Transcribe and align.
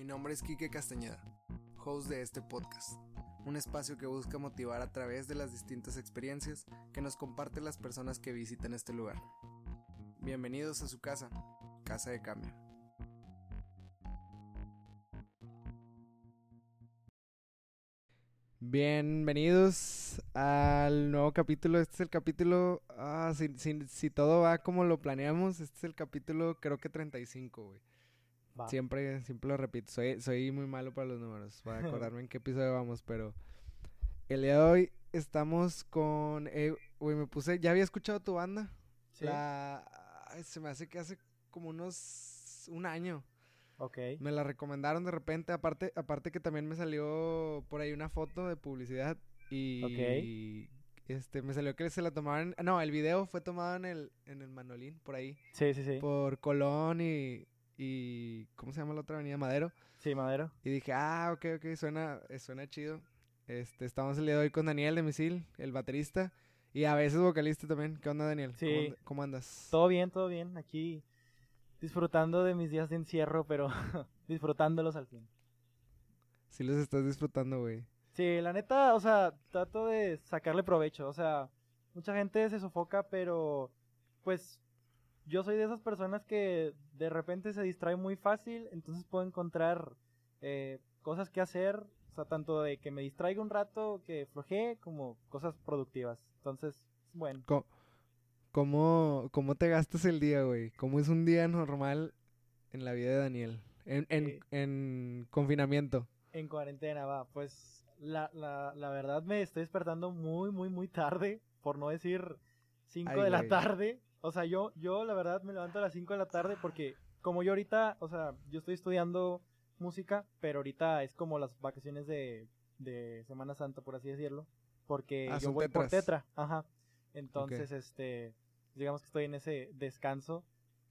Mi 0.00 0.06
nombre 0.06 0.32
es 0.32 0.42
Quique 0.42 0.70
Castañeda, 0.70 1.22
host 1.84 2.08
de 2.08 2.22
este 2.22 2.40
podcast, 2.40 2.98
un 3.44 3.54
espacio 3.54 3.98
que 3.98 4.06
busca 4.06 4.38
motivar 4.38 4.80
a 4.80 4.90
través 4.90 5.28
de 5.28 5.34
las 5.34 5.52
distintas 5.52 5.98
experiencias 5.98 6.64
que 6.94 7.02
nos 7.02 7.18
comparten 7.18 7.66
las 7.66 7.76
personas 7.76 8.18
que 8.18 8.32
visitan 8.32 8.72
este 8.72 8.94
lugar. 8.94 9.20
Bienvenidos 10.22 10.80
a 10.80 10.88
su 10.88 11.00
casa, 11.00 11.28
Casa 11.84 12.12
de 12.12 12.22
Cambio. 12.22 12.50
Bienvenidos 18.58 20.22
al 20.32 21.10
nuevo 21.10 21.30
capítulo. 21.34 21.78
Este 21.78 21.96
es 21.96 22.00
el 22.00 22.08
capítulo. 22.08 22.80
Ah, 22.88 23.34
si, 23.36 23.50
si, 23.58 23.86
si 23.86 24.08
todo 24.08 24.40
va 24.40 24.62
como 24.62 24.84
lo 24.84 24.98
planeamos, 24.98 25.60
este 25.60 25.76
es 25.76 25.84
el 25.84 25.94
capítulo, 25.94 26.58
creo 26.58 26.78
que 26.78 26.88
35, 26.88 27.62
güey. 27.62 27.89
Siempre, 28.68 29.22
siempre 29.22 29.48
lo 29.48 29.56
repito. 29.56 29.92
Soy, 29.92 30.20
soy 30.20 30.50
muy 30.50 30.66
malo 30.66 30.92
para 30.92 31.08
los 31.08 31.20
números. 31.20 31.60
Para 31.62 31.78
acordarme 31.88 32.20
en 32.20 32.28
qué 32.28 32.38
episodio 32.38 32.72
vamos, 32.72 33.02
pero. 33.02 33.34
El 34.28 34.42
día 34.42 34.54
de 34.58 34.70
hoy 34.70 34.92
estamos 35.12 35.84
con. 35.84 36.48
Eh, 36.48 36.74
güey, 36.98 37.16
me 37.16 37.26
puse. 37.26 37.58
¿Ya 37.58 37.70
había 37.70 37.84
escuchado 37.84 38.20
tu 38.20 38.34
banda? 38.34 38.72
Sí. 39.12 39.24
La, 39.24 39.84
se 40.42 40.60
me 40.60 40.68
hace 40.68 40.88
que 40.88 40.98
hace 40.98 41.18
como 41.50 41.68
unos. 41.70 42.68
Un 42.70 42.86
año. 42.86 43.24
Ok. 43.78 43.98
Me 44.20 44.30
la 44.30 44.44
recomendaron 44.44 45.04
de 45.04 45.10
repente. 45.10 45.52
Aparte, 45.52 45.92
aparte 45.96 46.30
que 46.30 46.40
también 46.40 46.68
me 46.68 46.76
salió 46.76 47.64
por 47.68 47.80
ahí 47.80 47.92
una 47.92 48.08
foto 48.08 48.46
de 48.46 48.56
publicidad. 48.56 49.16
Y. 49.50 50.68
Este, 51.08 51.42
me 51.42 51.52
salió 51.54 51.74
que 51.74 51.90
se 51.90 52.02
la 52.02 52.12
tomaban. 52.12 52.54
No, 52.62 52.80
el 52.80 52.92
video 52.92 53.26
fue 53.26 53.40
tomado 53.40 53.74
en 53.74 53.84
el, 53.84 54.12
en 54.26 54.42
el 54.42 54.48
Manolín, 54.48 55.00
por 55.00 55.16
ahí. 55.16 55.36
Sí, 55.52 55.74
sí, 55.74 55.82
sí. 55.82 55.98
Por 56.00 56.38
Colón 56.38 57.00
y. 57.00 57.48
y 57.82 58.44
¿Cómo 58.56 58.72
se 58.72 58.80
llama 58.80 58.92
la 58.92 59.00
otra 59.00 59.16
avenida? 59.16 59.38
Madero. 59.38 59.72
Sí, 59.96 60.14
Madero. 60.14 60.50
Y 60.62 60.68
dije, 60.68 60.92
ah, 60.92 61.30
ok, 61.32 61.46
ok, 61.56 61.74
suena, 61.76 62.20
suena 62.38 62.68
chido. 62.68 63.00
Este, 63.46 63.86
estamos 63.86 64.18
el 64.18 64.26
día 64.26 64.34
de 64.34 64.42
hoy 64.42 64.50
con 64.50 64.66
Daniel 64.66 64.96
de 64.96 65.02
Misil, 65.02 65.46
el 65.56 65.72
baterista. 65.72 66.30
Y 66.74 66.84
a 66.84 66.94
veces 66.94 67.18
vocalista 67.18 67.66
también. 67.66 67.96
¿Qué 67.96 68.10
onda, 68.10 68.26
Daniel? 68.26 68.54
Sí. 68.54 68.88
¿Cómo, 68.90 68.96
cómo 69.04 69.22
andas? 69.22 69.68
Todo 69.70 69.88
bien, 69.88 70.10
todo 70.10 70.28
bien. 70.28 70.58
Aquí 70.58 71.02
disfrutando 71.80 72.44
de 72.44 72.54
mis 72.54 72.70
días 72.70 72.90
de 72.90 72.96
encierro, 72.96 73.44
pero 73.44 73.68
disfrutándolos 74.28 74.94
al 74.94 75.06
fin. 75.06 75.26
Sí 76.50 76.64
los 76.64 76.76
estás 76.76 77.06
disfrutando, 77.06 77.60
güey. 77.60 77.86
Sí, 78.12 78.42
la 78.42 78.52
neta, 78.52 78.92
o 78.94 79.00
sea, 79.00 79.32
trato 79.48 79.86
de 79.86 80.18
sacarle 80.18 80.62
provecho. 80.62 81.08
O 81.08 81.14
sea, 81.14 81.48
mucha 81.94 82.14
gente 82.14 82.50
se 82.50 82.60
sofoca, 82.60 83.04
pero 83.04 83.70
pues 84.22 84.60
yo 85.30 85.42
soy 85.44 85.56
de 85.56 85.64
esas 85.64 85.80
personas 85.80 86.24
que 86.24 86.74
de 86.98 87.08
repente 87.08 87.52
se 87.52 87.62
distrae 87.62 87.96
muy 87.96 88.16
fácil, 88.16 88.68
entonces 88.72 89.04
puedo 89.04 89.24
encontrar 89.24 89.92
eh, 90.42 90.80
cosas 91.02 91.30
que 91.30 91.40
hacer, 91.40 91.76
o 92.10 92.14
sea, 92.14 92.24
tanto 92.24 92.60
de 92.62 92.78
que 92.78 92.90
me 92.90 93.02
distraiga 93.02 93.40
un 93.40 93.48
rato, 93.50 94.02
que 94.04 94.26
flojee, 94.32 94.76
como 94.80 95.16
cosas 95.28 95.54
productivas. 95.64 96.18
Entonces, 96.38 96.78
bueno. 97.14 97.42
Co- 97.46 97.64
¿Cómo, 98.52 99.28
¿Cómo 99.30 99.54
te 99.54 99.68
gastas 99.68 100.04
el 100.04 100.18
día, 100.18 100.42
güey? 100.42 100.72
¿Cómo 100.72 100.98
es 100.98 101.08
un 101.08 101.24
día 101.24 101.46
normal 101.46 102.12
en 102.72 102.84
la 102.84 102.92
vida 102.92 103.10
de 103.10 103.16
Daniel? 103.18 103.60
En, 103.84 104.06
en, 104.08 104.26
Eh. 104.28 104.40
en 104.50 105.26
confinamiento. 105.30 106.08
En 106.32 106.48
cuarentena, 106.48 107.06
va. 107.06 107.26
Pues 107.28 107.86
la, 107.98 108.28
la, 108.34 108.72
la 108.74 108.90
verdad 108.90 109.22
me 109.22 109.42
estoy 109.42 109.60
despertando 109.62 110.10
muy, 110.10 110.50
muy, 110.50 110.68
muy 110.68 110.88
tarde. 110.88 111.40
Por 111.62 111.78
no 111.78 111.90
decir 111.90 112.36
5 112.86 113.12
Ay, 113.14 113.22
de 113.22 113.30
la 113.30 113.46
tarde. 113.46 114.00
O 114.22 114.32
sea, 114.32 114.44
yo, 114.44 114.72
yo 114.76 115.04
la 115.04 115.14
verdad 115.14 115.42
me 115.42 115.52
levanto 115.52 115.78
a 115.78 115.82
las 115.82 115.92
5 115.92 116.12
de 116.12 116.18
la 116.18 116.26
tarde 116.26 116.56
porque 116.60 116.94
como 117.22 117.42
yo 117.42 117.52
ahorita, 117.52 117.96
o 118.00 118.08
sea, 118.08 118.34
yo 118.50 118.58
estoy 118.58 118.74
estudiando 118.74 119.40
música, 119.78 120.24
pero 120.40 120.58
ahorita 120.58 121.02
es 121.02 121.14
como 121.14 121.38
las 121.38 121.58
vacaciones 121.60 122.06
de, 122.06 122.48
de 122.78 123.24
Semana 123.26 123.54
Santa, 123.54 123.82
por 123.82 123.94
así 123.94 124.08
decirlo. 124.08 124.46
Porque 124.86 125.28
Ah, 125.30 125.38
yo 125.38 125.52
voy 125.52 125.68
por 125.68 125.88
tetra. 125.88 126.24
Ajá. 126.36 126.64
Entonces, 127.14 127.70
este, 127.72 128.34
digamos 128.74 129.00
que 129.00 129.06
estoy 129.06 129.24
en 129.24 129.34
ese 129.34 129.70
descanso. 129.74 130.44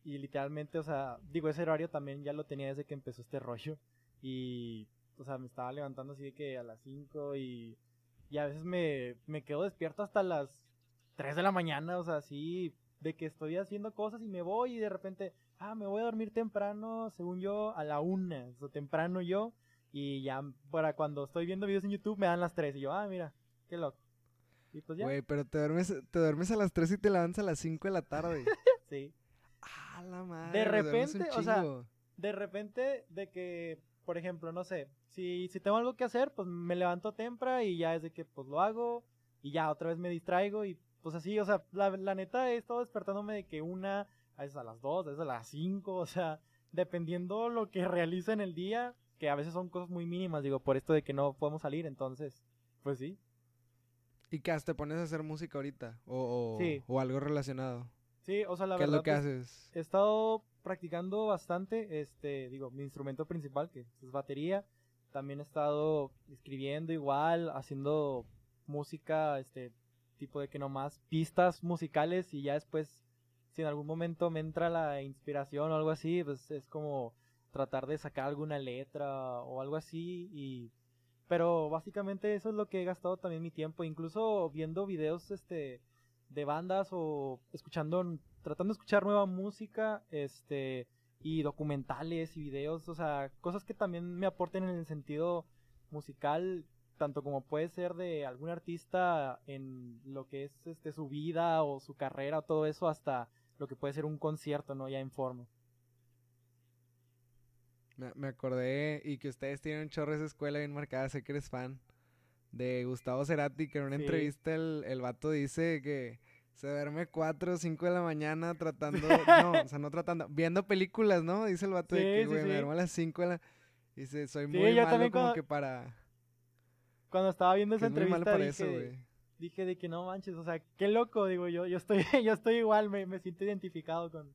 Y 0.03 0.18
literalmente, 0.18 0.79
o 0.79 0.84
sea, 0.84 1.18
digo, 1.31 1.50
ese 1.50 1.62
horario 1.62 1.89
también 1.89 2.23
ya 2.23 2.34
lo 2.34 2.45
tenía 2.45 2.68
desde 2.68 2.85
que 2.85 2.94
empezó 2.94 3.22
este 3.22 3.39
rollo. 3.39 3.78
Y, 4.22 4.88
o 5.18 5.23
sea, 5.23 5.38
me 5.38 5.47
estaba 5.47 5.72
levantando 5.72 6.13
así 6.13 6.23
de 6.23 6.34
que 6.34 6.57
a 6.57 6.63
las 6.63 6.79
5 6.81 7.35
y, 7.35 7.78
y 8.29 8.38
a 8.38 8.45
veces 8.45 8.63
me, 8.63 9.16
me 9.28 9.44
quedo 9.44 9.63
despierto 9.63 10.01
hasta 10.01 10.23
las 10.23 10.50
3 11.16 11.35
de 11.35 11.44
la 11.44 11.51
mañana, 11.51 11.97
o 11.97 12.03
sea, 12.03 12.18
así 12.18 12.73
de 13.00 13.16
que 13.16 13.26
estoy 13.26 13.58
haciendo 13.58 13.94
cosas 13.94 14.22
y 14.22 14.28
me 14.28 14.42
voy 14.42 14.76
y 14.76 14.80
de 14.80 14.90
repente, 14.90 15.34
ah, 15.58 15.76
me 15.76 15.88
voy 15.88 16.02
a 16.02 16.06
dormir 16.06 16.34
temprano, 16.34 17.10
según 17.12 17.40
yo, 17.40 17.76
a 17.76 17.84
la 17.84 18.00
1, 18.00 18.56
o 18.60 18.70
temprano 18.70 19.22
yo. 19.22 19.54
Y 19.92 20.22
ya 20.22 20.44
para 20.70 20.96
cuando 20.96 21.24
estoy 21.24 21.46
viendo 21.46 21.66
videos 21.66 21.84
en 21.84 21.92
YouTube 21.92 22.20
me 22.20 22.28
dan 22.28 22.40
las 22.40 22.54
3 22.54 22.76
y 22.76 22.82
yo, 22.82 22.92
ah, 22.92 23.08
mira, 23.08 23.34
qué 23.68 23.78
loco. 23.78 23.98
Y 24.72 24.82
pues 24.82 25.00
ya, 25.00 25.06
Güey, 25.06 25.22
pero 25.24 25.46
te 25.46 25.58
duermes, 25.58 25.94
te 26.12 26.20
duermes 26.20 26.52
a 26.52 26.56
las 26.56 26.72
3 26.72 26.92
y 26.92 26.98
te 26.98 27.10
levantas 27.10 27.44
a 27.44 27.46
las 27.46 27.60
5 27.60 27.88
de 27.88 27.94
la 27.94 28.02
tarde. 28.04 28.46
sí. 28.90 29.14
ah, 29.62 30.04
la 30.04 30.24
madre. 30.24 30.60
De 30.60 30.66
repente, 30.66 31.28
o 31.36 31.42
sea, 31.42 31.64
de 32.18 32.31
repente 32.31 33.06
de 33.10 33.30
que, 33.30 33.81
por 34.06 34.18
ejemplo, 34.18 34.52
no 34.52 34.64
sé, 34.64 34.90
si, 35.08 35.48
si 35.48 35.60
tengo 35.60 35.78
algo 35.78 35.96
que 35.96 36.04
hacer, 36.04 36.31
pues 36.34 36.48
me 36.48 36.76
levanto 36.76 37.14
temprano 37.14 37.64
y 37.64 37.78
ya 37.78 37.96
es 37.96 38.04
de 38.04 38.12
que 38.12 38.26
pues 38.26 38.48
lo 38.48 38.62
hago 38.62 39.04
y 39.42 39.52
ya 39.52 39.72
otra 39.72 39.90
vez 39.90 39.98
me 39.98 40.10
distraigo 40.10 40.66
y 40.66 40.78
pues 41.02 41.16
así, 41.16 41.40
o 41.40 41.46
sea, 41.46 41.64
la, 41.72 41.90
la 41.98 42.16
neta 42.16 42.52
he 42.52 42.58
estado 42.58 42.80
despertándome 42.82 43.34
de 43.34 43.44
que 43.46 43.62
una, 43.62 44.08
a 44.36 44.42
veces 44.42 44.58
a 44.58 44.64
las 44.64 44.82
dos, 44.82 45.06
a 45.06 45.10
veces 45.10 45.22
a 45.22 45.26
las 45.26 45.48
cinco, 45.48 45.96
o 45.96 46.06
sea, 46.06 46.40
dependiendo 46.72 47.50
lo 47.50 47.70
que 47.72 47.88
realice 47.88 48.32
en 48.32 48.42
el 48.42 48.54
día, 48.54 48.94
que 49.18 49.30
a 49.30 49.36
veces 49.36 49.54
son 49.54 49.70
cosas 49.70 49.90
muy 49.90 50.06
mínimas, 50.06 50.44
digo, 50.44 50.60
por 50.60 50.78
esto 50.78 50.94
de 50.94 51.04
que 51.04 51.14
no 51.14 51.34
podemos 51.34 51.62
salir, 51.62 51.86
entonces, 51.86 52.44
pues 52.84 53.00
sí. 53.00 53.18
¿Y 54.32 54.40
qué 54.42 54.52
haces? 54.52 54.66
¿Te 54.66 54.76
pones 54.76 54.98
a 55.00 55.04
hacer 55.04 55.24
música 55.24 55.58
ahorita? 55.58 56.00
O, 56.06 56.56
o, 56.56 56.58
Sí. 56.60 56.84
o 56.88 57.00
algo 57.00 57.20
relacionado. 57.20 57.88
Sí, 58.22 58.44
o 58.48 58.56
sea, 58.56 58.68
la 58.68 58.78
¿Qué 58.78 58.84
es 58.84 58.90
verdad 58.92 59.00
lo 59.00 59.04
que 59.04 59.12
pues, 59.12 59.20
haces? 59.26 59.72
he 59.74 59.80
estado 59.80 60.44
practicando 60.62 61.26
bastante, 61.26 62.02
este, 62.02 62.50
digo, 62.50 62.70
mi 62.70 62.84
instrumento 62.84 63.26
principal, 63.26 63.72
que 63.72 63.86
es 64.02 64.12
batería. 64.12 64.64
También 65.12 65.40
he 65.40 65.44
estado 65.44 66.12
escribiendo 66.31 66.94
igual, 66.94 67.50
haciendo 67.56 68.26
música, 68.68 69.40
este, 69.40 69.72
tipo 70.19 70.40
de 70.40 70.50
que 70.50 70.59
nomás 70.59 71.00
pistas 71.09 71.63
musicales 71.63 72.34
y 72.34 72.44
ya 72.44 72.53
después, 72.53 73.03
si 73.52 73.62
en 73.62 73.68
algún 73.68 73.88
momento 73.88 74.30
me 74.30 74.40
entra 74.40 74.69
la 74.69 75.02
inspiración 75.02 75.72
o 75.72 75.75
algo 75.75 75.90
así, 75.90 76.24
pues 76.24 76.52
es 76.52 76.68
como 76.68 77.13
tratar 77.52 77.88
de 77.88 77.97
sacar 77.97 78.25
alguna 78.25 78.59
letra 78.59 79.41
o 79.41 79.62
algo 79.62 79.75
así 79.75 80.30
y... 80.34 80.72
Pero 81.28 81.69
básicamente 81.69 82.34
eso 82.34 82.50
es 82.50 82.56
lo 82.56 82.68
que 82.68 82.81
he 82.81 82.85
gastado 82.85 83.18
también 83.18 83.44
mi 83.44 83.52
tiempo, 83.52 83.84
incluso 83.84 84.50
viendo 84.50 84.88
videos, 84.88 85.30
este, 85.30 85.80
de 86.30 86.46
bandas 86.46 86.90
o 86.91 87.40
escuchando, 87.53 88.18
tratando 88.41 88.72
de 88.72 88.78
escuchar 88.78 89.06
nueva 89.06 89.28
música, 89.28 90.01
este, 90.09 90.88
y 91.22 91.44
documentales 91.44 92.36
y 92.38 92.44
videos, 92.44 92.88
o 92.88 92.96
sea, 92.96 93.31
cosas 93.41 93.63
que 93.63 93.74
también 93.74 94.16
me 94.16 94.25
aporten 94.25 94.63
en 94.63 94.78
el 94.78 94.86
sentido 94.86 95.46
musical, 95.91 96.66
tanto 97.00 97.24
como 97.24 97.42
puede 97.42 97.68
ser 97.70 97.96
de 97.96 98.28
algún 98.28 98.50
artista 98.50 99.40
en 99.48 100.00
lo 100.06 100.28
que 100.28 100.44
es 100.44 100.68
este 100.68 100.92
su 100.92 101.10
vida 101.10 101.64
o 101.64 101.80
su 101.80 101.96
carrera, 101.96 102.44
todo 102.44 102.68
eso, 102.68 102.88
hasta 102.88 103.28
lo 103.58 103.68
que 103.68 103.76
puede 103.76 103.94
ser 103.96 104.06
un 104.06 104.20
concierto, 104.20 104.76
¿no? 104.76 104.88
Ya 104.88 105.00
en 105.00 105.10
forma. 105.10 105.48
Me, 107.98 108.12
me 108.16 108.28
acordé 108.28 109.02
y 109.04 109.18
que 109.18 109.28
ustedes 109.30 109.60
tienen 109.62 109.84
un 109.84 109.90
chorro 109.90 110.12
de 110.12 110.18
esa 110.18 110.26
escuela 110.28 110.60
bien 110.60 110.74
marcada, 110.74 111.10
sé 111.10 111.24
que 111.24 111.34
eres 111.34 111.50
fan 111.50 111.80
de 112.52 112.86
Gustavo 112.86 113.26
Cerati, 113.26 113.68
que 113.68 113.80
en 113.80 113.86
una 113.86 113.98
Sí. 113.98 114.04
entrevista 114.04 114.56
el, 114.56 114.84
el 114.88 115.02
vato 115.02 115.31
dice 115.31 115.81
que 115.84 116.20
se 116.54 116.68
duerme 116.68 117.08
4 117.08 117.54
o 117.54 117.58
5 117.58 117.86
de 117.86 117.92
la 117.92 118.02
mañana 118.02 118.54
tratando, 118.56 119.00
no, 119.28 119.52
o 119.63 119.68
sea, 119.68 119.80
no 119.80 119.92
tratando, 119.92 120.28
viendo 120.30 120.66
películas, 120.66 121.24
¿no? 121.24 121.45
Dice 121.45 121.66
el 121.66 121.72
vato 121.74 121.95
de 121.95 122.02
que, 122.04 122.22
sí, 122.22 122.25
güey, 122.28 122.44
me 122.44 122.50
duermo 122.54 122.72
a 122.72 122.75
las 122.75 122.92
5 122.92 123.22
de 123.22 123.28
la... 123.28 123.42
Dice, 123.95 124.28
soy 124.28 124.48
muy 124.48 124.74
malo 124.75 124.90
como 124.90 125.12
cuando- 125.12 125.34
que 125.34 125.44
para... 125.44 125.94
Cuando 127.09 127.29
estaba 127.29 127.56
viendo 127.56 127.75
esa 127.75 127.88
es 127.88 127.91
entrevista 127.91 128.38
dije, 128.38 128.50
eso, 128.50 128.65
dije 129.39 129.65
de 129.65 129.77
que 129.77 129.89
no 129.89 130.06
manches, 130.06 130.35
o 130.35 130.44
sea, 130.44 130.59
qué 130.77 130.88
loco, 130.88 131.25
digo 131.25 131.47
yo, 131.47 131.65
yo 131.65 131.77
estoy, 131.77 132.03
yo 132.23 132.33
estoy 132.33 132.57
igual, 132.57 132.89
me, 132.89 133.06
me 133.06 133.19
siento 133.19 133.44
identificado 133.44 134.11
con 134.11 134.31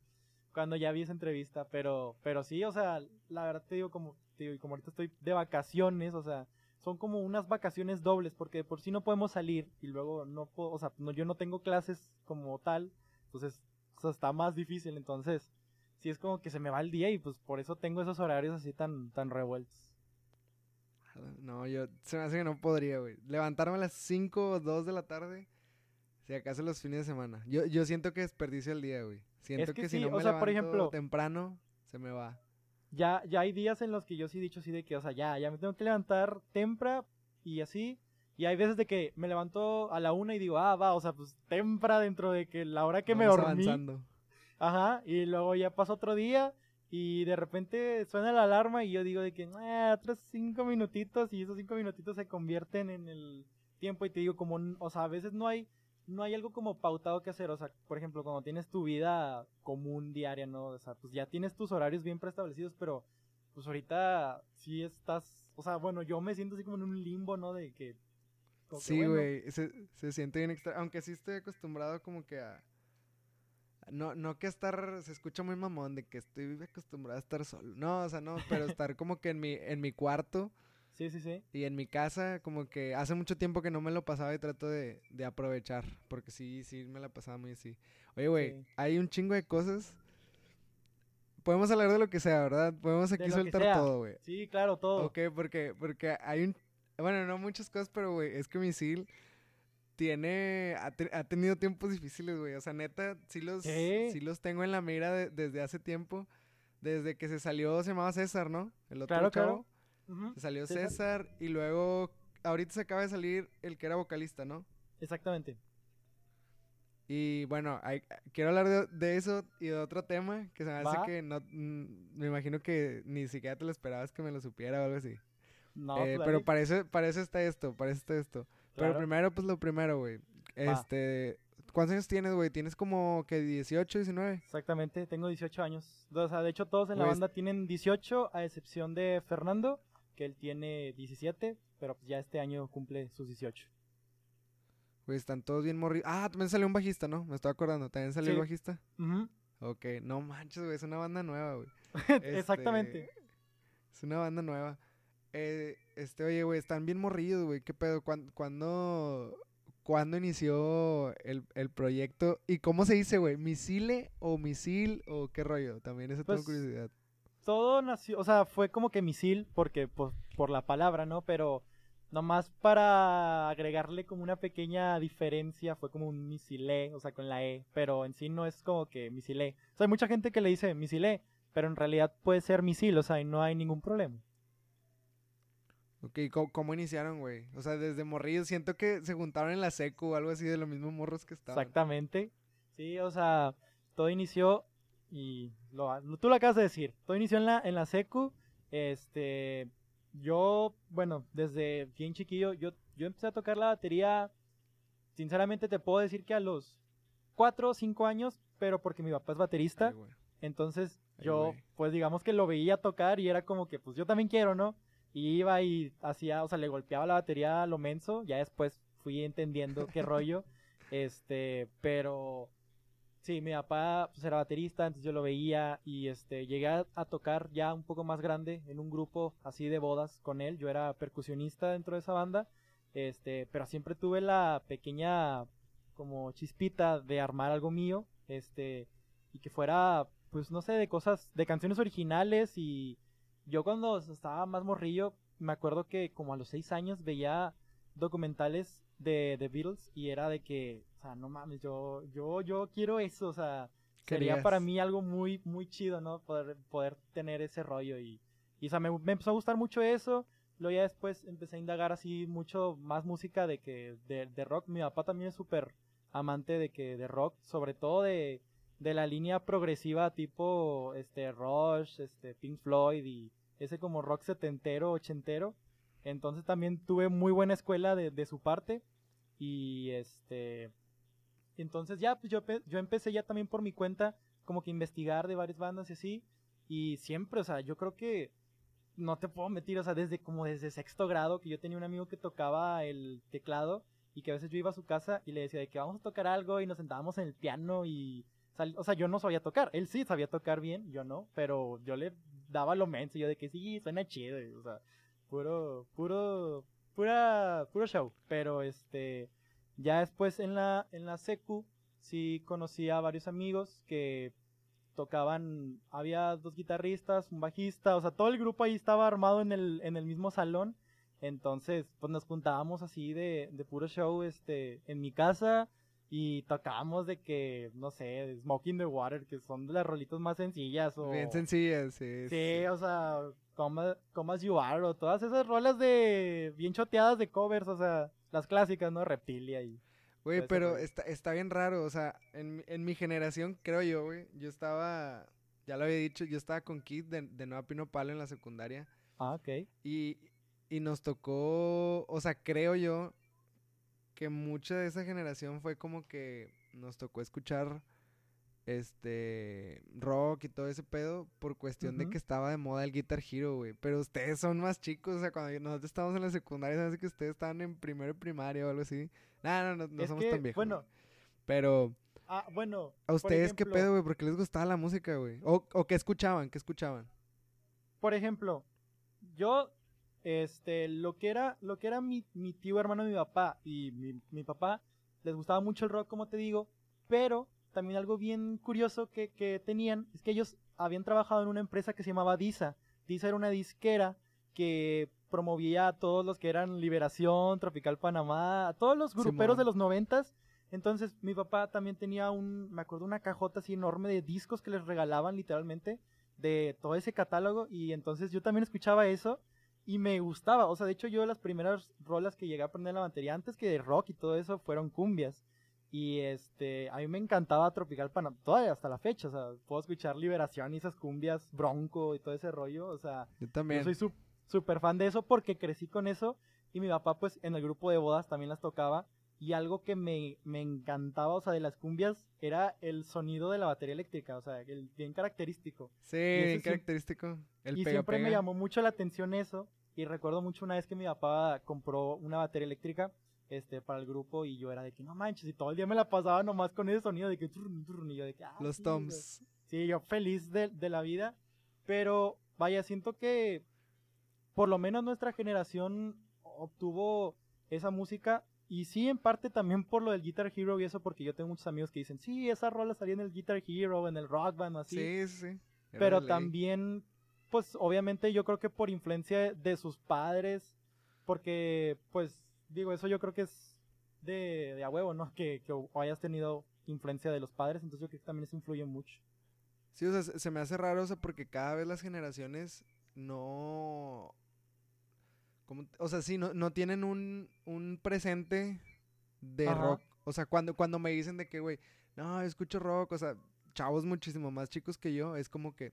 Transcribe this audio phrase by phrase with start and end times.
[0.55, 4.17] cuando ya vi esa entrevista, pero, pero sí, o sea, la verdad te digo como,
[4.37, 6.47] te digo, y como ahorita estoy de vacaciones, o sea,
[6.79, 10.47] son como unas vacaciones dobles, porque de por sí no podemos salir y luego no
[10.47, 12.93] puedo, o sea, no, yo no tengo clases como tal,
[13.27, 13.61] entonces,
[13.97, 15.51] o sea, está más difícil, entonces,
[15.99, 18.21] sí es como que se me va el día y pues por eso tengo esos
[18.21, 19.91] horarios así tan, tan revueltos.
[21.41, 23.17] No, yo se me hace que no podría, güey.
[23.29, 25.49] Levantarme a las 5 o 2 de la tarde,
[26.23, 27.43] si acaso los fines de semana.
[27.47, 29.21] Yo, yo siento que desperdicio el día, güey.
[29.43, 32.41] Siento que que, si no o me por levanto ejemplo- temprano, se me va.
[32.91, 35.03] ya, ya hay días en los que yo sí he dicho así de que, o
[35.03, 37.05] sea, ya, ya me tengo que levantar temprano
[37.45, 37.99] y así.
[38.37, 41.01] Y hay veces de que me levanto a la una y digo, ah, va, o
[41.01, 43.67] sea, pues temprano dentro de que la hora que me dormí.
[44.59, 46.55] Ajá, y luego ya pasa otro día
[46.97, 51.33] y de repente suena la alarma y yo digo de que, ah, otros cinco minutitos
[51.33, 53.45] y esos cinco minutitos se convierten en el
[53.81, 55.67] tiempo y te digo como, o sea, a veces no hay,
[56.07, 59.45] no hay algo como pautado que hacer, o sea, por ejemplo, cuando tienes tu vida
[59.65, 60.67] común diaria, ¿no?
[60.67, 63.05] O sea, pues ya tienes tus horarios bien preestablecidos, pero
[63.55, 67.37] pues ahorita sí estás, o sea, bueno, yo me siento así como en un limbo,
[67.37, 67.53] ¿no?
[67.53, 67.97] De que...
[68.79, 72.63] Sí, güey, se, se siente bien extra, aunque sí estoy acostumbrado como que a
[73.91, 77.75] no, no que estar, se escucha muy mamón de que estoy acostumbrado a estar solo.
[77.77, 80.51] No, o sea, no, pero estar como que en mi, en mi cuarto.
[80.95, 81.43] Sí, sí, sí.
[81.53, 84.39] Y en mi casa, como que hace mucho tiempo que no me lo pasaba y
[84.39, 85.85] trato de, aprovechar.
[86.09, 87.77] Porque sí, sí, me la pasaba muy así.
[88.17, 89.93] Oye, güey, hay un chingo de cosas.
[91.43, 92.73] Podemos hablar de lo que sea, ¿verdad?
[92.81, 94.17] Podemos aquí soltar todo, güey.
[94.23, 95.05] Sí, claro, todo.
[95.05, 96.57] Ok, porque, porque hay un...
[96.97, 99.09] Bueno, no muchas cosas, pero, güey, es que Misil
[99.97, 102.55] tiene, ha, tenido tiempos difíciles, güey.
[102.55, 106.27] O sea, neta, sí los, sí los tengo en la mira desde hace tiempo.
[106.81, 108.71] Desde que se salió, se llamaba César, ¿no?
[108.91, 109.65] El otro claro, Claro.
[110.35, 111.27] Se salió César.
[111.41, 112.11] y luego,
[112.43, 114.67] ahorita se acaba de salir el que era vocalista, ¿no?
[115.01, 115.57] Exactamente.
[117.07, 118.03] Y bueno, hay,
[118.33, 122.17] quiero hablar de, eso y de otro tema que se me hace que no, mm,
[122.17, 125.17] me imagino que ni siquiera te lo esperabas que me lo supiera o algo así.
[125.75, 128.47] No, eh, pues, pero parece, parece está esto, parece está esto.
[128.75, 130.21] Pero primero, pues lo primero, güey.
[130.55, 131.39] Este,
[131.73, 132.51] ¿cuántos años tienes, güey?
[132.51, 134.35] ¿Tienes como que 18, 19?
[134.35, 136.07] Exactamente, tengo 18 años.
[136.15, 139.81] O sea, de hecho todos en la banda tienen 18, a excepción de Fernando,
[140.17, 143.69] que él tiene 17, pero ya este año cumple sus 18.
[145.07, 146.07] Güey, están todos bien morridos.
[146.09, 147.25] Ah, también salió un bajista, ¿no?
[147.25, 147.91] Me estaba acordando.
[147.91, 148.81] ¿También salió el bajista?
[149.61, 151.69] Ok, no manches, güey, es una banda nueva, güey.
[152.39, 153.05] Exactamente.
[153.05, 153.25] Este,
[153.93, 154.79] es una banda nueva.
[155.37, 157.61] Eh, este, oye, güey, están bien morridos, güey.
[157.61, 158.03] ¿Qué pedo?
[158.03, 158.33] ¿Cuándo,
[159.83, 162.41] cuándo, inició el, proyecto?
[162.47, 163.37] ¿Y cómo se dice, güey?
[163.37, 165.81] ¿Misile o misil o qué rollo?
[165.81, 166.89] También tengo pues, curiosidad.
[167.45, 171.23] Todo nació, o sea, fue como que misil porque, pues, por la palabra, ¿no?
[171.23, 171.65] Pero
[172.13, 177.45] nomás para agregarle como una pequeña diferencia, fue como un misile, o sea, con la
[177.45, 179.57] E, pero en sí no es como que misile.
[179.75, 181.23] O sea, hay mucha gente que le dice misile,
[181.53, 184.23] pero en realidad puede ser misil, o sea, y no hay ningún problema.
[186.05, 186.19] Ok,
[186.53, 187.47] ¿cómo, iniciaron, güey?
[187.57, 190.59] O sea, desde morrillos, siento que se juntaron en la secu o algo así de
[190.59, 191.59] los mismos morros que estaban.
[191.59, 192.31] Exactamente.
[192.77, 193.55] Sí, o sea,
[193.95, 194.65] todo inició
[195.11, 196.95] y lo, tú lo acabas de decir.
[197.07, 198.33] Todo inició en la, en la secu.
[198.71, 199.69] Este,
[200.13, 204.31] yo, bueno, desde bien chiquillo, yo, yo empecé a tocar la batería.
[205.15, 206.77] Sinceramente te puedo decir que a los
[207.35, 209.95] 4 o 5 años, pero porque mi papá es baterista.
[210.41, 214.29] entonces yo, pues digamos que lo veía tocar y era como que, pues yo también
[214.29, 214.75] quiero, ¿no?
[215.15, 218.25] Y iba y hacía, o sea, le golpeaba la batería a lo menso.
[218.25, 220.45] Ya después fui entendiendo qué rollo.
[220.91, 222.51] Este, pero
[223.21, 227.51] sí, mi papá pues, era baterista, entonces yo lo veía y este, llegué a, tocar
[227.53, 230.59] ya un poco más grande en un grupo así de bodas con él.
[230.59, 232.49] Yo era percusionista dentro de esa banda.
[232.93, 235.47] Este, pero siempre tuve la pequeña
[235.95, 238.89] como chispita de armar algo mío, este,
[239.33, 242.99] y que fuera, pues no sé, de cosas, de canciones originales y
[243.47, 247.55] yo cuando estaba más morrillo, me acuerdo que como a los seis años veía
[247.95, 252.69] documentales de The Beatles y era de que, o sea, no mames, yo, yo, yo
[252.73, 253.71] quiero eso, o sea,
[254.07, 256.21] sería para mí algo muy, muy chido, ¿no?
[256.21, 258.21] Poder, poder tener ese rollo y,
[258.61, 260.27] y o sea, me, empezó a gustar mucho eso.
[260.59, 264.69] Luego ya después empecé a indagar así mucho más música de que, de, de rock.
[264.69, 265.75] Mi papá también es súper
[266.13, 268.41] amante de que, de rock, sobre todo de,
[268.85, 274.93] de la línea progresiva tipo este Rush, este Pink Floyd y ese como rock setentero,
[274.93, 275.55] ochentero.
[276.05, 278.83] Entonces también tuve muy buena escuela de, su parte.
[279.39, 280.71] Y este.
[281.57, 285.35] Entonces ya, pues yo, yo empecé ya también por mi cuenta, como que investigar de
[285.35, 286.23] varias bandas y así.
[286.69, 288.31] Y siempre, o sea, yo creo que
[288.97, 291.85] no te puedo meter, o sea, desde como desde sexto grado, que yo tenía un
[291.85, 293.83] amigo que tocaba el teclado
[294.15, 295.97] y que a veces yo iba a su casa y le decía de que vamos
[295.97, 298.25] a tocar algo y nos sentábamos en el piano y
[298.77, 299.71] o sea, yo no sabía tocar.
[299.73, 301.29] Él sí sabía tocar bien, yo no.
[301.35, 302.13] Pero yo le
[302.49, 303.19] daba lo menso.
[303.19, 304.39] Yo de que sí, suena chido.
[304.59, 304.81] O sea,
[305.29, 308.13] puro, puro, pura, puro show.
[308.29, 309.29] Pero este,
[309.77, 311.65] ya después en la, en la secu,
[312.01, 314.33] sí conocí a varios amigos que
[314.95, 319.51] tocaban, había dos guitarristas, un bajista, o sea, todo el grupo ahí estaba armado en
[319.51, 320.77] el, en el mismo salón.
[321.21, 325.69] Entonces, pues nos juntábamos así de, de puro show, este, en mi casa
[326.11, 330.37] y tocábamos de que, no sé, Smoking the Water, que son de las rolitas más
[330.37, 330.97] sencillas.
[330.99, 331.11] O...
[331.11, 332.29] Bien sencillas, sí.
[332.29, 333.19] Sí, o sea,
[333.55, 333.95] Come,
[334.33, 338.47] As You Are, o todas esas rolas de bien choteadas de covers, o sea, las
[338.47, 339.05] clásicas, ¿no?
[339.05, 339.81] Reptilia y...
[340.25, 344.27] Güey, pero está, está bien raro, o sea, en, en mi generación, creo yo, güey,
[344.33, 345.27] yo estaba,
[345.67, 348.27] ya lo había dicho, yo estaba con Kid de, de Nueva Pino Palo en la
[348.27, 348.89] secundaria.
[349.19, 349.69] Ah, ok.
[349.83, 350.17] Y,
[350.71, 353.13] y nos tocó, o sea, creo yo,
[354.15, 357.83] que mucha de esa generación fue como que nos tocó escuchar
[358.67, 363.21] este rock y todo ese pedo por cuestión de que estaba de moda el Guitar
[363.31, 363.75] Hero, güey.
[363.75, 367.07] Pero ustedes son más chicos, o sea, cuando nosotros estábamos en la secundaria, sabes que
[367.07, 369.11] ustedes estaban en primero y primaria o algo así.
[369.43, 370.57] No, no, no, somos tan viejos.
[370.57, 370.85] Bueno,
[371.45, 371.95] pero
[372.27, 372.95] Ah, bueno.
[373.07, 374.03] ¿A ustedes qué pedo, güey?
[374.03, 375.41] ¿Por qué les gustaba la música, güey?
[375.45, 376.49] ¿O, ¿O qué escuchaban?
[376.49, 377.07] ¿Qué escuchaban?
[378.01, 378.65] Por ejemplo,
[379.37, 379.71] yo
[380.25, 383.93] este, lo que era, lo que era mi, mi tío hermano de mi papá y
[383.93, 384.81] mi, mi, papá,
[385.23, 386.67] les gustaba mucho el rock, como te digo,
[387.07, 391.61] pero también algo bien curioso que, que, tenían es que ellos habían trabajado en una
[391.61, 392.75] empresa que se llamaba DISA.
[393.07, 394.17] DISA era una disquera
[394.55, 399.65] que promovía a todos los que eran Liberación, Tropical Panamá, a todos los gruperos de
[399.65, 400.33] los noventas.
[400.71, 404.71] Entonces mi papá también tenía un, me acuerdo, una cajota así enorme de discos que
[404.71, 405.99] les regalaban literalmente
[406.39, 409.41] de todo ese catálogo y entonces yo también escuchaba eso
[409.87, 412.95] y me gustaba, o sea, de hecho yo las primeras rolas que llegué a aprender
[412.95, 415.45] la batería antes que de rock y todo eso fueron cumbias.
[415.91, 419.81] Y este, a mí me encantaba Tropical Panamá, todavía hasta la fecha, o sea, puedo
[419.81, 423.85] escuchar Liberación y esas cumbias, Bronco y todo ese rollo, o sea, yo también.
[423.85, 424.11] soy
[424.47, 426.37] súper fan de eso porque crecí con eso.
[426.73, 429.07] Y mi papá pues en el grupo de bodas también las tocaba
[429.39, 433.59] y algo que me, me encantaba, o sea, de las cumbias era el sonido de
[433.59, 435.91] la batería eléctrica, o sea, el bien característico.
[436.03, 437.39] Sí, bien característico.
[437.63, 439.69] El y siempre me llamó mucho la atención eso.
[439.97, 443.13] Y recuerdo mucho una vez que mi papá compró una batería eléctrica
[443.49, 445.87] este, para el grupo y yo era de que no manches, y todo el día
[445.87, 448.83] me la pasaba nomás con ese sonido de que y yo de que, ah, Los
[448.83, 449.43] toms.
[449.67, 451.37] Sí, yo feliz de, de la vida.
[451.87, 453.63] Pero vaya, siento que
[454.55, 457.37] por lo menos nuestra generación obtuvo
[457.71, 461.23] esa música y sí, en parte también por lo del Guitar Hero y eso, porque
[461.23, 464.17] yo tengo muchos amigos que dicen, sí, esa rola salía en el Guitar Hero, en
[464.17, 464.97] el Rock Band, así.
[464.97, 465.61] Sí, sí.
[465.93, 467.05] Pero también,
[467.51, 470.77] pues obviamente yo creo que por influencia de sus padres,
[471.25, 473.79] porque, pues, digo, eso yo creo que es
[474.23, 475.33] de, de a huevo, ¿no?
[475.37, 478.85] Que, que hayas tenido influencia de los padres, entonces yo creo que también eso influye
[478.85, 479.21] mucho.
[479.93, 484.35] Sí, o sea, se me hace raro, o sea, porque cada vez las generaciones no
[485.99, 488.81] o sea, sí, no, no tienen un, un presente
[489.41, 490.01] de rock.
[490.25, 491.79] O sea, cuando, cuando me dicen de que, güey,
[492.17, 493.37] no, escucho rock, o sea,
[493.75, 495.93] chavos muchísimo más chicos que yo, es como que,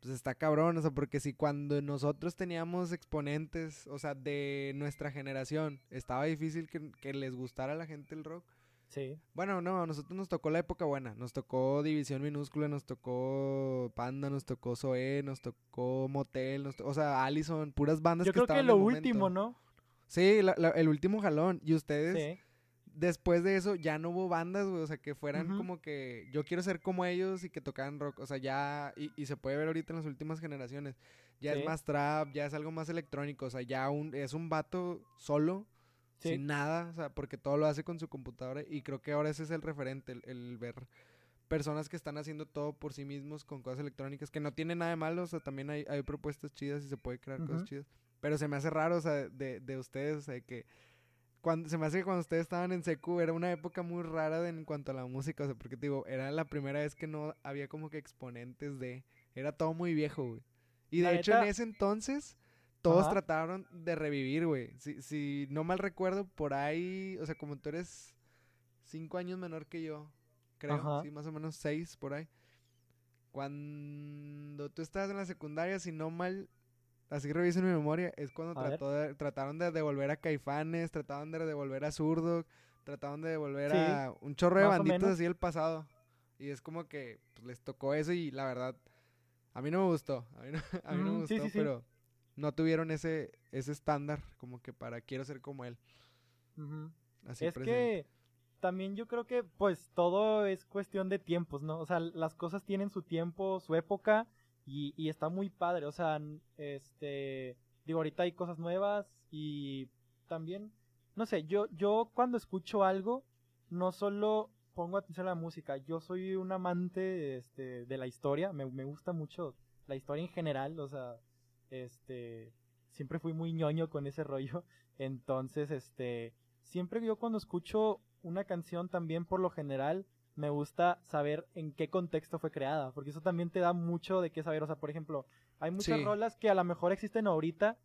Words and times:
pues 0.00 0.14
está 0.14 0.34
cabrón, 0.34 0.78
o 0.78 0.82
sea, 0.82 0.90
porque 0.90 1.20
si 1.20 1.34
cuando 1.34 1.82
nosotros 1.82 2.36
teníamos 2.36 2.92
exponentes, 2.92 3.86
o 3.88 3.98
sea, 3.98 4.14
de 4.14 4.72
nuestra 4.76 5.10
generación, 5.10 5.80
estaba 5.90 6.24
difícil 6.24 6.68
que, 6.68 6.90
que 7.00 7.12
les 7.12 7.34
gustara 7.34 7.72
a 7.72 7.76
la 7.76 7.86
gente 7.86 8.14
el 8.14 8.24
rock, 8.24 8.44
Sí. 8.90 9.16
Bueno, 9.34 9.62
no, 9.62 9.82
a 9.82 9.86
nosotros 9.86 10.16
nos 10.16 10.28
tocó 10.28 10.50
la 10.50 10.58
época 10.58 10.84
buena. 10.84 11.14
Nos 11.14 11.32
tocó 11.32 11.82
División 11.84 12.22
Minúscula, 12.22 12.66
nos 12.66 12.84
tocó 12.84 13.92
Panda, 13.94 14.28
nos 14.30 14.44
tocó 14.44 14.74
Zoé, 14.74 15.22
nos 15.24 15.40
tocó 15.40 16.08
Motel, 16.08 16.66
o 16.66 16.92
sea, 16.92 17.24
Allison, 17.24 17.70
puras 17.72 18.02
bandas 18.02 18.26
Yo 18.26 18.32
creo 18.32 18.48
que 18.48 18.62
lo 18.64 18.76
último, 18.76 19.30
¿no? 19.30 19.56
Sí, 20.08 20.40
el 20.74 20.88
último 20.88 21.20
jalón. 21.22 21.60
Y 21.64 21.74
ustedes, 21.74 22.40
después 22.92 23.44
de 23.44 23.54
eso, 23.54 23.76
ya 23.76 23.96
no 23.98 24.10
hubo 24.10 24.28
bandas, 24.28 24.66
güey. 24.66 24.82
O 24.82 24.86
sea, 24.88 24.96
que 24.96 25.14
fueran 25.14 25.56
como 25.56 25.80
que 25.80 26.28
yo 26.32 26.44
quiero 26.44 26.64
ser 26.64 26.80
como 26.80 27.04
ellos 27.04 27.44
y 27.44 27.50
que 27.50 27.60
tocaran 27.60 28.00
rock. 28.00 28.18
O 28.18 28.26
sea, 28.26 28.38
ya, 28.38 28.92
y, 28.96 29.24
se 29.24 29.36
puede 29.36 29.56
ver 29.56 29.68
ahorita 29.68 29.92
en 29.92 29.98
las 29.98 30.06
últimas 30.06 30.40
generaciones. 30.40 30.98
Ya 31.40 31.52
es 31.52 31.64
más 31.64 31.84
trap, 31.84 32.32
ya 32.32 32.44
es 32.44 32.54
algo 32.54 32.72
más 32.72 32.88
electrónico. 32.88 33.46
O 33.46 33.50
sea, 33.50 33.62
ya 33.62 33.88
un, 33.88 34.16
es 34.16 34.34
un 34.34 34.48
vato 34.48 35.00
solo 35.16 35.64
sin 36.20 36.46
nada, 36.46 36.88
o 36.90 36.92
sea, 36.92 37.08
porque 37.10 37.38
todo 37.38 37.56
lo 37.56 37.66
hace 37.66 37.84
con 37.84 37.98
su 37.98 38.08
computadora 38.08 38.62
y 38.68 38.82
creo 38.82 39.00
que 39.00 39.12
ahora 39.12 39.30
ese 39.30 39.42
es 39.42 39.50
el 39.50 39.62
referente, 39.62 40.20
el, 40.24 40.58
ver 40.58 40.74
personas 41.48 41.88
que 41.88 41.96
están 41.96 42.16
haciendo 42.16 42.46
todo 42.46 42.72
por 42.72 42.92
sí 42.92 43.04
mismos 43.04 43.44
con 43.44 43.62
cosas 43.62 43.80
electrónicas, 43.80 44.30
que 44.30 44.38
no 44.38 44.52
tiene 44.52 44.76
nada 44.76 44.90
de 44.90 44.96
malo, 44.96 45.22
o 45.22 45.26
sea, 45.26 45.40
también 45.40 45.70
hay, 45.70 45.84
hay 45.88 46.02
propuestas 46.02 46.52
chidas 46.52 46.84
y 46.84 46.88
se 46.88 46.96
puede 46.96 47.18
crear 47.18 47.40
cosas 47.40 47.64
chidas, 47.64 47.86
pero 48.20 48.38
se 48.38 48.46
me 48.46 48.56
hace 48.56 48.70
raro, 48.70 48.96
o 48.96 49.00
sea, 49.00 49.28
de, 49.28 49.58
de 49.60 49.78
ustedes, 49.78 50.18
o 50.18 50.20
sea, 50.20 50.40
que 50.40 50.64
cuando, 51.40 51.68
se 51.68 51.78
me 51.78 51.86
hace 51.86 51.98
que 51.98 52.04
cuando 52.04 52.20
ustedes 52.20 52.42
estaban 52.42 52.70
en 52.72 52.82
secu 52.82 53.20
era 53.20 53.32
una 53.32 53.50
época 53.50 53.82
muy 53.82 54.02
rara 54.02 54.46
en 54.48 54.64
cuanto 54.64 54.92
a 54.92 54.94
la 54.94 55.06
música, 55.06 55.44
o 55.44 55.46
sea, 55.46 55.54
porque 55.54 55.76
digo, 55.76 56.06
era 56.06 56.30
la 56.30 56.44
primera 56.44 56.80
vez 56.80 56.94
que 56.94 57.06
no 57.06 57.34
había 57.42 57.66
como 57.66 57.90
que 57.90 57.98
exponentes 57.98 58.78
de, 58.78 59.04
era 59.34 59.52
todo 59.52 59.72
muy 59.74 59.94
viejo, 59.94 60.28
güey. 60.28 60.42
Y 60.90 61.00
de 61.00 61.14
hecho 61.16 61.36
en 61.36 61.44
ese 61.44 61.62
entonces 61.62 62.36
todos 62.82 63.08
trataron 63.10 63.66
de 63.70 63.94
revivir, 63.94 64.46
güey. 64.46 64.72
Si, 64.78 65.00
si 65.02 65.46
no 65.50 65.64
mal 65.64 65.78
recuerdo, 65.78 66.24
por 66.24 66.54
ahí, 66.54 67.18
o 67.20 67.26
sea, 67.26 67.34
como 67.34 67.56
tú 67.56 67.68
eres 67.68 68.14
cinco 68.84 69.18
años 69.18 69.38
menor 69.38 69.66
que 69.66 69.82
yo, 69.82 70.10
creo, 70.58 71.02
sí, 71.02 71.10
más 71.10 71.26
o 71.26 71.32
menos 71.32 71.56
seis 71.56 71.96
por 71.96 72.14
ahí. 72.14 72.28
Cuando 73.32 74.70
tú 74.70 74.82
estabas 74.82 75.10
en 75.10 75.16
la 75.16 75.24
secundaria, 75.24 75.78
si 75.78 75.92
no 75.92 76.10
mal, 76.10 76.48
así 77.08 77.32
reviso 77.32 77.60
en 77.60 77.66
mi 77.66 77.72
memoria, 77.72 78.12
es 78.16 78.32
cuando 78.32 78.60
trataron 79.16 79.58
de 79.58 79.70
devolver 79.70 80.10
a 80.10 80.16
Caifanes, 80.16 80.90
trataron 80.90 81.30
de 81.30 81.38
devolver 81.44 81.84
a 81.84 81.92
Zurdo, 81.92 82.44
trataron 82.84 83.22
de 83.22 83.30
devolver 83.30 83.72
a 83.72 84.14
un 84.20 84.34
chorro 84.34 84.60
de 84.60 84.66
banditos 84.66 85.10
así 85.10 85.24
del 85.24 85.36
pasado. 85.36 85.86
Y 86.38 86.48
es 86.48 86.60
como 86.60 86.88
que 86.88 87.20
pues, 87.34 87.46
les 87.46 87.60
tocó 87.60 87.94
eso 87.94 88.12
y 88.12 88.30
la 88.30 88.46
verdad, 88.46 88.74
a 89.52 89.62
mí 89.62 89.70
no 89.70 89.84
me 89.84 89.90
gustó. 89.90 90.26
A 90.38 90.42
mí 90.42 90.52
no, 90.52 90.58
a 90.84 90.92
mí 90.94 91.04
no 91.04 91.12
me 91.12 91.20
gustó, 91.20 91.44
pero 91.52 91.84
no 92.40 92.52
tuvieron 92.52 92.90
ese, 92.90 93.32
ese 93.52 93.72
estándar 93.72 94.20
como 94.38 94.60
que 94.60 94.72
para 94.72 95.00
quiero 95.00 95.24
ser 95.24 95.40
como 95.40 95.64
él. 95.64 95.76
Así 97.26 97.46
es 97.46 97.54
que 97.54 98.06
también 98.60 98.96
yo 98.96 99.06
creo 99.06 99.26
que 99.26 99.42
pues 99.42 99.90
todo 99.94 100.46
es 100.46 100.64
cuestión 100.64 101.08
de 101.08 101.18
tiempos, 101.18 101.62
¿no? 101.62 101.78
O 101.78 101.86
sea, 101.86 102.00
las 102.00 102.34
cosas 102.34 102.64
tienen 102.64 102.90
su 102.90 103.02
tiempo, 103.02 103.60
su 103.60 103.74
época 103.74 104.26
y, 104.66 104.94
y 104.96 105.08
está 105.08 105.28
muy 105.28 105.50
padre. 105.50 105.86
O 105.86 105.92
sea, 105.92 106.20
este, 106.56 107.56
digo, 107.84 107.98
ahorita 107.98 108.22
hay 108.24 108.32
cosas 108.32 108.58
nuevas 108.58 109.06
y 109.30 109.88
también, 110.26 110.72
no 111.16 111.26
sé, 111.26 111.44
yo, 111.44 111.66
yo 111.70 112.10
cuando 112.14 112.36
escucho 112.36 112.84
algo, 112.84 113.24
no 113.68 113.92
solo 113.92 114.50
pongo 114.74 114.96
atención 114.96 115.26
a 115.26 115.30
la 115.30 115.34
música, 115.34 115.76
yo 115.78 116.00
soy 116.00 116.36
un 116.36 116.52
amante 116.52 117.36
este, 117.36 117.86
de 117.86 117.96
la 117.98 118.06
historia, 118.06 118.52
me, 118.52 118.64
me 118.66 118.84
gusta 118.84 119.12
mucho 119.12 119.54
la 119.86 119.96
historia 119.96 120.22
en 120.22 120.28
general, 120.28 120.78
o 120.78 120.88
sea, 120.88 121.16
este, 121.70 122.52
siempre 122.90 123.18
fui 123.18 123.32
muy 123.32 123.52
ñoño 123.52 123.88
con 123.90 124.06
ese 124.06 124.24
rollo. 124.24 124.64
Entonces, 124.98 125.70
este, 125.70 126.34
siempre 126.62 127.04
yo 127.04 127.16
cuando 127.16 127.38
escucho 127.38 128.00
una 128.22 128.44
canción 128.44 128.88
también 128.88 129.24
por 129.24 129.40
lo 129.40 129.50
general 129.50 130.06
me 130.36 130.50
gusta 130.50 131.00
saber 131.06 131.46
en 131.54 131.72
qué 131.72 131.90
contexto 131.90 132.38
fue 132.38 132.50
creada, 132.50 132.92
porque 132.92 133.10
eso 133.10 133.20
también 133.20 133.50
te 133.50 133.60
da 133.60 133.72
mucho 133.72 134.20
de 134.20 134.30
qué 134.30 134.42
saber. 134.42 134.62
O 134.62 134.66
sea, 134.66 134.76
por 134.76 134.90
ejemplo, 134.90 135.26
hay 135.58 135.70
muchas 135.70 136.02
rolas 136.02 136.36
que 136.36 136.48
a 136.48 136.54
lo 136.54 136.64
mejor 136.64 136.92
existen 136.92 137.26
ahorita 137.26 137.78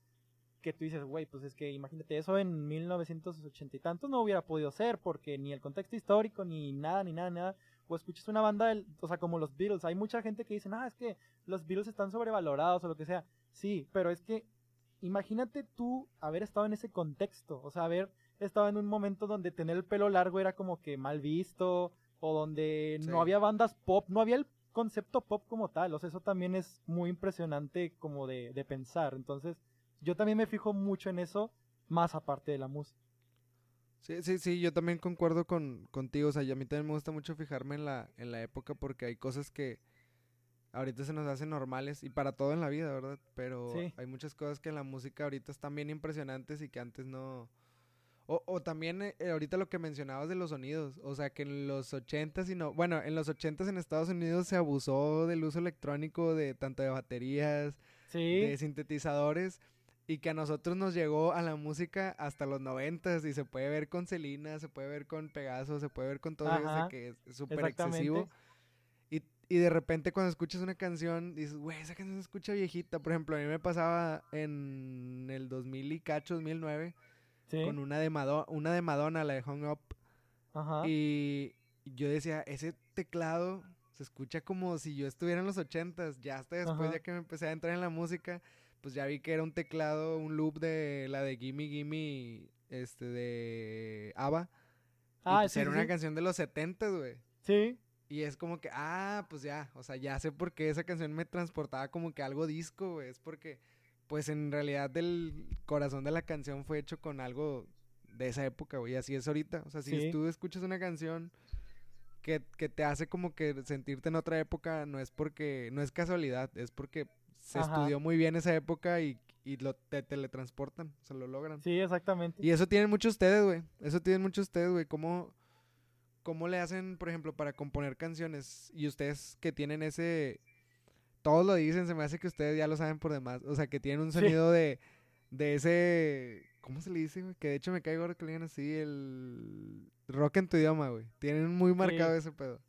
que 0.65 0.74
tú 0.74 0.84
dices, 0.84 1.04
güey, 1.04 1.27
pues 1.27 1.44
es 1.44 1.54
que 1.54 1.70
imagínate 1.70 2.18
eso 2.18 2.39
en 2.39 2.68
1980 2.68 3.77
y 3.77 3.80
tantos 3.80 4.10
no 4.10 4.20
hubiera 4.20 4.42
podido 4.42 4.72
ser, 4.72 4.98
porque 4.98 5.38
ni 5.38 5.54
el 5.54 5.62
contexto 5.62 5.96
histórico, 5.96 6.44
ni 6.44 6.74
nada, 6.74 7.04
ni 7.04 7.13
nada, 7.13 7.30
nada. 7.30 7.56
O 7.88 7.96
escuchas 7.96 8.27
una 8.30 8.42
banda, 8.42 8.75
o 9.00 9.08
sea, 9.08 9.20
como 9.20 9.38
los 9.38 9.56
Beatles. 9.56 9.86
Hay 9.86 9.94
mucha 9.94 10.24
gente 10.24 10.44
que 10.44 10.56
dice, 10.56 10.68
ah, 10.74 10.88
es 10.88 10.96
que 10.96 11.18
los 11.46 11.68
Beatles 11.68 11.88
están 11.88 12.10
sobrevalorados 12.10 12.84
o 12.84 12.88
lo 12.88 12.96
que 12.96 13.06
sea. 13.06 13.24
Sí, 13.56 13.88
pero 13.94 14.12
es 14.12 14.22
que 14.22 14.46
imagínate 15.02 15.64
tú 15.64 16.10
haber 16.20 16.44
estado 16.44 16.66
en 16.66 16.74
ese 16.74 16.92
contexto, 16.92 17.62
o 17.64 17.72
sea, 17.72 17.86
haber 17.86 18.12
estado 18.40 18.68
en 18.68 18.76
un 18.76 18.86
momento 18.86 19.28
donde 19.28 19.50
tener 19.50 19.78
el 19.78 19.86
pelo 19.86 20.10
largo 20.10 20.42
era 20.42 20.54
como 20.56 20.82
que 20.82 20.98
mal 20.98 21.22
visto, 21.22 21.94
o 22.20 22.34
donde 22.34 23.00
no 23.08 23.22
había 23.22 23.40
bandas 23.40 23.74
pop, 23.86 24.06
no 24.10 24.20
había 24.20 24.36
el 24.36 24.46
concepto 24.74 25.22
pop 25.22 25.46
como 25.48 25.70
tal, 25.70 25.94
o 25.94 26.00
sea, 26.00 26.10
eso 26.10 26.20
también 26.20 26.54
es 26.54 26.82
muy 26.86 27.10
impresionante 27.10 27.94
como 27.98 28.28
de, 28.28 28.52
de 28.52 28.66
pensar, 28.66 29.14
entonces 29.14 29.56
yo 30.02 30.18
también 30.18 30.38
me 30.38 30.48
fijo 30.48 30.74
mucho 30.74 31.10
en 31.10 31.20
eso, 31.20 31.50
más 31.88 32.14
aparte 32.14 32.52
de 32.52 32.58
la 32.58 32.68
música. 32.68 33.00
Sí, 34.02 34.22
sí, 34.22 34.38
sí, 34.38 34.60
yo 34.60 34.74
también 34.74 34.98
concuerdo 34.98 35.46
con, 35.46 35.88
contigo, 35.92 36.28
o 36.28 36.32
sea, 36.34 36.42
a 36.42 36.56
mí 36.56 36.66
también 36.66 36.88
me 36.88 36.94
gusta 36.94 37.12
mucho 37.12 37.36
fijarme 37.36 37.76
en 37.76 37.86
la, 37.86 38.10
en 38.18 38.34
la 38.34 38.42
época 38.42 38.76
porque 38.76 39.06
hay 39.06 39.16
cosas 39.16 39.50
que 39.50 39.80
ahorita 40.75 41.03
se 41.05 41.13
nos 41.13 41.25
hacen 41.27 41.50
normales 41.50 42.03
y 42.03 42.10
para 42.10 42.34
todo 42.34 42.53
en 42.53 42.62
la 42.62 42.70
vida, 42.70 42.91
¿verdad? 42.94 43.17
Pero 43.34 43.74
hay 43.98 44.05
muchas 44.05 44.36
cosas 44.36 44.60
que 44.60 44.70
en 44.70 44.75
la 44.75 44.84
música 44.84 45.24
ahorita 45.24 45.51
están 45.51 45.74
bien 45.74 45.89
impresionantes 45.89 46.62
y 46.62 46.70
que 46.70 46.79
antes 46.79 47.05
no... 47.05 47.50
O, 48.27 48.41
o 48.48 48.60
también 48.62 49.03
eh, 49.03 49.15
ahorita 49.32 49.55
lo 49.55 49.70
que 49.70 49.77
mencionabas 49.77 50.27
de 50.27 50.34
los 50.34 50.50
sonidos, 50.50 51.00
o 51.03 51.13
sea 51.13 51.29
que 51.29 51.44
en 51.44 51.67
los 51.67 51.94
ochentas 51.94 52.50
y 52.50 52.55
no, 52.55 52.74
bueno, 52.74 53.00
en 53.03 53.13
los 53.13 53.29
ochentas 53.29 53.67
en 53.67 53.77
Estados 53.77 54.10
Unidos 54.10 54.48
se 54.48 54.55
abusó 54.55 55.27
del 55.27 55.44
uso 55.44 55.60
electrónico 55.60 56.34
de 56.34 56.55
tanto 56.55 56.82
de 56.82 56.89
baterías, 56.89 57.75
de 58.12 58.58
sintetizadores 58.58 59.62
y 60.08 60.17
que 60.17 60.32
a 60.32 60.34
nosotros 60.34 60.75
nos 60.75 60.96
llegó 60.96 61.34
a 61.34 61.44
la 61.44 61.55
música 61.55 62.15
hasta 62.17 62.48
los 62.48 62.62
noventas 62.62 63.24
y 63.25 63.34
se 63.34 63.46
puede 63.46 63.70
ver 63.70 63.89
con 63.89 64.08
Celina, 64.08 64.58
se 64.58 64.70
puede 64.70 64.88
ver 64.88 65.05
con 65.05 65.29
Pegaso, 65.29 65.79
se 65.79 65.89
puede 65.89 66.10
ver 66.10 66.20
con 66.20 66.36
todo 66.36 66.50
eso 66.58 66.89
que 66.89 67.10
es 67.10 67.36
súper 67.36 67.60
excesivo. 67.91 68.29
Y, 69.50 69.56
y, 69.56 69.58
de 69.60 69.70
repente 69.70 70.12
cuando 70.12 70.30
escuchas 70.30 70.62
una 70.62 70.75
canción 70.75 71.36
dices, 71.36 71.58
güey, 71.58 71.80
esa 71.82 71.96
canción 71.96 72.18
se 72.18 72.22
escucha 72.22 72.54
viejita. 72.54 73.00
Por 73.00 73.12
ejemplo, 73.12 73.36
a 73.36 73.40
mí 73.40 73.46
me 73.46 73.60
pasaba 73.60 74.24
en 74.32 75.28
el 75.30 75.50
2000 75.50 75.92
y 75.92 76.00
cacho, 76.00 76.36
2009, 76.36 76.96
con 77.64 77.80
una 77.80 78.00
de, 78.00 78.10
Madonna, 78.10 78.46
una 78.48 78.74
de 78.74 78.82
Madonna, 78.82 79.24
la 79.24 79.34
de 79.34 79.44
Hung 79.46 79.66
Up. 79.66 79.80
Ajá. 80.54 80.84
Y 80.88 81.56
yo 81.86 82.10
decía, 82.10 82.42
ese 82.42 82.74
teclado 82.94 83.64
se 83.94 84.04
escucha 84.04 84.42
como 84.42 84.78
si 84.78 84.96
yo 84.96 85.08
estuviera 85.08 85.42
en 85.42 85.48
los 85.48 85.58
ochentas. 85.58 86.20
Ya 86.22 86.40
hasta 86.40 86.56
después, 86.56 86.92
ya 86.92 87.00
que 87.00 87.12
me 87.12 87.18
empecé 87.18 87.48
a 87.48 87.52
entrar 87.52 87.74
en 87.74 87.82
la 87.82 87.90
música 87.90 88.42
pues 88.86 88.94
ya 88.94 89.08
vi 89.08 89.20
que 89.20 89.34
era 89.34 89.42
un 89.42 89.52
teclado, 89.52 90.16
un 90.20 90.38
loop 90.38 90.60
de 90.60 91.08
la 91.10 91.24
de 91.24 91.38
Gimme 91.38 91.68
Gimme, 91.70 92.52
este, 92.70 93.06
de 93.06 94.14
ABBA. 94.16 94.48
Ah, 95.24 95.40
pues 95.42 95.58
Era 95.58 95.72
una 95.72 95.88
canción 95.88 96.14
de 96.14 96.22
los 96.22 96.36
70, 96.36 96.90
güey. 96.90 97.18
Sí. 97.42 97.80
Y 98.08 98.22
es 98.22 98.38
como 98.38 98.60
que, 98.60 98.70
ah, 98.72 99.26
pues 99.30 99.42
ya, 99.42 99.70
o 99.74 99.84
sea, 99.84 99.96
ya 99.96 100.20
sé 100.20 100.32
por 100.32 100.54
qué 100.54 100.70
esa 100.70 100.84
canción 100.84 101.14
me 101.14 101.26
transportaba 101.26 101.88
como 101.88 102.14
que 102.14 102.22
algo 102.22 102.46
disco, 102.46 102.94
güey. 102.94 103.10
Es 103.10 103.20
porque, 103.20 103.60
pues 104.08 104.30
en 104.30 104.52
realidad 104.52 104.96
el 104.98 105.48
corazón 105.66 106.04
de 106.04 106.12
la 106.12 106.22
canción 106.22 106.66
fue 106.66 106.80
hecho 106.80 107.00
con 107.00 107.20
algo 107.20 107.68
de 108.18 108.28
esa 108.28 108.46
época, 108.46 108.78
güey. 108.78 108.94
Y 108.94 108.96
así 108.96 109.16
es 109.16 109.28
ahorita. 109.28 109.64
O 109.66 109.70
sea, 109.70 109.82
si 109.82 110.12
tú 110.12 110.28
escuchas 110.28 110.62
una 110.62 110.80
canción 110.80 111.32
que, 112.22 112.42
que 112.58 112.70
te 112.70 112.84
hace 112.84 113.08
como 113.08 113.34
que 113.34 113.56
sentirte 113.64 114.10
en 114.10 114.16
otra 114.16 114.40
época, 114.40 114.86
no 114.86 115.00
es 115.00 115.12
porque, 115.12 115.70
no 115.72 115.82
es 115.82 115.92
casualidad, 115.92 116.50
es 116.56 116.72
porque 116.72 117.08
se 117.39 117.60
estudió 117.60 118.00
muy 118.00 118.18
bien 118.18 118.36
esa 118.36 118.54
época 118.56 119.00
y, 119.02 119.20
y 119.44 119.58
lo 119.58 119.76
te 119.76 120.02
teletransportan, 120.02 120.91
se 121.04 121.13
lo 121.13 121.28
logran. 121.28 121.62
Sí, 121.62 121.80
exactamente. 121.80 122.44
Y 122.44 122.50
eso 122.50 122.68
tienen 122.68 122.89
muchos 122.89 123.12
ustedes, 123.13 123.44
güey. 123.44 123.63
Eso 123.80 124.02
tienen 124.02 124.24
muchos 124.24 124.44
ustedes, 124.44 124.72
güey. 124.72 124.86
¿Cómo, 124.86 125.34
¿Cómo 126.26 126.48
le 126.48 126.58
hacen, 126.58 126.98
por 126.98 127.08
ejemplo, 127.08 127.36
para 127.36 127.54
componer 127.54 127.98
canciones? 127.98 128.72
Y 128.74 128.88
ustedes 128.88 129.38
que 129.40 129.52
tienen 129.52 129.84
ese... 129.84 130.42
Todos 131.22 131.46
lo 131.46 131.54
dicen, 131.54 131.86
se 131.86 131.94
me 131.94 132.04
hace 132.04 132.18
que 132.18 132.26
ustedes 132.26 132.58
ya 132.58 132.68
lo 132.68 132.76
saben 132.76 132.98
por 132.98 133.12
demás. 133.12 133.44
O 133.44 133.54
sea, 133.54 133.68
que 133.68 133.80
tienen 133.80 134.02
un 134.02 134.12
sonido 134.12 134.52
de, 134.52 134.80
de 135.30 135.54
ese... 135.54 136.50
¿Cómo 136.62 136.82
se 136.82 136.90
le 136.90 136.98
dice, 136.98 137.22
güey? 137.22 137.36
Que 137.36 137.50
de 137.50 137.56
hecho 137.56 137.72
me 137.72 137.84
caigo 137.84 138.02
ahora 138.02 138.16
que 138.16 138.26
le 138.26 138.32
digan 138.32 138.42
así, 138.42 138.74
el 138.74 139.88
rock 140.08 140.38
en 140.38 140.50
tu 140.50 140.58
idioma, 140.58 140.90
güey. 140.90 141.06
Tienen 141.20 141.48
muy 141.48 141.76
marcado 141.76 142.16
ese 142.16 142.32
pedo. 142.32 142.60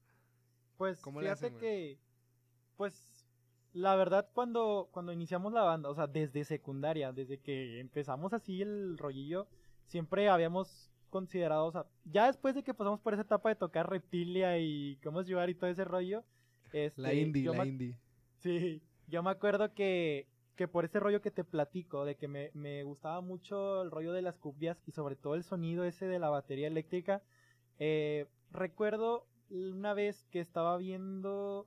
Pues 0.76 1.00
¿Cómo 1.00 1.20
fíjate 1.20 1.40
le 1.40 1.46
hacen, 1.48 1.58
que, 1.58 1.98
pues 2.76 3.26
la 3.72 3.96
verdad, 3.96 4.28
cuando, 4.34 4.90
cuando 4.92 5.14
iniciamos 5.14 5.54
la 5.54 5.62
banda, 5.62 5.88
o 5.88 5.94
sea, 5.94 6.06
desde 6.06 6.44
secundaria, 6.44 7.10
desde 7.10 7.38
que 7.38 7.80
empezamos 7.80 8.34
así 8.34 8.60
el 8.60 8.98
rollillo, 8.98 9.48
siempre 9.86 10.28
habíamos 10.28 10.92
considerado, 11.16 11.66
o 11.66 11.72
sea, 11.72 11.86
ya 12.04 12.26
después 12.26 12.54
de 12.54 12.62
que 12.62 12.74
pasamos 12.74 13.00
por 13.00 13.14
esa 13.14 13.22
etapa 13.22 13.48
de 13.48 13.54
tocar 13.56 13.88
reptilia 13.88 14.58
y 14.58 14.98
cómo 15.02 15.20
es 15.20 15.26
llevar 15.26 15.48
y 15.48 15.54
todo 15.54 15.70
ese 15.70 15.84
rollo. 15.84 16.24
Este, 16.72 17.00
la 17.00 17.14
indie, 17.14 17.48
la 17.50 17.66
indie. 17.66 17.96
Sí, 18.38 18.82
yo 19.08 19.22
me 19.22 19.30
acuerdo 19.30 19.72
que, 19.72 20.26
que 20.56 20.68
por 20.68 20.84
ese 20.84 21.00
rollo 21.00 21.22
que 21.22 21.30
te 21.30 21.42
platico, 21.42 22.04
de 22.04 22.16
que 22.16 22.28
me, 22.28 22.50
me 22.52 22.82
gustaba 22.84 23.22
mucho 23.22 23.82
el 23.82 23.90
rollo 23.90 24.12
de 24.12 24.20
las 24.20 24.38
cumbias 24.38 24.82
y 24.86 24.92
sobre 24.92 25.16
todo 25.16 25.34
el 25.34 25.42
sonido 25.42 25.84
ese 25.84 26.06
de 26.06 26.18
la 26.18 26.28
batería 26.28 26.66
eléctrica, 26.66 27.22
eh, 27.78 28.26
recuerdo 28.50 29.26
una 29.48 29.94
vez 29.94 30.26
que 30.30 30.40
estaba 30.40 30.76
viendo 30.76 31.66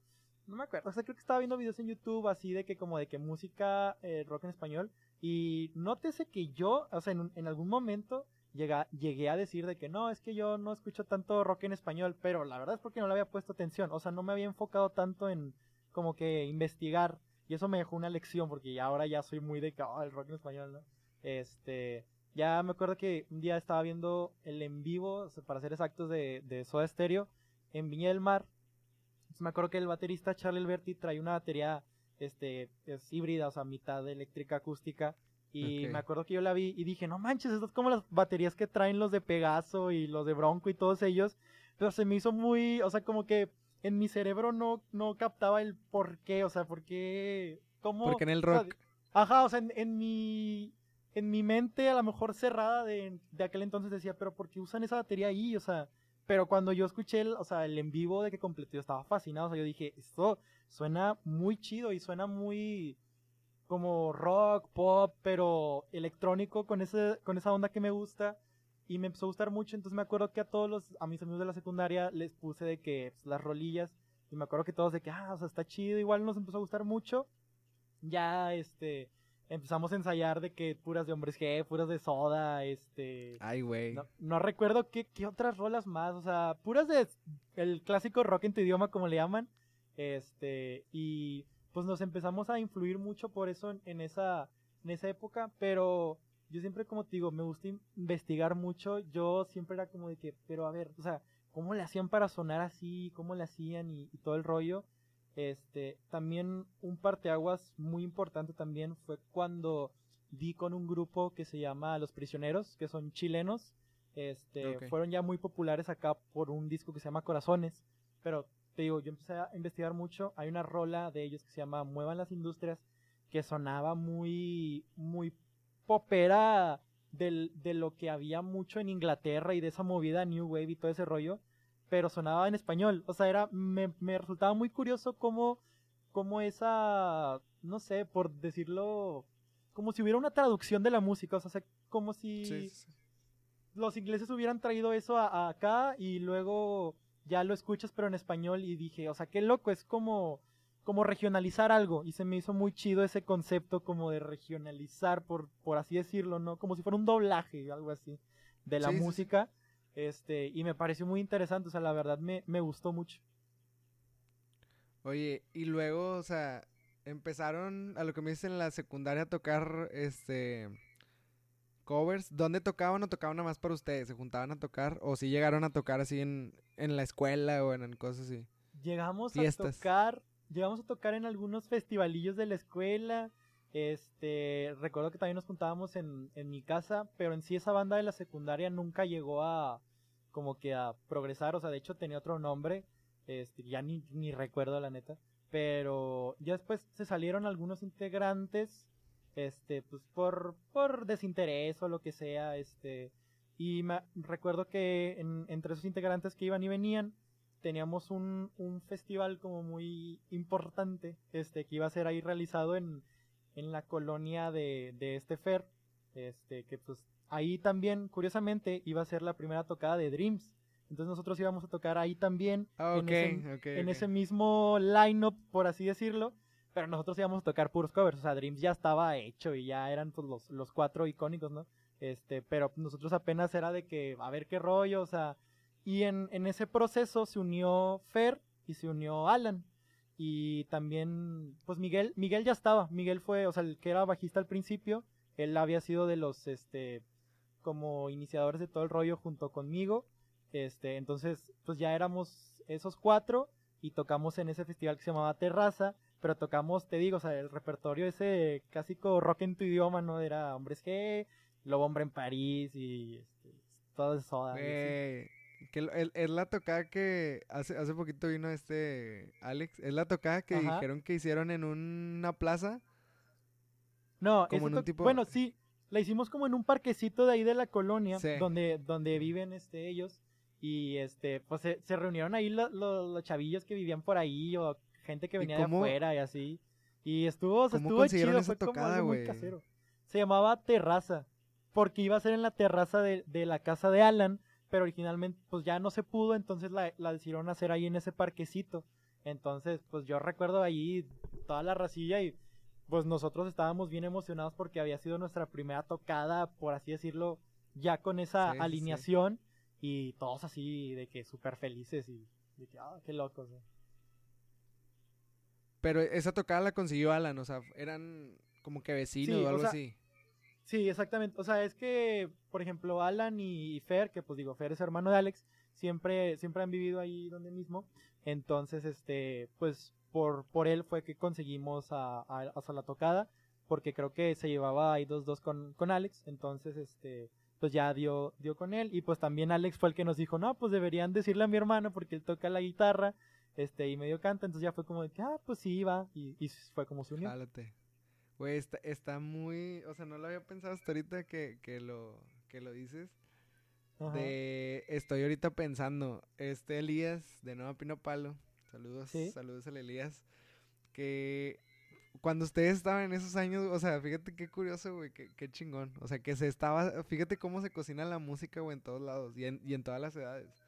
no 0.49 0.55
me 0.55 0.63
acuerdo, 0.63 0.89
o 0.89 0.93
sea, 0.93 1.03
creo 1.03 1.15
que 1.15 1.21
estaba 1.21 1.39
viendo 1.39 1.57
videos 1.57 1.79
en 1.79 1.87
YouTube 1.87 2.27
así 2.27 2.53
de 2.53 2.65
que 2.65 2.75
como 2.75 2.97
de 2.97 3.07
que 3.07 3.19
música 3.19 3.97
eh, 4.01 4.25
rock 4.27 4.45
en 4.45 4.49
español 4.49 4.91
y 5.21 5.71
nótese 5.75 6.25
que 6.25 6.47
yo, 6.49 6.87
o 6.91 7.01
sea, 7.01 7.13
en, 7.13 7.47
algún 7.47 7.69
momento 7.69 8.25
llegué 8.53 9.29
a 9.29 9.35
decir 9.35 9.65
de 9.65 9.77
que 9.77 9.89
no, 9.89 10.09
es 10.09 10.21
que 10.21 10.33
yo 10.33 10.57
no 10.57 10.73
escucho 10.73 11.03
tanto 11.03 11.43
rock 11.43 11.65
en 11.65 11.73
español, 11.73 12.15
pero 12.21 12.45
la 12.45 12.57
verdad 12.57 12.75
es 12.75 12.81
porque 12.81 12.99
no 12.99 13.07
le 13.07 13.13
había 13.13 13.29
puesto 13.29 13.53
atención, 13.53 13.91
o 13.91 13.99
sea, 13.99 14.11
no 14.11 14.23
me 14.23 14.33
había 14.33 14.45
enfocado 14.45 14.89
tanto 14.89 15.29
en 15.29 15.53
como 15.91 16.15
que 16.15 16.45
investigar 16.45 17.19
y 17.47 17.55
eso 17.55 17.67
me 17.67 17.79
dejó 17.79 17.95
una 17.95 18.09
lección 18.09 18.47
porque 18.49 18.73
ya 18.73 18.85
ahora 18.85 19.07
ya 19.07 19.21
soy 19.21 19.39
muy 19.39 19.59
de 19.59 19.73
que, 19.73 19.83
oh, 19.83 20.01
el 20.01 20.11
rock 20.11 20.29
en 20.29 20.35
español, 20.35 20.73
¿no? 20.73 20.79
Este, 21.23 22.05
ya 22.35 22.61
me 22.63 22.71
acuerdo 22.71 22.95
que 22.97 23.25
un 23.29 23.41
día 23.41 23.57
estaba 23.57 23.81
viendo 23.81 24.33
el 24.43 24.61
en 24.61 24.83
vivo, 24.83 25.27
para 25.45 25.59
ser 25.59 25.73
exactos, 25.73 26.09
de, 26.09 26.63
Soda 26.65 26.87
Stereo 26.87 27.27
en 27.73 27.89
Viña 27.89 28.09
del 28.09 28.19
Mar 28.19 28.45
me 29.39 29.49
acuerdo 29.49 29.69
que 29.69 29.77
el 29.77 29.87
baterista 29.87 30.35
Charlie 30.35 30.59
Alberti 30.59 30.95
trae 30.95 31.19
una 31.19 31.31
batería 31.31 31.83
este 32.19 32.69
es 32.85 33.13
híbrida, 33.13 33.47
o 33.47 33.51
sea, 33.51 33.63
mitad 33.63 34.05
eléctrica 34.07 34.57
acústica. 34.57 35.15
Y 35.51 35.87
me 35.87 35.97
acuerdo 35.97 36.25
que 36.25 36.35
yo 36.35 36.41
la 36.41 36.53
vi 36.53 36.73
y 36.77 36.83
dije, 36.83 37.07
no 37.07 37.17
manches, 37.17 37.51
esto 37.51 37.65
es 37.65 37.71
como 37.71 37.89
las 37.89 38.03
baterías 38.09 38.55
que 38.55 38.67
traen 38.67 38.99
los 38.99 39.11
de 39.11 39.21
Pegaso 39.21 39.91
y 39.91 40.07
los 40.07 40.25
de 40.25 40.33
Bronco 40.33 40.69
y 40.69 40.73
todos 40.73 41.01
ellos. 41.01 41.37
Pero 41.77 41.91
se 41.91 42.05
me 42.05 42.15
hizo 42.15 42.31
muy, 42.31 42.81
o 42.81 42.89
sea, 42.89 43.01
como 43.03 43.25
que 43.25 43.49
en 43.81 43.97
mi 43.97 44.07
cerebro 44.07 44.51
no, 44.51 44.83
no 44.91 45.17
captaba 45.17 45.61
el 45.61 45.75
por 45.75 46.19
qué, 46.19 46.43
o 46.43 46.49
sea, 46.49 46.65
por 46.65 46.83
qué, 46.83 47.61
cómo... 47.81 48.05
Porque 48.05 48.25
en 48.25 48.29
el 48.29 48.41
rock. 48.41 48.75
ajá, 49.13 49.43
o 49.43 49.49
sea, 49.49 49.59
en, 49.59 49.71
en, 49.75 49.97
mi, 49.97 50.73
en 51.13 51.31
mi 51.31 51.41
mente 51.41 51.89
a 51.89 51.95
lo 51.95 52.03
mejor 52.03 52.33
cerrada 52.33 52.83
de, 52.83 53.19
de 53.31 53.43
aquel 53.43 53.63
entonces 53.63 53.89
decía, 53.89 54.17
pero 54.17 54.35
¿por 54.35 54.49
qué 54.49 54.59
usan 54.59 54.83
esa 54.83 54.97
batería 54.97 55.27
ahí? 55.27 55.55
O 55.55 55.59
sea, 55.61 55.89
pero 56.29 56.45
cuando 56.45 56.71
yo 56.73 56.85
escuché 56.85 57.21
el, 57.21 57.33
o 57.33 57.43
sea, 57.43 57.65
el 57.65 57.75
en 57.79 57.89
vivo 57.89 58.21
de 58.21 58.29
que 58.29 58.37
completó, 58.37 58.73
yo 58.73 58.81
estaba 58.81 59.03
fascinado. 59.03 59.47
O 59.47 59.49
sea, 59.49 59.57
yo 59.57 59.63
dije, 59.63 59.95
esto 59.97 60.37
suena 60.67 61.17
muy 61.23 61.57
chido 61.57 61.91
y 61.91 61.99
suena 61.99 62.27
muy 62.27 62.95
como 63.69 64.11
rock, 64.13 64.67
pop, 64.73 65.13
pero 65.21 65.85
electrónico 65.91 66.65
con, 66.65 66.81
ese, 66.81 67.19
con 67.23 67.37
esa 67.37 67.53
onda 67.53 67.69
que 67.69 67.79
me 67.79 67.91
gusta. 67.91 68.35
Y 68.87 68.97
me 68.97 69.05
empezó 69.05 69.27
a 69.27 69.29
gustar 69.29 69.51
mucho. 69.51 69.75
Entonces 69.75 69.95
me 69.95 70.01
acuerdo 70.01 70.33
que 70.33 70.41
a 70.41 70.45
todos 70.45 70.67
los, 70.67 70.83
a 70.99 71.05
mis 71.05 71.21
amigos 71.21 71.39
de 71.39 71.45
la 71.45 71.53
secundaria 71.53 72.09
les 72.09 72.33
puse 72.33 72.65
de 72.65 72.81
que 72.81 73.11
pues, 73.13 73.27
las 73.27 73.39
rolillas. 73.39 73.95
Y 74.31 74.35
me 74.35 74.45
acuerdo 74.45 74.65
que 74.65 74.73
todos 74.73 74.91
de 74.91 75.01
que, 75.01 75.11
ah, 75.11 75.33
o 75.33 75.37
sea, 75.37 75.45
está 75.45 75.63
chido. 75.63 75.99
Igual 75.99 76.25
nos 76.25 76.35
empezó 76.35 76.57
a 76.57 76.61
gustar 76.61 76.83
mucho. 76.83 77.27
Ya, 78.01 78.55
este, 78.55 79.11
empezamos 79.49 79.93
a 79.93 79.97
ensayar 79.97 80.41
de 80.41 80.51
que 80.51 80.75
puras 80.75 81.05
de 81.05 81.13
hombres 81.13 81.39
G, 81.39 81.63
puras 81.63 81.87
de 81.87 81.99
soda, 81.99 82.65
este... 82.65 83.37
Ay, 83.39 83.61
güey. 83.61 83.95
No, 84.17 84.39
recuerdo 84.39 84.89
qué, 84.89 85.05
qué, 85.05 85.27
otras 85.27 85.57
rolas 85.57 85.85
más, 85.85 86.15
o 86.15 86.21
sea, 86.21 86.57
puras 86.63 86.87
de 86.87 87.07
el 87.55 87.83
clásico 87.83 88.23
rock 88.23 88.45
en 88.45 88.53
tu 88.53 88.61
idioma, 88.61 88.87
como 88.87 89.07
le 89.07 89.17
llaman. 89.17 89.47
Este, 89.95 90.85
y 90.91 91.45
pues 91.73 91.85
nos 91.85 92.01
empezamos 92.01 92.49
a 92.49 92.59
influir 92.59 92.97
mucho 92.97 93.29
por 93.29 93.49
eso 93.49 93.75
en, 93.85 94.01
esa, 94.01 94.49
en 94.83 94.91
esa 94.91 95.09
época, 95.09 95.51
pero 95.59 96.17
yo 96.49 96.61
siempre, 96.61 96.85
como 96.85 97.03
te 97.03 97.17
digo, 97.17 97.31
me 97.31 97.43
gusta 97.43 97.69
investigar 97.95 98.55
mucho. 98.55 98.99
Yo 98.99 99.45
siempre 99.45 99.75
era 99.75 99.87
como 99.87 100.09
de 100.09 100.17
que, 100.17 100.33
pero 100.47 100.65
a 100.65 100.71
ver, 100.71 100.91
o 100.97 101.01
sea, 101.01 101.21
¿cómo 101.51 101.73
le 101.73 101.81
hacían 101.81 102.09
para 102.09 102.27
sonar 102.27 102.61
así? 102.61 103.11
¿Cómo 103.15 103.35
le 103.35 103.43
hacían? 103.43 103.91
y 103.91 104.17
todo 104.23 104.35
el 104.35 104.43
rollo. 104.43 104.83
Este, 105.35 105.97
también 106.09 106.65
un 106.81 106.97
parteaguas 106.97 107.73
muy 107.77 108.03
importante 108.03 108.51
también 108.51 108.95
fue 108.97 109.17
cuando 109.31 109.91
di 110.31 110.53
con 110.53 110.73
un 110.73 110.87
grupo 110.87 111.33
que 111.33 111.45
se 111.45 111.59
llama 111.59 111.97
Los 111.97 112.11
Prisioneros, 112.11 112.75
que 112.77 112.87
son 112.87 113.11
chilenos. 113.13 113.73
Este, 114.15 114.79
fueron 114.89 115.11
ya 115.11 115.21
muy 115.21 115.37
populares 115.37 115.87
acá 115.87 116.15
por 116.33 116.49
un 116.49 116.67
disco 116.67 116.93
que 116.93 116.99
se 116.99 117.05
llama 117.05 117.21
Corazones, 117.21 117.85
pero 118.21 118.47
te 118.75 118.83
digo, 118.83 118.99
yo 118.99 119.09
empecé 119.09 119.33
a 119.33 119.49
investigar 119.53 119.93
mucho, 119.93 120.33
hay 120.35 120.49
una 120.49 120.63
rola 120.63 121.11
de 121.11 121.23
ellos 121.23 121.43
que 121.43 121.51
se 121.51 121.61
llama 121.61 121.83
Muevan 121.83 122.17
las 122.17 122.31
Industrias, 122.31 122.79
que 123.29 123.43
sonaba 123.43 123.95
muy, 123.95 124.85
muy 124.95 125.33
popera 125.85 126.81
del, 127.11 127.51
de 127.55 127.73
lo 127.73 127.95
que 127.95 128.09
había 128.09 128.41
mucho 128.41 128.79
en 128.79 128.89
Inglaterra 128.89 129.53
y 129.53 129.61
de 129.61 129.67
esa 129.67 129.83
movida 129.83 130.25
New 130.25 130.47
Wave 130.47 130.71
y 130.71 130.75
todo 130.75 130.91
ese 130.91 131.05
rollo, 131.05 131.39
pero 131.89 132.09
sonaba 132.09 132.47
en 132.47 132.55
español. 132.55 133.03
O 133.07 133.13
sea, 133.13 133.27
era, 133.27 133.49
me, 133.51 133.93
me 133.99 134.17
resultaba 134.17 134.53
muy 134.53 134.69
curioso 134.69 135.13
cómo, 135.13 135.59
cómo 136.11 136.41
esa, 136.41 137.41
no 137.61 137.79
sé, 137.79 138.05
por 138.05 138.31
decirlo, 138.31 139.25
como 139.73 139.91
si 139.91 140.01
hubiera 140.01 140.17
una 140.17 140.31
traducción 140.31 140.83
de 140.83 140.91
la 140.91 140.99
música, 140.99 141.37
o 141.37 141.39
sea, 141.39 141.63
como 141.89 142.13
si 142.13 142.71
los 143.73 143.97
ingleses 143.97 144.29
hubieran 144.29 144.59
traído 144.59 144.93
eso 144.93 145.17
a, 145.17 145.49
acá 145.49 145.95
y 145.97 146.19
luego 146.19 146.95
ya 147.29 147.43
lo 147.43 147.53
escuchas 147.53 147.91
pero 147.93 148.07
en 148.07 148.15
español 148.15 148.63
y 148.63 148.75
dije, 148.75 149.07
o 149.09 149.13
sea, 149.13 149.27
qué 149.27 149.41
loco, 149.41 149.71
es 149.71 149.85
como 149.85 150.41
como 150.83 151.03
regionalizar 151.03 151.71
algo 151.71 152.03
y 152.03 152.13
se 152.13 152.25
me 152.25 152.37
hizo 152.37 152.51
muy 152.51 152.71
chido 152.71 153.03
ese 153.03 153.21
concepto 153.21 153.83
como 153.83 154.09
de 154.09 154.19
regionalizar 154.19 155.23
por 155.23 155.47
por 155.63 155.77
así 155.77 155.95
decirlo, 155.95 156.39
¿no? 156.39 156.57
Como 156.57 156.75
si 156.75 156.81
fuera 156.81 156.95
un 156.97 157.05
doblaje, 157.05 157.71
algo 157.71 157.91
así 157.91 158.19
de 158.65 158.79
la 158.79 158.91
música. 158.91 159.49
Este, 159.95 160.47
y 160.47 160.63
me 160.63 160.75
pareció 160.75 161.05
muy 161.05 161.19
interesante, 161.19 161.67
o 161.67 161.71
sea, 161.71 161.81
la 161.81 161.93
verdad 161.93 162.19
me, 162.19 162.43
me 162.47 162.61
gustó 162.61 162.93
mucho. 162.93 163.19
Oye, 165.03 165.43
y 165.53 165.65
luego, 165.65 166.13
o 166.13 166.23
sea, 166.23 166.67
empezaron 167.05 167.97
a 167.97 168.03
lo 168.03 168.13
que 168.13 168.21
me 168.21 168.31
dicen 168.31 168.53
en 168.53 168.59
la 168.59 168.71
secundaria 168.71 169.23
a 169.23 169.29
tocar 169.29 169.89
este 169.91 170.69
covers. 171.89 172.27
¿Dónde 172.29 172.61
tocaban 172.61 173.01
o 173.01 173.07
tocaban 173.07 173.35
nada 173.37 173.49
más 173.49 173.57
para 173.57 173.73
ustedes? 173.73 174.07
¿Se 174.07 174.13
juntaban 174.13 174.51
a 174.51 174.59
tocar? 174.59 174.99
¿O 175.01 175.15
si 175.15 175.31
llegaron 175.31 175.63
a 175.63 175.71
tocar 175.71 175.99
así 175.99 176.21
en, 176.21 176.53
en 176.77 176.95
la 176.95 177.01
escuela 177.01 177.65
o 177.65 177.73
en, 177.73 177.95
cosas 177.95 178.27
así? 178.27 178.45
Llegamos 178.83 179.35
a 179.35 179.51
tocar 179.51 180.21
llegamos 180.51 180.79
a 180.79 180.83
tocar 180.83 181.15
en 181.15 181.25
algunos 181.25 181.67
festivalillos 181.67 182.35
de 182.35 182.45
la 182.45 182.55
escuela. 182.55 183.31
Este, 183.73 184.75
recuerdo 184.79 185.09
que 185.09 185.17
también 185.17 185.35
nos 185.35 185.45
juntábamos 185.45 185.95
en, 185.95 186.29
en 186.35 186.51
mi 186.51 186.61
casa, 186.61 187.09
pero 187.17 187.33
en 187.33 187.41
sí 187.41 187.55
esa 187.55 187.71
banda 187.71 187.97
de 187.97 188.03
la 188.03 188.11
secundaria 188.11 188.69
nunca 188.69 189.05
llegó 189.05 189.41
a 189.41 189.81
como 190.31 190.59
que 190.59 190.75
a 190.75 190.93
progresar, 191.07 191.55
o 191.55 191.59
sea, 191.59 191.71
de 191.71 191.77
hecho 191.77 191.95
tenía 191.95 192.19
otro 192.19 192.37
nombre, 192.37 192.85
este, 193.25 193.63
ya 193.63 193.81
ni, 193.81 194.03
ni 194.11 194.31
recuerdo 194.31 194.79
la 194.79 194.91
neta, 194.91 195.17
pero 195.49 196.35
ya 196.39 196.53
después 196.53 196.87
se 196.93 197.05
salieron 197.05 197.47
algunos 197.47 197.81
integrantes, 197.81 198.87
este, 199.47 199.81
pues 199.81 200.03
por, 200.13 200.55
por 200.71 201.05
desinterés 201.05 201.81
o 201.81 201.87
lo 201.87 201.99
que 202.01 202.11
sea, 202.11 202.57
este, 202.57 203.11
y 203.57 203.83
me, 203.83 204.01
recuerdo 204.15 204.67
que 204.67 205.17
entre 205.47 205.73
esos 205.73 205.85
integrantes 205.85 206.35
que 206.35 206.45
iban 206.45 206.63
y 206.63 206.67
venían, 206.67 207.13
teníamos 207.61 208.09
un, 208.09 208.51
un 208.57 208.81
festival 208.81 209.39
como 209.39 209.63
muy 209.63 210.19
importante, 210.29 211.17
este, 211.33 211.65
que 211.65 211.75
iba 211.75 211.85
a 211.85 211.89
ser 211.89 212.07
ahí 212.07 212.21
realizado 212.21 212.75
en, 212.75 213.03
en 213.55 213.71
la 213.71 213.81
colonia 213.81 214.51
de, 214.51 214.93
de 214.97 215.17
este 215.17 215.37
Fer, 215.37 215.65
este, 216.15 216.63
que 216.63 216.77
pues 216.77 216.99
ahí 217.29 217.57
también, 217.57 218.07
curiosamente, 218.07 218.81
iba 218.85 219.01
a 219.01 219.05
ser 219.05 219.21
la 219.21 219.33
primera 219.33 219.63
tocada 219.63 219.97
de 219.97 220.09
Dreams. 220.09 220.49
Entonces 220.89 221.09
nosotros 221.09 221.39
íbamos 221.39 221.63
a 221.63 221.67
tocar 221.67 221.97
ahí 221.97 222.15
también, 222.15 222.67
ah, 222.77 222.97
en, 222.97 223.09
ese, 223.09 223.79
en 223.79 223.89
ese 223.89 224.07
mismo 224.07 224.79
line-up, 224.79 225.35
por 225.51 225.67
así 225.67 225.85
decirlo, 225.85 226.33
pero 226.73 226.87
nosotros 226.87 227.17
íbamos 227.17 227.39
a 227.39 227.43
tocar 227.43 227.71
puros 227.71 227.91
covers, 227.91 228.19
o 228.19 228.21
sea, 228.21 228.35
Dreams 228.35 228.61
ya 228.61 228.71
estaba 228.71 229.17
hecho 229.17 229.55
y 229.55 229.65
ya 229.65 229.91
eran 229.91 230.11
pues, 230.11 230.27
los, 230.27 230.49
los 230.49 230.71
cuatro 230.71 231.07
icónicos, 231.07 231.51
¿no? 231.51 231.65
Este, 231.99 232.41
pero 232.41 232.71
nosotros 232.75 233.11
apenas 233.13 233.53
era 233.55 233.71
de 233.71 233.85
que, 233.85 234.15
a 234.19 234.29
ver 234.29 234.47
qué 234.47 234.59
rollo, 234.59 235.01
o 235.01 235.05
sea, 235.05 235.37
y 235.83 236.03
en, 236.03 236.29
ese 236.45 236.67
proceso 236.67 237.25
se 237.25 237.39
unió 237.39 238.01
Fer 238.09 238.41
y 238.67 238.73
se 238.75 238.87
unió 238.87 239.27
Alan. 239.27 239.63
Y 240.17 240.65
también, 240.65 241.55
pues 241.65 241.79
Miguel, 241.79 242.13
Miguel 242.15 242.43
ya 242.43 242.51
estaba. 242.51 242.87
Miguel 242.91 243.21
fue, 243.21 243.47
o 243.47 243.51
sea, 243.51 243.63
el 243.63 243.77
que 243.79 243.89
era 243.89 244.05
bajista 244.05 244.39
al 244.39 244.45
principio. 244.45 245.03
Él 245.37 245.55
había 245.55 245.79
sido 245.81 246.07
de 246.07 246.17
los, 246.17 246.47
este, 246.47 247.01
como 247.61 248.09
iniciadores 248.09 248.59
de 248.59 248.67
todo 248.67 248.83
el 248.83 248.89
rollo 248.89 249.17
junto 249.17 249.51
conmigo. 249.51 250.05
Este, 250.51 250.97
entonces, 250.97 251.51
pues 251.65 251.77
ya 251.77 251.95
éramos 251.95 252.61
esos 252.67 252.95
cuatro 252.95 253.49
y 253.81 253.91
tocamos 253.91 254.37
en 254.37 254.49
ese 254.49 254.65
festival 254.65 254.97
que 254.97 255.03
se 255.03 255.11
llamaba 255.11 255.33
Terraza. 255.35 255.95
Pero 256.21 256.35
tocamos, 256.35 256.87
te 256.87 256.97
digo, 256.97 257.17
o 257.17 257.19
sea, 257.19 257.37
el 257.39 257.49
repertorio 257.49 258.05
ese 258.05 258.63
clásico 258.71 259.21
rock 259.21 259.43
en 259.43 259.55
tu 259.55 259.63
idioma, 259.63 260.01
¿no? 260.01 260.19
Era 260.19 260.55
Hombres 260.55 260.85
G, 260.85 261.27
Lobo 261.63 261.85
Hombre 261.85 262.03
en 262.03 262.09
París 262.09 262.75
y 262.75 263.17
este, 263.17 263.53
todo 263.95 264.17
eso. 264.17 264.53
Que 264.55 265.29
es 266.13 266.29
la 266.29 266.45
tocada 266.45 266.85
que 266.89 267.45
hace, 267.49 267.77
hace 267.77 267.93
poquito 267.93 268.27
vino 268.27 268.49
este 268.49 269.31
Alex. 269.41 269.79
Es 269.79 269.93
la 269.93 270.05
tocada 270.05 270.41
que 270.41 270.59
dijeron 270.59 271.01
que 271.01 271.13
hicieron 271.13 271.51
en 271.51 271.63
una 271.63 272.33
plaza. 272.33 272.81
No, 274.19 274.47
como 274.49 274.67
en 274.67 274.77
un 274.77 274.83
tipo... 274.83 275.03
bueno, 275.03 275.25
sí, 275.25 275.55
la 275.89 275.99
hicimos 275.99 276.29
como 276.29 276.45
en 276.47 276.53
un 276.53 276.63
parquecito 276.63 277.25
de 277.25 277.33
ahí 277.33 277.43
de 277.43 277.53
la 277.53 277.67
colonia, 277.67 278.17
donde, 278.39 278.79
donde 278.85 279.19
viven 279.19 279.53
este 279.53 279.87
ellos. 279.87 280.21
Y 280.61 280.97
este, 280.97 281.39
pues 281.39 281.61
se, 281.61 281.95
reunieron 281.95 282.35
ahí 282.35 282.49
los 282.49 283.23
chavillos 283.23 283.63
que 283.63 283.75
vivían 283.75 284.01
por 284.01 284.17
ahí, 284.17 284.57
o 284.57 284.77
gente 285.03 285.29
que 285.29 285.37
venía 285.37 285.57
de 285.57 285.63
afuera 285.63 286.13
y 286.13 286.17
así. 286.17 286.59
Y 287.03 287.25
estuvo, 287.25 287.65
estuvo 287.65 288.05
chido, 288.07 288.41
fue 288.43 288.55
tocada, 288.55 288.97
como 288.97 289.09
muy 289.09 289.23
casero. 289.25 289.63
Se 290.07 290.17
llamaba 290.17 290.61
Terraza, 290.63 291.25
porque 291.71 292.01
iba 292.01 292.15
a 292.15 292.19
ser 292.19 292.33
en 292.33 292.41
la 292.41 292.51
terraza 292.51 293.01
de, 293.01 293.23
de 293.27 293.45
la 293.45 293.59
casa 293.59 293.89
de 293.89 294.01
Alan 294.01 294.39
pero 294.69 294.83
originalmente 294.83 295.39
pues 295.49 295.65
ya 295.65 295.79
no 295.79 295.89
se 295.89 296.03
pudo, 296.03 296.35
entonces 296.35 296.71
la, 296.71 296.93
la 296.97 297.11
decidieron 297.11 297.49
hacer 297.49 297.71
ahí 297.71 297.85
en 297.85 297.95
ese 297.95 298.11
parquecito. 298.11 298.83
Entonces, 299.25 299.81
pues 299.89 300.05
yo 300.05 300.19
recuerdo 300.19 300.63
ahí 300.63 301.05
toda 301.47 301.63
la 301.63 301.73
racilla 301.73 302.21
y 302.21 302.35
pues 302.87 303.05
nosotros 303.05 303.47
estábamos 303.47 303.89
bien 303.89 304.03
emocionados 304.03 304.53
porque 304.53 304.79
había 304.79 304.97
sido 304.97 305.17
nuestra 305.17 305.45
primera 305.47 305.83
tocada, 305.83 306.47
por 306.47 306.73
así 306.73 306.91
decirlo, 306.91 307.39
ya 307.75 307.97
con 307.97 308.19
esa 308.19 308.51
alineación 308.51 309.39
y 309.81 310.13
todos 310.13 310.43
así 310.43 310.93
de 310.93 311.07
que 311.07 311.23
súper 311.23 311.55
felices 311.55 312.07
y 312.07 312.25
de 312.57 312.67
que, 312.67 312.79
ah, 312.79 312.99
qué 313.05 313.13
locos. 313.13 313.49
Pero 315.81 316.01
esa 316.01 316.33
tocada 316.33 316.61
la 316.61 316.71
consiguió 316.71 317.11
Alan, 317.11 317.37
o 317.37 317.45
sea, 317.45 317.61
eran 317.75 318.37
como 318.61 318.83
que 318.83 318.93
vecinos 318.93 319.43
o 319.43 319.47
algo 319.47 319.63
así. 319.63 319.95
Sí, 320.65 320.87
exactamente. 320.87 321.39
O 321.41 321.43
sea, 321.43 321.63
es 321.63 321.73
que, 321.73 322.29
por 322.51 322.61
ejemplo, 322.61 323.01
Alan 323.01 323.39
y 323.39 323.79
Fer, 323.87 324.11
que 324.11 324.21
pues 324.21 324.37
digo, 324.37 324.53
Fer 324.53 324.71
es 324.71 324.81
hermano 324.81 325.09
de 325.09 325.17
Alex, 325.17 325.47
siempre, 325.73 326.37
siempre 326.37 326.61
han 326.61 326.69
vivido 326.69 326.99
ahí 326.99 327.29
donde 327.29 327.49
mismo. 327.49 327.85
Entonces, 328.23 328.85
este, 328.85 329.49
pues 329.57 329.93
por, 330.11 330.45
por 330.51 330.67
él 330.67 330.83
fue 330.83 331.03
que 331.03 331.15
conseguimos 331.15 331.91
a, 331.91 332.21
a, 332.21 332.73
la 332.73 332.83
tocada, 332.83 333.27
porque 333.67 333.93
creo 333.93 334.13
que 334.13 334.35
se 334.35 334.49
llevaba 334.49 334.93
ahí 334.93 335.05
dos 335.05 335.25
dos 335.25 335.41
con, 335.41 335.73
con 335.73 335.89
Alex. 335.89 336.27
Entonces, 336.27 336.77
este, 336.77 337.31
pues 337.59 337.73
ya 337.73 337.93
dio, 337.93 338.33
dio 338.39 338.55
con 338.55 338.73
él. 338.73 338.89
Y 338.93 339.01
pues 339.01 339.19
también 339.19 339.51
Alex 339.51 339.77
fue 339.77 339.89
el 339.89 339.95
que 339.95 340.05
nos 340.05 340.17
dijo, 340.17 340.37
no, 340.37 340.53
pues 340.55 340.71
deberían 340.71 341.13
decirle 341.13 341.43
a 341.43 341.47
mi 341.47 341.57
hermano 341.57 341.91
porque 341.91 342.15
él 342.15 342.23
toca 342.23 342.49
la 342.49 342.61
guitarra, 342.61 343.15
este, 343.55 343.89
y 343.89 343.97
medio 343.97 344.19
canta. 344.19 344.45
Entonces 344.45 344.63
ya 344.63 344.71
fue 344.71 344.85
como 344.85 345.03
de 345.03 345.09
que, 345.09 345.21
ah, 345.21 345.39
pues 345.45 345.59
sí, 345.59 345.83
va. 345.83 346.09
Y, 346.13 346.35
y 346.39 346.49
fue 346.73 346.85
como 346.85 347.03
su 347.03 347.15
unión. 347.15 347.49
Güey, 348.37 348.57
está, 348.57 348.79
está, 348.83 349.19
muy. 349.19 349.83
O 349.83 349.93
sea, 349.93 350.05
no 350.05 350.17
lo 350.17 350.27
había 350.27 350.41
pensado 350.41 350.73
hasta 350.73 350.91
ahorita 350.91 351.25
que, 351.25 351.59
que, 351.61 351.79
lo, 351.79 352.23
que 352.47 352.61
lo 352.61 352.71
dices. 352.71 353.09
De. 354.13 354.85
Estoy 354.87 355.23
ahorita 355.23 355.49
pensando. 355.49 356.23
Este 356.37 356.79
Elías, 356.79 357.39
de 357.41 357.55
Nueva 357.55 357.73
Pino 357.73 357.97
Palo. 357.97 358.37
Saludos, 358.71 359.11
saludos 359.33 359.67
al 359.67 359.77
Elías. 359.77 360.25
Que 360.93 361.59
cuando 362.21 362.45
ustedes 362.45 362.77
estaban 362.77 363.03
en 363.03 363.13
esos 363.13 363.35
años, 363.35 363.63
o 363.63 363.79
sea, 363.79 363.99
fíjate 364.01 364.35
qué 364.35 364.47
curioso, 364.47 364.95
güey, 364.95 365.11
qué, 365.11 365.31
qué, 365.35 365.49
chingón. 365.49 365.93
O 365.99 366.07
sea, 366.07 366.19
que 366.19 366.35
se 366.35 366.47
estaba, 366.47 367.03
fíjate 367.03 367.37
cómo 367.37 367.61
se 367.61 367.71
cocina 367.71 368.05
la 368.05 368.19
música, 368.19 368.61
güey, 368.61 368.77
en 368.77 368.81
todos 368.81 369.01
lados 369.01 369.37
y 369.37 369.45
en, 369.45 369.61
y 369.63 369.73
en 369.73 369.83
todas 369.83 370.01
las 370.01 370.15
edades. 370.15 370.58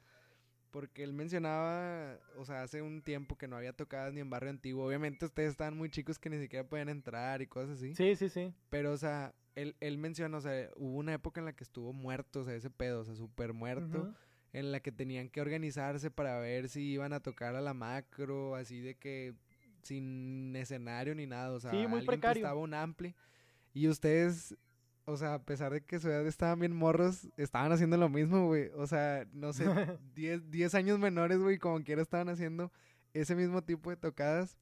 Porque 0.72 1.04
él 1.04 1.12
mencionaba, 1.12 2.18
o 2.36 2.44
sea, 2.46 2.62
hace 2.62 2.80
un 2.80 3.02
tiempo 3.02 3.36
que 3.36 3.46
no 3.46 3.56
había 3.56 3.74
tocadas 3.74 4.12
ni 4.12 4.20
en 4.20 4.30
barrio 4.30 4.50
antiguo. 4.50 4.86
Obviamente 4.86 5.26
ustedes 5.26 5.50
estaban 5.50 5.76
muy 5.76 5.90
chicos 5.90 6.18
que 6.18 6.30
ni 6.30 6.40
siquiera 6.40 6.66
podían 6.66 6.88
entrar 6.88 7.42
y 7.42 7.46
cosas 7.46 7.76
así. 7.76 7.94
Sí, 7.94 8.16
sí, 8.16 8.30
sí. 8.30 8.54
Pero, 8.70 8.90
o 8.92 8.96
sea, 8.96 9.34
él, 9.54 9.76
él 9.80 9.98
menciona, 9.98 10.38
o 10.38 10.40
sea, 10.40 10.70
hubo 10.76 10.96
una 10.96 11.12
época 11.12 11.40
en 11.40 11.44
la 11.44 11.52
que 11.52 11.62
estuvo 11.62 11.92
muerto, 11.92 12.40
o 12.40 12.44
sea, 12.44 12.54
ese 12.54 12.70
pedo, 12.70 13.00
o 13.00 13.04
sea, 13.04 13.14
súper 13.14 13.52
muerto. 13.52 14.12
En 14.54 14.72
la 14.72 14.80
que 14.80 14.92
tenían 14.92 15.28
que 15.28 15.40
organizarse 15.40 16.10
para 16.10 16.38
ver 16.38 16.68
si 16.68 16.82
iban 16.82 17.12
a 17.12 17.20
tocar 17.20 17.54
a 17.54 17.60
la 17.60 17.74
macro, 17.74 18.54
así 18.54 18.80
de 18.80 18.96
que 18.96 19.34
sin 19.82 20.54
escenario 20.56 21.14
ni 21.14 21.26
nada. 21.26 21.52
O 21.52 21.60
sea, 21.60 21.70
sí, 21.70 21.86
muy 21.86 22.04
precario. 22.04 22.42
estaba 22.42 22.58
un 22.58 22.74
ampli. 22.74 23.14
Y 23.74 23.88
ustedes 23.88 24.56
o 25.04 25.16
sea, 25.16 25.34
a 25.34 25.42
pesar 25.42 25.72
de 25.72 25.84
que 25.84 25.98
su 25.98 26.08
edad 26.08 26.26
estaban 26.26 26.60
bien 26.60 26.74
morros, 26.74 27.28
estaban 27.36 27.72
haciendo 27.72 27.96
lo 27.96 28.08
mismo, 28.08 28.46
güey. 28.46 28.70
O 28.76 28.86
sea, 28.86 29.26
no 29.32 29.52
sé, 29.52 29.64
10 30.14 30.74
años 30.74 30.98
menores, 30.98 31.38
güey, 31.38 31.58
como 31.58 31.82
quiera 31.82 32.02
estaban 32.02 32.28
haciendo 32.28 32.72
ese 33.12 33.34
mismo 33.34 33.62
tipo 33.62 33.90
de 33.90 33.96
tocadas, 33.96 34.58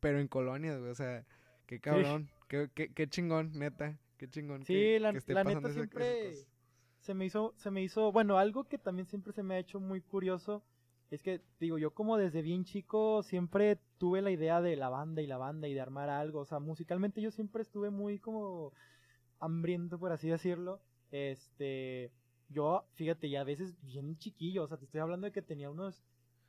pero 0.00 0.20
en 0.20 0.28
colonias, 0.28 0.78
güey. 0.78 0.90
O 0.90 0.94
sea, 0.94 1.26
qué 1.66 1.80
cabrón, 1.80 2.30
qué, 2.48 2.70
qué, 2.74 2.92
qué, 2.92 3.08
chingón, 3.08 3.52
neta, 3.54 3.98
qué 4.16 4.28
chingón. 4.28 4.64
Sí, 4.64 4.98
la, 4.98 5.12
la 5.12 5.44
neta 5.44 5.70
siempre 5.70 6.34
se 7.00 7.14
me 7.14 7.24
hizo, 7.24 7.54
se 7.56 7.70
me 7.70 7.82
hizo, 7.82 8.12
bueno, 8.12 8.38
algo 8.38 8.64
que 8.64 8.78
también 8.78 9.06
siempre 9.06 9.32
se 9.32 9.42
me 9.42 9.54
ha 9.54 9.58
hecho 9.58 9.80
muy 9.80 10.00
curioso 10.00 10.62
es 11.10 11.22
que, 11.22 11.40
digo, 11.58 11.76
yo 11.78 11.92
como 11.92 12.16
desde 12.16 12.40
bien 12.40 12.64
chico 12.64 13.22
siempre 13.24 13.78
tuve 13.98 14.22
la 14.22 14.30
idea 14.30 14.60
de 14.60 14.76
la 14.76 14.88
banda 14.88 15.22
y 15.22 15.26
la 15.26 15.38
banda 15.38 15.66
y 15.66 15.74
de 15.74 15.80
armar 15.80 16.08
algo, 16.08 16.40
o 16.40 16.44
sea, 16.44 16.60
musicalmente 16.60 17.20
yo 17.20 17.32
siempre 17.32 17.62
estuve 17.62 17.90
muy 17.90 18.20
como 18.20 18.72
hambriento, 19.40 19.98
por 19.98 20.12
así 20.12 20.28
decirlo, 20.28 20.80
este, 21.10 22.12
yo, 22.48 22.84
fíjate, 22.94 23.28
ya 23.30 23.40
a 23.40 23.44
veces 23.44 23.74
bien 23.82 24.16
chiquillo, 24.18 24.64
o 24.64 24.68
sea, 24.68 24.76
te 24.76 24.84
estoy 24.84 25.00
hablando 25.00 25.26
de 25.26 25.32
que 25.32 25.42
tenía 25.42 25.70
unos 25.70 26.04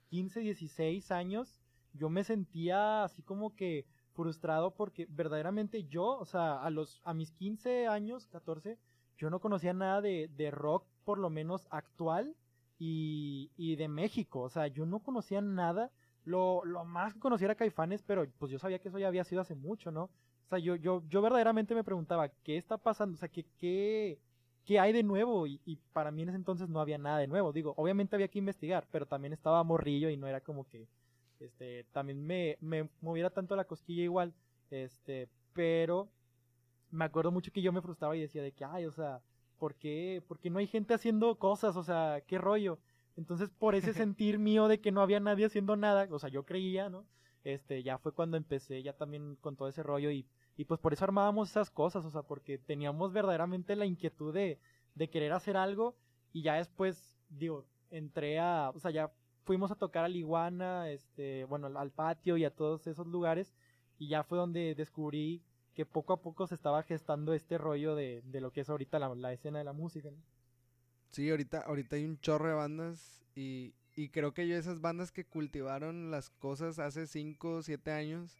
15, 0.09 0.41
16 0.41 1.11
años, 1.11 1.59
yo 1.93 2.09
me 2.09 2.23
sentía 2.23 3.03
así 3.03 3.21
como 3.21 3.55
que 3.55 3.85
frustrado 4.13 4.71
porque 4.71 5.07
verdaderamente 5.09 5.85
yo, 5.85 6.17
o 6.17 6.25
sea, 6.25 6.61
a 6.61 6.69
los, 6.69 7.01
a 7.03 7.13
mis 7.13 7.31
15 7.31 7.87
años, 7.87 8.27
14, 8.27 8.77
yo 9.17 9.29
no 9.29 9.39
conocía 9.39 9.73
nada 9.73 10.01
de, 10.01 10.29
de 10.35 10.51
rock, 10.51 10.85
por 11.05 11.17
lo 11.17 11.29
menos 11.29 11.67
actual, 11.69 12.35
y, 12.77 13.51
y, 13.57 13.75
de 13.75 13.87
México, 13.87 14.41
o 14.41 14.49
sea, 14.49 14.65
yo 14.65 14.87
no 14.87 14.99
conocía 15.01 15.39
nada, 15.39 15.91
lo, 16.25 16.65
lo 16.65 16.83
más 16.83 17.13
que 17.13 17.19
conocía 17.19 17.45
era 17.45 17.55
Caifanes, 17.55 18.01
pero 18.01 18.27
pues 18.39 18.51
yo 18.51 18.57
sabía 18.57 18.79
que 18.79 18.89
eso 18.89 18.97
ya 18.97 19.07
había 19.07 19.23
sido 19.23 19.41
hace 19.41 19.53
mucho, 19.53 19.91
¿no? 19.91 20.09
O 20.51 20.53
sea, 20.53 20.59
yo, 20.59 20.75
yo, 20.75 21.01
yo 21.07 21.21
verdaderamente 21.21 21.73
me 21.73 21.81
preguntaba, 21.81 22.27
¿qué 22.27 22.57
está 22.57 22.77
pasando? 22.77 23.15
O 23.15 23.17
sea, 23.17 23.29
¿qué, 23.29 23.45
qué, 23.57 24.19
qué 24.65 24.79
hay 24.81 24.91
de 24.91 25.01
nuevo? 25.01 25.47
Y, 25.47 25.61
y, 25.65 25.77
para 25.93 26.11
mí 26.11 26.23
en 26.23 26.27
ese 26.27 26.35
entonces 26.35 26.67
no 26.67 26.81
había 26.81 26.97
nada 26.97 27.19
de 27.19 27.27
nuevo. 27.27 27.53
Digo, 27.53 27.73
obviamente 27.77 28.17
había 28.17 28.27
que 28.27 28.39
investigar, 28.39 28.85
pero 28.91 29.05
también 29.05 29.31
estaba 29.31 29.63
morrillo 29.63 30.09
y 30.09 30.17
no 30.17 30.27
era 30.27 30.41
como 30.41 30.67
que, 30.67 30.89
este, 31.39 31.85
también 31.93 32.27
me, 32.27 32.57
me 32.59 32.89
moviera 32.99 33.29
tanto 33.29 33.55
la 33.55 33.63
cosquilla 33.63 34.03
igual, 34.03 34.33
este, 34.71 35.29
pero 35.53 36.09
me 36.89 37.05
acuerdo 37.05 37.31
mucho 37.31 37.53
que 37.53 37.61
yo 37.61 37.71
me 37.71 37.81
frustraba 37.81 38.17
y 38.17 38.19
decía 38.19 38.43
de 38.43 38.51
que, 38.51 38.65
ay, 38.65 38.83
o 38.87 38.91
sea, 38.91 39.21
¿por 39.57 39.75
qué, 39.75 40.21
¿por 40.27 40.37
qué 40.37 40.49
no 40.49 40.59
hay 40.59 40.67
gente 40.67 40.93
haciendo 40.93 41.33
cosas? 41.39 41.77
O 41.77 41.83
sea, 41.83 42.21
¿qué 42.27 42.37
rollo? 42.37 42.77
Entonces, 43.15 43.49
por 43.57 43.73
ese 43.73 43.93
sentir 43.93 44.37
mío 44.37 44.67
de 44.67 44.81
que 44.81 44.91
no 44.91 45.01
había 45.01 45.21
nadie 45.21 45.45
haciendo 45.45 45.77
nada, 45.77 46.09
o 46.11 46.19
sea, 46.19 46.29
yo 46.29 46.43
creía, 46.43 46.89
¿no? 46.89 47.05
Este, 47.45 47.83
ya 47.83 47.97
fue 47.97 48.11
cuando 48.11 48.37
empecé 48.37 48.83
ya 48.83 48.93
también 48.93 49.35
con 49.37 49.55
todo 49.55 49.67
ese 49.67 49.81
rollo 49.81 50.11
y, 50.11 50.25
y 50.57 50.65
pues 50.65 50.79
por 50.79 50.93
eso 50.93 51.03
armábamos 51.05 51.49
esas 51.49 51.69
cosas, 51.69 52.05
o 52.05 52.11
sea, 52.11 52.23
porque 52.23 52.57
teníamos 52.57 53.13
verdaderamente 53.13 53.75
la 53.75 53.85
inquietud 53.85 54.33
de, 54.33 54.59
de 54.95 55.09
querer 55.09 55.33
hacer 55.33 55.57
algo 55.57 55.95
y 56.33 56.41
ya 56.43 56.55
después, 56.55 57.17
digo, 57.29 57.65
entré 57.89 58.39
a, 58.39 58.71
o 58.73 58.79
sea, 58.79 58.91
ya 58.91 59.11
fuimos 59.43 59.71
a 59.71 59.75
tocar 59.75 60.05
a 60.05 60.09
Liguana, 60.09 60.89
este, 60.89 61.45
bueno, 61.45 61.67
al 61.67 61.91
patio 61.91 62.37
y 62.37 62.45
a 62.45 62.53
todos 62.55 62.87
esos 62.87 63.07
lugares, 63.07 63.53
y 63.97 64.07
ya 64.07 64.23
fue 64.23 64.37
donde 64.37 64.75
descubrí 64.75 65.41
que 65.73 65.85
poco 65.85 66.13
a 66.13 66.21
poco 66.21 66.47
se 66.47 66.55
estaba 66.55 66.83
gestando 66.83 67.33
este 67.33 67.57
rollo 67.57 67.95
de, 67.95 68.21
de 68.25 68.41
lo 68.41 68.51
que 68.51 68.61
es 68.61 68.69
ahorita 68.69 68.99
la, 68.99 69.13
la 69.15 69.33
escena 69.33 69.59
de 69.59 69.63
la 69.63 69.73
música. 69.73 70.09
Sí, 71.11 71.29
ahorita, 71.29 71.61
ahorita 71.61 71.95
hay 71.95 72.05
un 72.05 72.19
chorro 72.19 72.47
de 72.47 72.53
bandas 72.53 73.21
y, 73.35 73.73
y 73.95 74.09
creo 74.09 74.33
que 74.33 74.47
yo 74.47 74.55
esas 74.55 74.81
bandas 74.81 75.11
que 75.11 75.25
cultivaron 75.25 76.11
las 76.11 76.29
cosas 76.29 76.79
hace 76.79 77.07
5 77.07 77.55
o 77.55 77.61
7 77.61 77.91
años, 77.91 78.37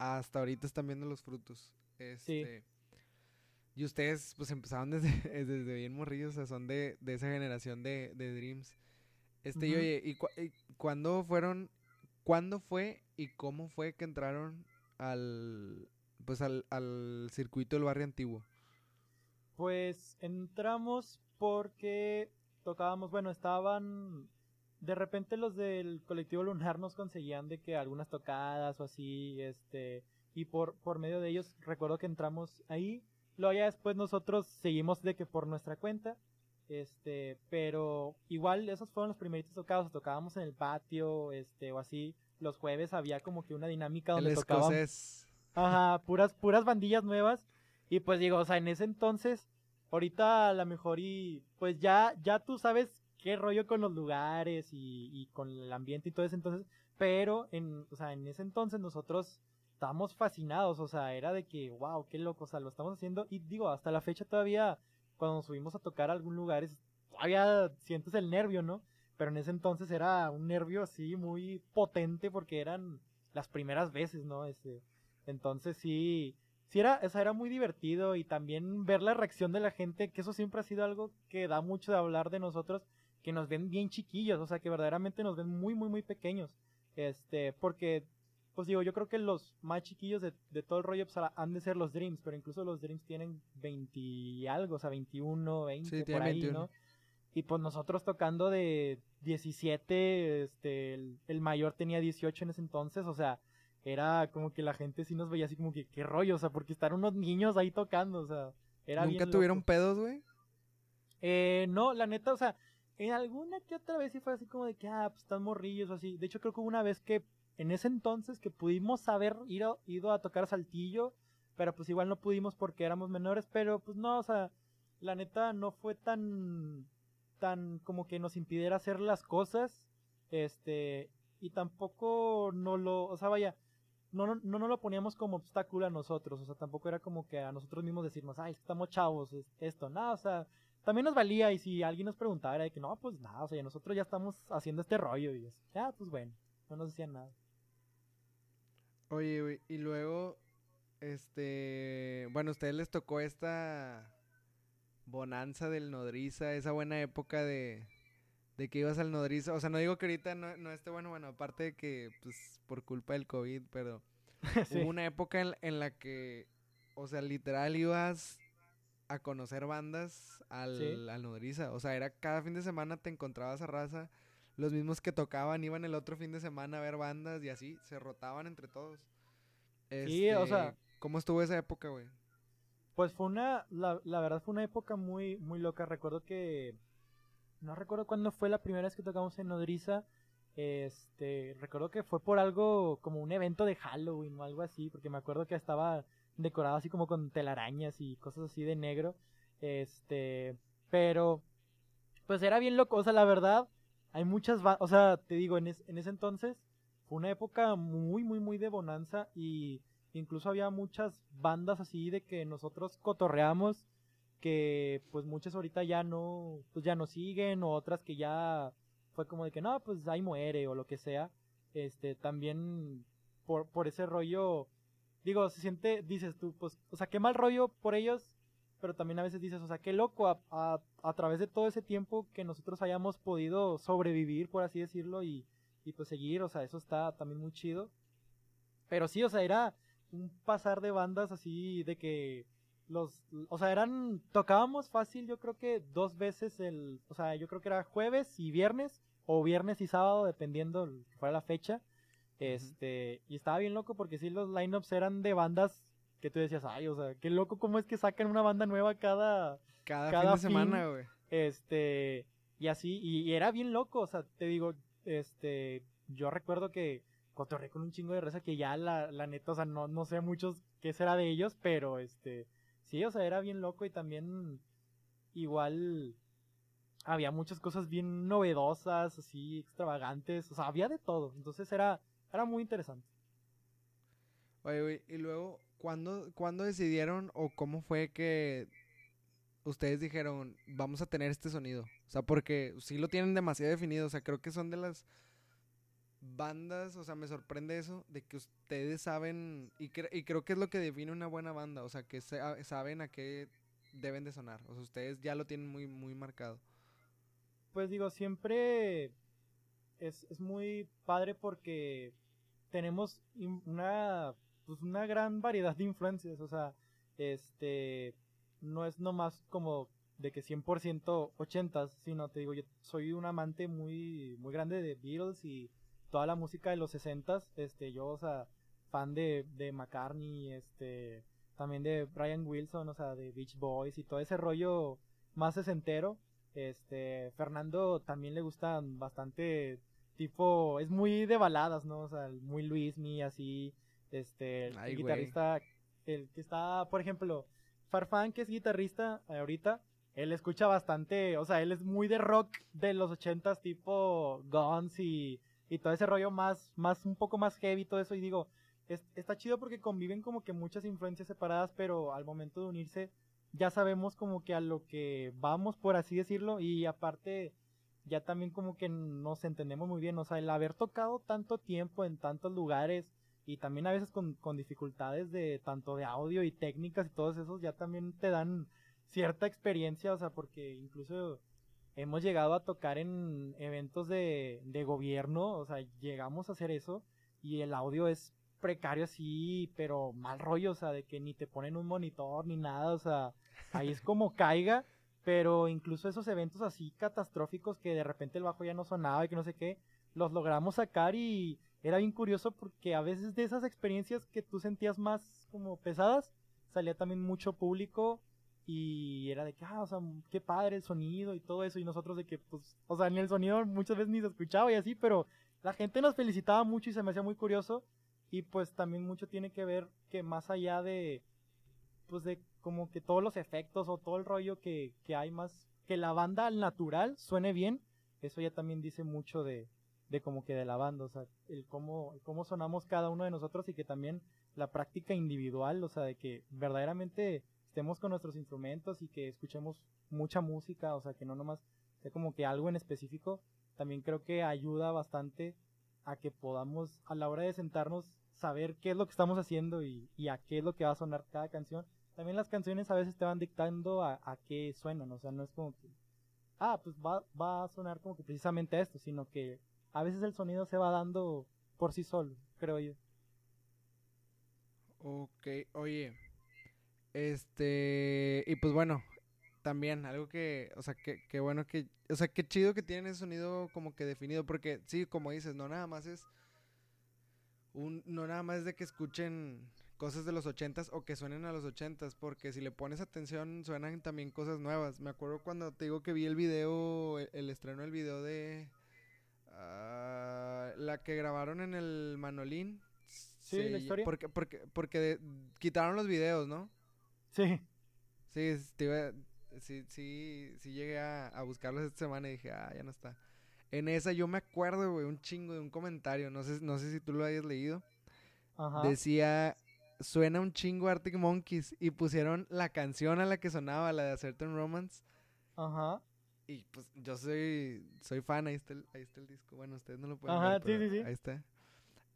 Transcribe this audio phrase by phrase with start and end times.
[0.00, 1.74] hasta ahorita están viendo los frutos.
[1.98, 2.64] Este,
[3.74, 5.10] Y ustedes pues empezaron desde,
[5.44, 8.76] desde bien morrillos, o sea, son de, de esa generación de, de Dreams.
[9.44, 10.16] Este, y oye, ¿y,
[10.76, 11.70] cuándo fueron,
[12.24, 15.88] cuándo fue y cómo fue que entraron al,
[16.24, 18.44] pues al, al circuito del barrio antiguo?
[19.56, 22.32] Pues entramos porque
[22.64, 24.28] tocábamos, bueno, estaban,
[24.80, 30.02] de repente los del colectivo lunar nos conseguían de que algunas tocadas o así, este,
[30.34, 33.02] y por, por medio de ellos recuerdo que entramos ahí,
[33.36, 36.16] luego ya después nosotros seguimos de que por nuestra cuenta,
[36.70, 42.14] este, pero igual esos fueron los primeritos tocados, tocábamos en el patio, este, o así.
[42.38, 45.26] Los jueves había como que una dinámica donde tocábamos.
[45.54, 47.44] Ajá, puras, puras bandillas nuevas.
[47.88, 49.48] Y pues digo, o sea, en ese entonces,
[49.90, 54.68] ahorita a lo mejor y pues ya, ya tú sabes qué rollo con los lugares
[54.72, 56.66] y, con el ambiente y todo eso entonces,
[56.98, 59.40] pero en, o sea, en ese entonces nosotros
[59.72, 63.26] estábamos fascinados, o sea, era de que, wow, qué loco, o sea, lo estamos haciendo
[63.30, 64.78] y digo, hasta la fecha todavía
[65.16, 66.68] cuando nos subimos a tocar a algún lugar,
[67.10, 68.82] todavía sientes el nervio, ¿no?
[69.16, 73.00] Pero en ese entonces era un nervio así muy potente porque eran
[73.34, 74.46] las primeras veces, ¿no?
[74.46, 74.80] Este,
[75.26, 76.34] entonces sí,
[76.68, 80.22] sí era, o era muy divertido y también ver la reacción de la gente, que
[80.22, 82.82] eso siempre ha sido algo que da mucho de hablar de nosotros,
[83.22, 86.50] que nos ven bien chiquillos, o sea, que verdaderamente nos ven muy, muy, muy pequeños.
[86.96, 88.04] Este, porque
[88.54, 91.52] pues digo, yo creo que los más chiquillos de, de todo el rollo pues, han
[91.54, 95.64] de ser los Dreams, pero incluso los Dreams tienen 20 y algo, o sea, 21,
[95.64, 96.68] 20, por ahí, ¿no?
[97.32, 100.94] Y pues nosotros tocando de 17, este,
[101.28, 103.38] el, mayor tenía 18 en ese entonces, o sea,
[103.84, 106.50] era como que la gente sí nos veía así como que, qué rollo, o sea,
[106.50, 108.52] porque están unos niños ahí tocando, o sea,
[108.86, 110.22] era ¿Nunca tuvieron pedos, güey?
[111.22, 112.56] Eh, no, la neta, o sea,
[113.00, 115.88] en alguna que otra vez sí fue así como de que, ah, pues están morrillos
[115.88, 116.18] o así.
[116.18, 117.24] De hecho, creo que una vez que
[117.56, 119.78] en ese entonces que pudimos haber ido,
[120.12, 121.14] a tocar Saltillo,
[121.56, 124.50] pero pues igual no pudimos porque éramos menores, pero pues no, o sea,
[125.00, 126.86] la neta no fue tan,
[127.38, 129.82] tan como que nos impidiera hacer las cosas,
[130.30, 131.08] este,
[131.40, 133.56] y tampoco no lo, o sea, vaya,
[134.12, 137.26] no, no, no nos lo poníamos como obstáculo a nosotros, o sea, tampoco era como
[137.26, 140.46] que a nosotros mismos decirnos, ay, estamos chavos, esto, nada, o sea,
[140.84, 143.48] también nos valía y si alguien nos preguntaba era de que no, pues nada, o
[143.48, 146.32] sea, nosotros ya estamos haciendo este rollo y ya, pues bueno,
[146.68, 147.30] no nos decían nada.
[149.08, 150.38] Oye, güey, y luego,
[151.00, 154.08] este, bueno, a ustedes les tocó esta
[155.06, 157.86] bonanza del nodriza, esa buena época de,
[158.56, 159.52] de que ibas al nodriza.
[159.52, 162.60] O sea, no digo que ahorita no, no esté bueno, bueno, aparte de que, pues,
[162.66, 164.02] por culpa del COVID, pero
[164.70, 166.46] hubo una época en, en, la que,
[166.94, 168.38] o sea, literal ibas
[169.10, 171.72] a conocer bandas al, al nodriza.
[171.72, 174.08] O sea, era cada fin de semana te encontrabas a raza
[174.56, 177.76] los mismos que tocaban iban el otro fin de semana a ver bandas y así,
[177.82, 179.00] se rotaban entre todos.
[179.88, 180.68] sí, o sea.
[180.68, 182.06] Este, ¿Cómo estuvo esa época, güey?
[182.94, 185.86] Pues fue una, la, la, verdad fue una época muy, muy loca.
[185.86, 186.76] Recuerdo que,
[187.62, 190.04] no recuerdo cuándo fue la primera vez que tocamos en Nodriza.
[190.56, 195.08] Este, recuerdo que fue por algo como un evento de Halloween o algo así, porque
[195.08, 196.04] me acuerdo que estaba
[196.42, 199.14] decorado así como con telarañas y cosas así de negro.
[199.60, 200.56] Este,
[200.90, 201.42] Pero,
[202.26, 203.68] pues era bien loco, o sea, la verdad,
[204.12, 206.56] hay muchas, o sea, te digo, en, en ese entonces
[207.08, 212.22] fue una época muy, muy, muy de bonanza y incluso había muchas bandas así de
[212.22, 213.86] que nosotros cotorreamos
[214.40, 218.72] que pues muchas ahorita ya no, pues ya no siguen o otras que ya
[219.14, 221.30] fue como de que no, pues ahí muere o lo que sea.
[221.74, 223.04] Este, también
[223.46, 224.66] por, por ese rollo,
[225.24, 228.36] digo, se siente, dices tú, pues, o sea, qué mal rollo por ellos,
[228.80, 231.66] pero también a veces dices, o sea, qué loco a, a, a través de todo
[231.66, 235.44] ese tiempo que nosotros hayamos podido sobrevivir, por así decirlo, y,
[235.84, 237.90] y pues seguir, o sea, eso está también muy chido.
[238.88, 239.74] Pero sí, o sea, era
[240.12, 242.46] un pasar de bandas así de que
[242.88, 247.46] los, o sea, eran, tocábamos fácil, yo creo que dos veces el, o sea, yo
[247.46, 251.80] creo que era jueves y viernes, o viernes y sábado, dependiendo que fuera la fecha.
[252.40, 255.82] Este, y estaba bien loco porque sí, los lineups eran de bandas
[256.20, 258.94] que tú decías, ay, o sea, qué loco cómo es que sacan una banda nueva
[258.94, 261.04] cada, cada, fin de semana, güey.
[261.30, 262.26] Este,
[262.58, 264.74] y así, y, era bien loco, o sea, te digo,
[265.04, 269.52] este, yo recuerdo que cotorré con un chingo de reza que ya la, la neta,
[269.52, 272.46] o sea, no, no sé muchos qué será de ellos, pero este,
[272.84, 274.60] sí, o sea, era bien loco y también
[275.34, 276.14] igual
[277.04, 282.00] había muchas cosas bien novedosas, así, extravagantes, o sea, había de todo, entonces era,
[282.32, 283.06] era muy interesante.
[284.62, 288.68] Oye, güey, y luego, ¿cuándo, ¿cuándo decidieron o cómo fue que
[289.64, 291.82] ustedes dijeron, vamos a tener este sonido?
[291.82, 295.06] O sea, porque sí lo tienen demasiado definido, o sea, creo que son de las
[296.20, 300.58] bandas, o sea, me sorprende eso, de que ustedes saben, y, y creo que es
[300.58, 303.48] lo que define una buena banda, o sea, que saben a qué
[303.94, 306.60] deben de sonar, o sea, ustedes ya lo tienen muy, muy marcado.
[307.72, 309.12] Pues digo, siempre
[309.98, 312.12] es, es muy padre porque
[312.70, 313.20] tenemos
[313.66, 314.34] una,
[314.66, 316.74] pues una gran variedad de influencias, o sea,
[317.18, 318.14] este,
[318.60, 323.68] no es nomás como de que 100% 80 sino te digo, yo soy un amante
[323.68, 325.70] muy, muy grande de Beatles y
[326.10, 328.46] toda la música de los 60 este, yo, o sea,
[328.90, 331.24] fan de, de McCartney, este,
[331.56, 334.98] también de Brian Wilson, o sea, de Beach Boys y todo ese rollo
[335.34, 336.18] más sesentero.
[336.54, 339.78] Este, Fernando también le gusta bastante,
[340.20, 342.00] tipo, es muy de baladas, ¿no?
[342.00, 343.72] O sea, muy Luis Mi, así,
[344.10, 345.62] este, el, guitarrista,
[346.04, 347.46] el que está, por ejemplo,
[347.88, 349.80] Farfán, que es guitarrista ahorita,
[350.14, 355.00] él escucha bastante, o sea, él es muy de rock de los ochentas, tipo Guns
[355.00, 358.48] y y todo ese rollo más, más, un poco más heavy, todo eso, y digo,
[359.14, 363.10] está chido porque conviven como que muchas influencias separadas, pero al momento de unirse
[363.52, 367.54] ya sabemos como que a lo que vamos, por así decirlo, y aparte
[368.04, 372.04] ya también como que nos entendemos muy bien, o sea, el haber tocado tanto tiempo
[372.04, 373.10] en tantos lugares
[373.46, 377.36] y también a veces con, con dificultades de tanto de audio y técnicas y todos
[377.36, 378.68] esos ya también te dan
[379.08, 381.40] cierta experiencia, o sea, porque incluso
[381.96, 387.02] hemos llegado a tocar en eventos de, de gobierno, o sea, llegamos a hacer eso
[387.42, 391.46] y el audio es precario así, pero mal rollo, o sea, de que ni te
[391.46, 393.32] ponen un monitor ni nada, o sea,
[393.72, 394.84] ahí es como caiga,
[395.24, 399.28] pero incluso esos eventos así catastróficos que de repente el bajo ya no sonaba y
[399.28, 399.78] que no sé qué,
[400.14, 404.58] los logramos sacar y era bien curioso porque a veces de esas experiencias que tú
[404.60, 406.30] sentías más como pesadas,
[406.72, 408.20] salía también mucho público
[408.66, 409.98] y era de que, ah, o sea,
[410.30, 411.80] qué padre el sonido y todo eso.
[411.80, 414.70] Y nosotros de que, pues, o sea, ni el sonido muchas veces ni se escuchaba
[414.70, 415.26] y así, pero
[415.62, 417.82] la gente nos felicitaba mucho y se me hacía muy curioso.
[418.30, 421.20] Y pues también mucho tiene que ver que más allá de,
[422.06, 425.68] pues de como que todos los efectos o todo el rollo que, que hay más,
[425.86, 427.80] que la banda al natural suene bien,
[428.22, 429.68] eso ya también dice mucho de,
[430.08, 433.24] de como que de la banda, o sea, el cómo, el cómo sonamos cada uno
[433.24, 434.20] de nosotros y que también
[434.56, 439.82] la práctica individual, o sea, de que verdaderamente estemos con nuestros instrumentos y que escuchemos
[440.10, 441.64] mucha música, o sea, que no nomás
[442.00, 443.40] sea como que algo en específico,
[443.76, 445.54] también creo que ayuda bastante
[446.04, 449.82] a que podamos a la hora de sentarnos saber qué es lo que estamos haciendo
[449.82, 451.86] y, a qué es lo que va a sonar cada canción.
[452.14, 455.42] También las canciones a veces te van dictando a, a qué suenan, o sea, no
[455.42, 455.88] es como que,
[456.58, 459.58] ah, pues va, va a sonar como que precisamente esto, sino que
[459.92, 461.46] a veces el sonido se va dando
[461.76, 462.94] por sí solo, creo yo.
[465.02, 466.14] Ok, oye,
[467.14, 469.02] este, y pues bueno,
[469.62, 473.20] también algo que, o sea, que, bueno que, o sea, qué chido que tienen ese
[473.20, 476.22] sonido como que definido, porque sí, como dices, no nada más es
[477.72, 479.70] un, no nada más es de que escuchen
[480.00, 483.62] cosas de los ochentas o que suenen a los ochentas, porque si le pones atención
[483.66, 484.98] suenan también cosas nuevas.
[484.98, 488.70] Me acuerdo cuando te digo que vi el video, el, estreno del video de
[489.52, 492.80] ah, la que grabaron en el Manolín.
[493.42, 494.06] Sí, la historia.
[494.06, 495.18] Porque, porque, porque
[495.58, 496.70] quitaron los videos, ¿no?
[497.32, 497.60] Sí.
[498.30, 499.12] Sí, te
[499.58, 503.18] sí, sí, sí llegué a, a buscarlos esta semana y dije, ah, ya no está.
[503.70, 506.90] En esa yo me acuerdo, güey, un chingo de un comentario, no sé, no sé
[506.90, 507.82] si tú lo hayas leído.
[508.56, 508.88] Ajá.
[508.88, 509.56] Decía,
[510.00, 514.12] suena un chingo Arctic Monkeys y pusieron la canción a la que sonaba, la de
[514.12, 515.02] A Certain Romance.
[515.56, 516.02] Ajá.
[516.46, 519.56] Y pues yo soy soy fan, ahí está el, ahí está el disco.
[519.56, 521.06] Bueno, ustedes no lo pueden Ajá, ver, sí, sí, sí.
[521.06, 521.44] ahí está.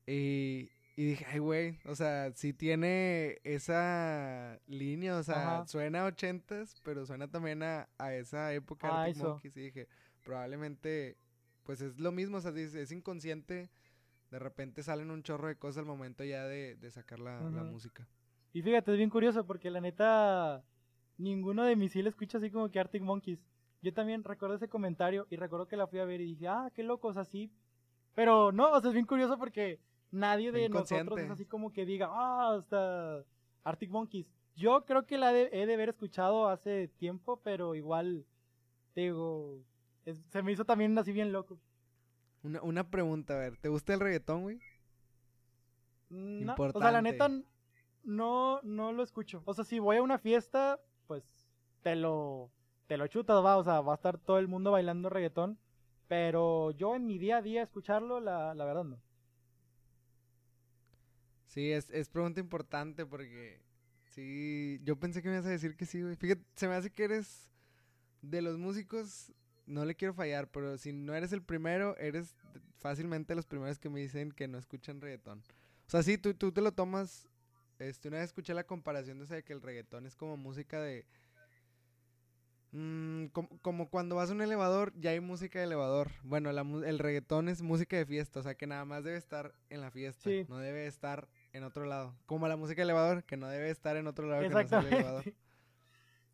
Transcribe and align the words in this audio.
Y, 0.07 0.71
y 0.97 1.05
dije, 1.05 1.27
ay, 1.29 1.39
güey, 1.39 1.79
o 1.87 1.95
sea, 1.95 2.33
sí 2.35 2.53
tiene 2.53 3.39
esa 3.45 4.59
línea, 4.67 5.17
o 5.17 5.23
sea, 5.23 5.65
suena 5.67 6.03
a 6.03 6.07
ochentas, 6.07 6.81
pero 6.83 7.07
suena 7.07 7.29
también 7.29 7.63
a, 7.63 7.89
a 7.99 8.15
esa 8.15 8.53
época 8.53 8.89
de 8.89 8.93
Arctic 8.93 9.23
Monkeys. 9.23 9.57
Y 9.57 9.61
dije, 9.61 9.89
probablemente, 10.25 11.17
pues 11.65 11.81
es 11.81 11.99
lo 11.99 12.13
mismo, 12.13 12.37
o 12.37 12.41
sea, 12.41 12.53
es, 12.53 12.93
inconsciente. 12.93 13.71
De 14.35 14.41
repente 14.41 14.83
salen 14.83 15.13
un 15.13 15.23
chorro 15.23 15.47
de 15.47 15.55
cosas 15.55 15.79
al 15.79 15.85
momento 15.85 16.25
ya 16.25 16.45
de, 16.49 16.75
de 16.75 16.91
sacar 16.91 17.21
la, 17.21 17.41
la 17.51 17.63
música. 17.63 18.05
Y 18.53 18.63
fíjate, 18.63 18.91
es 18.91 18.97
bien 18.97 19.09
curioso 19.09 19.47
porque 19.47 19.71
la 19.71 19.81
neta, 19.81 20.65
ninguno 21.19 21.63
de 21.63 21.77
mis 21.77 21.93
sí 21.93 22.03
le 22.03 22.09
escucha 22.09 22.39
así 22.39 22.51
como 22.51 22.69
que 22.69 22.81
Arctic 22.81 23.01
Monkeys. 23.01 23.39
Yo 23.81 23.95
también 23.95 24.25
recuerdo 24.25 24.57
ese 24.57 24.69
comentario 24.69 25.29
y 25.31 25.37
recuerdo 25.37 25.69
que 25.69 25.77
la 25.77 25.87
fui 25.87 26.01
a 26.01 26.05
ver 26.05 26.21
y 26.21 26.27
dije, 26.27 26.49
ah, 26.49 26.69
qué 26.75 26.83
locos 26.83 27.17
así. 27.17 27.49
Pero 28.17 28.51
no, 28.51 28.73
o 28.73 28.81
sea, 28.81 28.89
es 28.89 28.95
bien 28.95 29.07
curioso 29.07 29.39
porque 29.39 29.79
nadie 30.11 30.51
de 30.51 30.69
nosotros 30.69 31.17
es 31.21 31.31
así 31.31 31.47
como 31.47 31.73
que 31.73 31.87
diga, 31.87 32.09
ah, 32.11 32.57
hasta 32.59 33.23
Arctic 33.63 33.91
Monkeys. 33.91 34.27
Yo 34.57 34.85
creo 34.85 35.07
que 35.07 35.17
la 35.17 35.33
he 35.33 35.65
de 35.65 35.75
haber 35.75 35.91
escuchado 35.91 36.49
hace 36.49 36.89
tiempo, 36.89 37.41
pero 37.45 37.77
igual, 37.77 38.27
digo, 38.97 39.61
se 40.31 40.43
me 40.43 40.51
hizo 40.51 40.65
también 40.65 40.99
así 40.99 41.13
bien 41.13 41.31
loco. 41.31 41.57
Una, 42.45 42.63
una 42.63 42.91
pregunta, 42.91 43.35
a 43.35 43.39
ver, 43.39 43.57
¿te 43.57 43.69
gusta 43.69 43.95
el 43.95 44.01
reggaetón, 44.01 44.43
güey? 44.43 44.61
No, 46.11 46.55
o 46.57 46.79
sea, 46.79 46.93
la 46.93 47.03
neta, 47.03 47.29
no, 48.05 48.61
no 48.63 48.93
lo 48.93 49.03
escucho. 49.03 49.43
O 49.47 49.55
sea, 49.55 49.65
si 49.65 49.81
voy 49.81 49.97
a 49.97 50.03
una 50.03 50.19
fiesta, 50.19 50.79
pues 51.09 51.25
te 51.83 51.97
lo 51.97 52.53
te 52.87 52.97
lo 52.99 53.07
chutas, 53.07 53.43
va, 53.45 53.57
o 53.57 53.65
sea, 53.65 53.81
va 53.81 53.95
a 53.95 53.97
estar 53.97 54.19
todo 54.19 54.39
el 54.39 54.47
mundo 54.47 54.71
bailando 54.71 55.09
reggaetón, 55.09 55.59
pero 56.07 56.71
yo 56.73 56.95
en 56.95 57.07
mi 57.07 57.19
día 57.19 57.39
a 57.39 57.43
día 57.43 57.63
escucharlo, 57.63 58.21
la, 58.21 58.55
la 58.55 58.65
verdad 58.65 58.85
no. 58.85 59.01
Sí, 61.47 61.73
es, 61.73 61.89
es 61.91 62.09
pregunta 62.11 62.41
importante 62.41 63.07
porque 63.07 63.63
sí, 64.11 64.81
yo 64.85 64.97
pensé 64.97 65.23
que 65.23 65.29
me 65.29 65.37
ibas 65.37 65.47
a 65.47 65.51
decir 65.51 65.77
que 65.77 65.87
sí, 65.87 66.03
güey. 66.03 66.17
Fíjate, 66.17 66.45
se 66.55 66.69
me 66.69 66.75
hace 66.75 66.91
que 66.91 67.05
eres 67.05 67.51
de 68.23 68.43
los 68.43 68.59
músicos, 68.59 69.33
no 69.67 69.85
le 69.85 69.95
quiero 69.95 70.15
fallar, 70.15 70.49
pero 70.49 70.77
si 70.79 70.93
no 70.93 71.15
eres 71.15 71.33
el 71.33 71.43
primero, 71.43 71.97
eres 71.99 72.37
fácilmente 72.79 73.35
los 73.35 73.47
primeros 73.47 73.79
que 73.79 73.89
me 73.89 74.01
dicen 74.01 74.33
que 74.33 74.49
no 74.49 74.59
escuchan 74.59 75.01
reggaetón. 75.01 75.41
O 75.87 75.91
sea, 75.91 76.03
sí, 76.03 76.19
tú, 76.19 76.35
tú 76.35 76.53
te 76.53 76.61
lo 76.61 76.73
tomas, 76.73 77.29
este, 77.79 78.09
una 78.09 78.19
vez 78.19 78.27
escuché 78.27 78.55
la 78.55 78.65
comparación 78.65 79.19
de, 79.19 79.43
que 79.43 79.53
el 79.53 79.63
reggaetón 79.63 80.07
es 80.07 80.17
como 80.17 80.37
música 80.37 80.81
de 80.81 81.07
Mm, 82.77 83.27
como, 83.63 83.89
cuando 83.89 84.17
vas 84.17 84.31
a 84.31 84.33
un 84.33 84.43
elevador, 84.43 84.93
ya 84.97 85.11
hay 85.11 85.21
música 85.21 85.61
de 85.61 85.65
elevador. 85.67 86.11
Bueno, 86.25 86.51
el 86.51 86.99
reggaetón 86.99 87.49
es 87.49 87.63
música 87.63 87.97
de 87.97 88.05
fiesta, 88.05 88.41
o 88.41 88.43
sea 88.43 88.57
que 88.57 88.67
nada 88.67 88.85
más 88.85 89.05
debe 89.05 89.17
estar 89.17 89.55
en 89.71 89.81
la 89.81 89.93
fiesta, 89.93 90.29
no 90.49 90.59
debe 90.59 90.89
estar 90.89 91.29
en 91.53 91.63
otro 91.63 91.85
lado. 91.85 92.17
Como 92.27 92.49
la 92.49 92.57
música 92.57 92.81
de 92.81 92.87
elevador, 92.87 93.23
que 93.23 93.37
no 93.37 93.47
debe 93.47 93.71
estar 93.71 93.97
en 93.97 94.09
otro 94.09 94.27
lado 94.27 94.43
que 94.43 94.49
no 94.49 94.67
sea 94.67 94.81
el 94.81 94.87
elevador. 94.87 95.25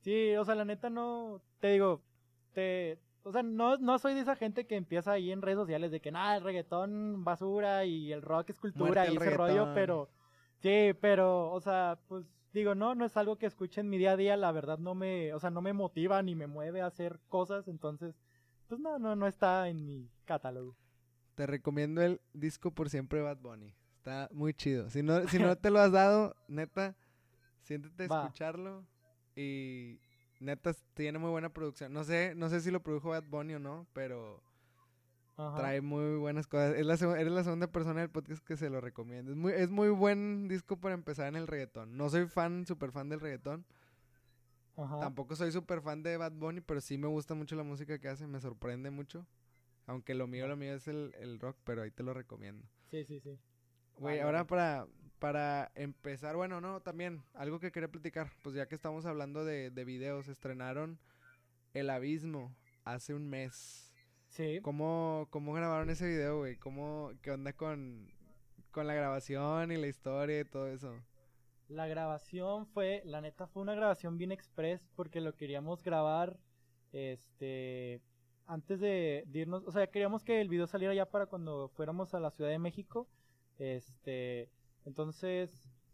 Sí, 0.03 0.35
o 0.37 0.47
sea, 0.47 0.55
la 0.55 0.65
neta 0.65 0.89
no, 0.89 1.43
te 1.59 1.73
digo, 1.73 2.03
te, 2.55 2.99
o 3.23 3.33
sea, 3.33 3.43
no, 3.43 3.77
no 3.77 3.99
soy 3.99 4.15
de 4.15 4.21
esa 4.21 4.37
gente 4.37 4.67
que 4.67 4.77
empieza 4.77 5.13
ahí 5.13 5.31
en 5.31 5.43
redes 5.43 5.59
sociales 5.59 5.91
de 5.91 6.01
que 6.01 6.11
nada, 6.11 6.37
el 6.37 6.45
reggaetón 6.45 7.25
basura 7.25 7.85
y 7.85 8.13
el 8.13 8.23
rock 8.23 8.51
es 8.51 8.61
cultura 8.61 9.09
y 9.09 9.17
ese 9.17 9.31
rollo, 9.31 9.73
pero, 9.75 10.09
sí, 10.59 10.93
pero, 11.01 11.51
o 11.53 11.61
sea, 11.61 11.99
pues 12.09 12.25
digo, 12.53 12.75
no, 12.75 12.95
no 12.95 13.05
es 13.05 13.17
algo 13.17 13.37
que 13.37 13.47
escuche 13.47 13.81
en 13.81 13.91
mi 13.91 13.99
día 13.99 14.13
a 14.13 14.17
día, 14.17 14.37
la 14.37 14.53
verdad 14.53 14.79
no 14.79 14.95
me, 14.95 15.33
o 15.35 15.41
sea, 15.41 15.51
no 15.51 15.61
me 15.61 15.73
motiva 15.73 16.23
ni 16.23 16.35
me 16.35 16.47
mueve 16.47 16.81
a 16.81 16.87
hacer 16.87 17.21
cosas, 17.29 17.69
entonces, 17.69 18.15
pues 18.69 18.81
no, 18.81 18.99
no, 18.99 19.17
no 19.17 19.27
está 19.27 19.69
en 19.69 19.85
mi 19.85 20.11
catálogo. 20.25 20.77
Te 21.35 21.47
recomiendo 21.47 22.03
el 22.03 22.21
disco 22.33 22.71
por 22.71 22.91
siempre 22.91 23.23
Bad 23.23 23.39
Bunny. 23.39 23.75
Está 23.97 24.29
muy 24.33 24.55
chido. 24.55 24.91
Si 24.91 25.03
no, 25.03 25.27
si 25.29 25.39
no 25.39 25.57
te 25.59 25.71
lo 25.71 25.81
has 25.81 25.93
dado, 25.93 26.35
neta, 26.49 26.97
siéntete 27.63 28.05
a 28.05 28.07
escucharlo 28.07 28.85
y 29.37 30.01
neta 30.41 30.75
tiene 30.95 31.19
muy 31.19 31.31
buena 31.31 31.53
producción. 31.53 31.93
No 31.93 32.05
sé, 32.05 32.35
no 32.35 32.49
sé 32.49 32.61
si 32.61 32.71
lo 32.71 32.83
produjo 32.83 33.11
Bad 33.11 33.25
Bunny 33.25 33.55
o 33.55 33.59
no, 33.59 33.87
pero 33.93 34.43
Trae 35.57 35.81
muy 35.81 36.17
buenas 36.17 36.47
cosas. 36.47 36.75
Es 36.77 36.85
la, 36.85 36.95
eres 37.19 37.33
la 37.33 37.45
segunda 37.45 37.67
persona 37.67 38.01
del 38.01 38.11
podcast 38.11 38.45
que 38.45 38.57
se 38.57 38.69
lo 38.69 38.81
recomiendo. 38.81 39.31
Es 39.31 39.37
muy, 39.37 39.53
es 39.53 39.71
muy 39.71 39.89
buen 39.89 40.49
disco 40.49 40.77
para 40.77 40.95
empezar 40.95 41.29
en 41.29 41.37
el 41.37 41.47
reggaetón. 41.47 41.97
No 41.97 42.11
soy 42.11 42.27
fan, 42.27 42.67
súper 42.67 42.93
fan 42.93 43.09
del 43.09 43.21
reggaetón. 43.21 43.65
Tampoco 44.77 45.37
soy 45.37 45.53
súper 45.53 45.83
fan 45.83 46.03
de 46.03 46.17
Bad 46.17 46.33
Bunny, 46.33 46.61
pero 46.61 46.81
sí 46.81 46.97
me 46.97 47.07
gusta 47.07 47.35
mucho 47.35 47.55
la 47.55 47.63
música 47.63 47.99
que 47.99 48.09
hace. 48.09 48.27
Me 48.27 48.41
sorprende 48.41 48.91
mucho. 48.91 49.27
Aunque 49.87 50.15
lo 50.15 50.27
mío, 50.27 50.47
lo 50.47 50.57
mío 50.57 50.75
es 50.75 50.89
el, 50.89 51.39
rock, 51.41 51.57
pero 51.65 51.83
ahí 51.83 51.91
te 51.91 52.03
lo 52.03 52.15
recomiendo. 52.15 52.67
Sí, 52.91 53.05
sí, 53.05 53.21
sí. 53.21 53.39
Güey, 53.97 54.21
ahora 54.21 54.47
para, 54.47 54.87
para 55.21 55.71
empezar, 55.77 56.35
bueno, 56.35 56.61
no, 56.61 56.81
también, 56.81 57.23
algo 57.35 57.61
que 57.61 57.71
quería 57.71 57.89
platicar. 57.89 58.33
Pues 58.43 58.57
ya 58.57 58.67
que 58.67 58.75
estamos 58.75 59.07
hablando 59.07 59.45
de, 59.45 59.71
de 59.71 59.85
videos, 59.85 60.27
estrenaron 60.27 60.99
El 61.75 61.91
Abismo 61.91 62.57
hace 62.85 63.15
un 63.15 63.29
mes. 63.29 63.95
Sí. 64.29 64.61
¿Cómo, 64.63 65.29
cómo 65.31 65.53
grabaron 65.53 65.91
ese 65.91 66.09
video, 66.09 66.39
güey? 66.39 66.57
¿Cómo, 66.57 67.13
qué 67.23 67.31
onda 67.31 67.53
con, 67.53 68.09
con 68.73 68.87
la 68.87 68.95
grabación 68.95 69.71
y 69.71 69.77
la 69.77 69.87
historia 69.87 70.41
y 70.41 70.45
todo 70.45 70.67
eso? 70.69 70.95
La 71.69 71.87
grabación 71.87 72.67
fue, 72.67 73.03
la 73.05 73.21
neta 73.21 73.47
fue 73.47 73.63
una 73.63 73.75
grabación 73.75 74.19
bien 74.19 74.33
express 74.33 74.89
porque 74.97 75.21
lo 75.21 75.37
queríamos 75.37 75.85
grabar, 75.85 76.37
este, 76.93 78.01
antes 78.47 78.81
de, 78.81 79.25
irnos, 79.33 79.65
o 79.67 79.71
sea, 79.71 79.87
queríamos 79.89 80.25
que 80.25 80.41
el 80.41 80.49
video 80.49 80.67
saliera 80.67 80.95
ya 80.95 81.07
para 81.07 81.27
cuando 81.27 81.69
fuéramos 81.69 82.15
a 82.15 82.21
la 82.21 82.33
Ciudad 82.33 82.51
de 82.51 82.59
México, 82.59 83.07
este, 83.59 84.49
entonces, 84.85 85.51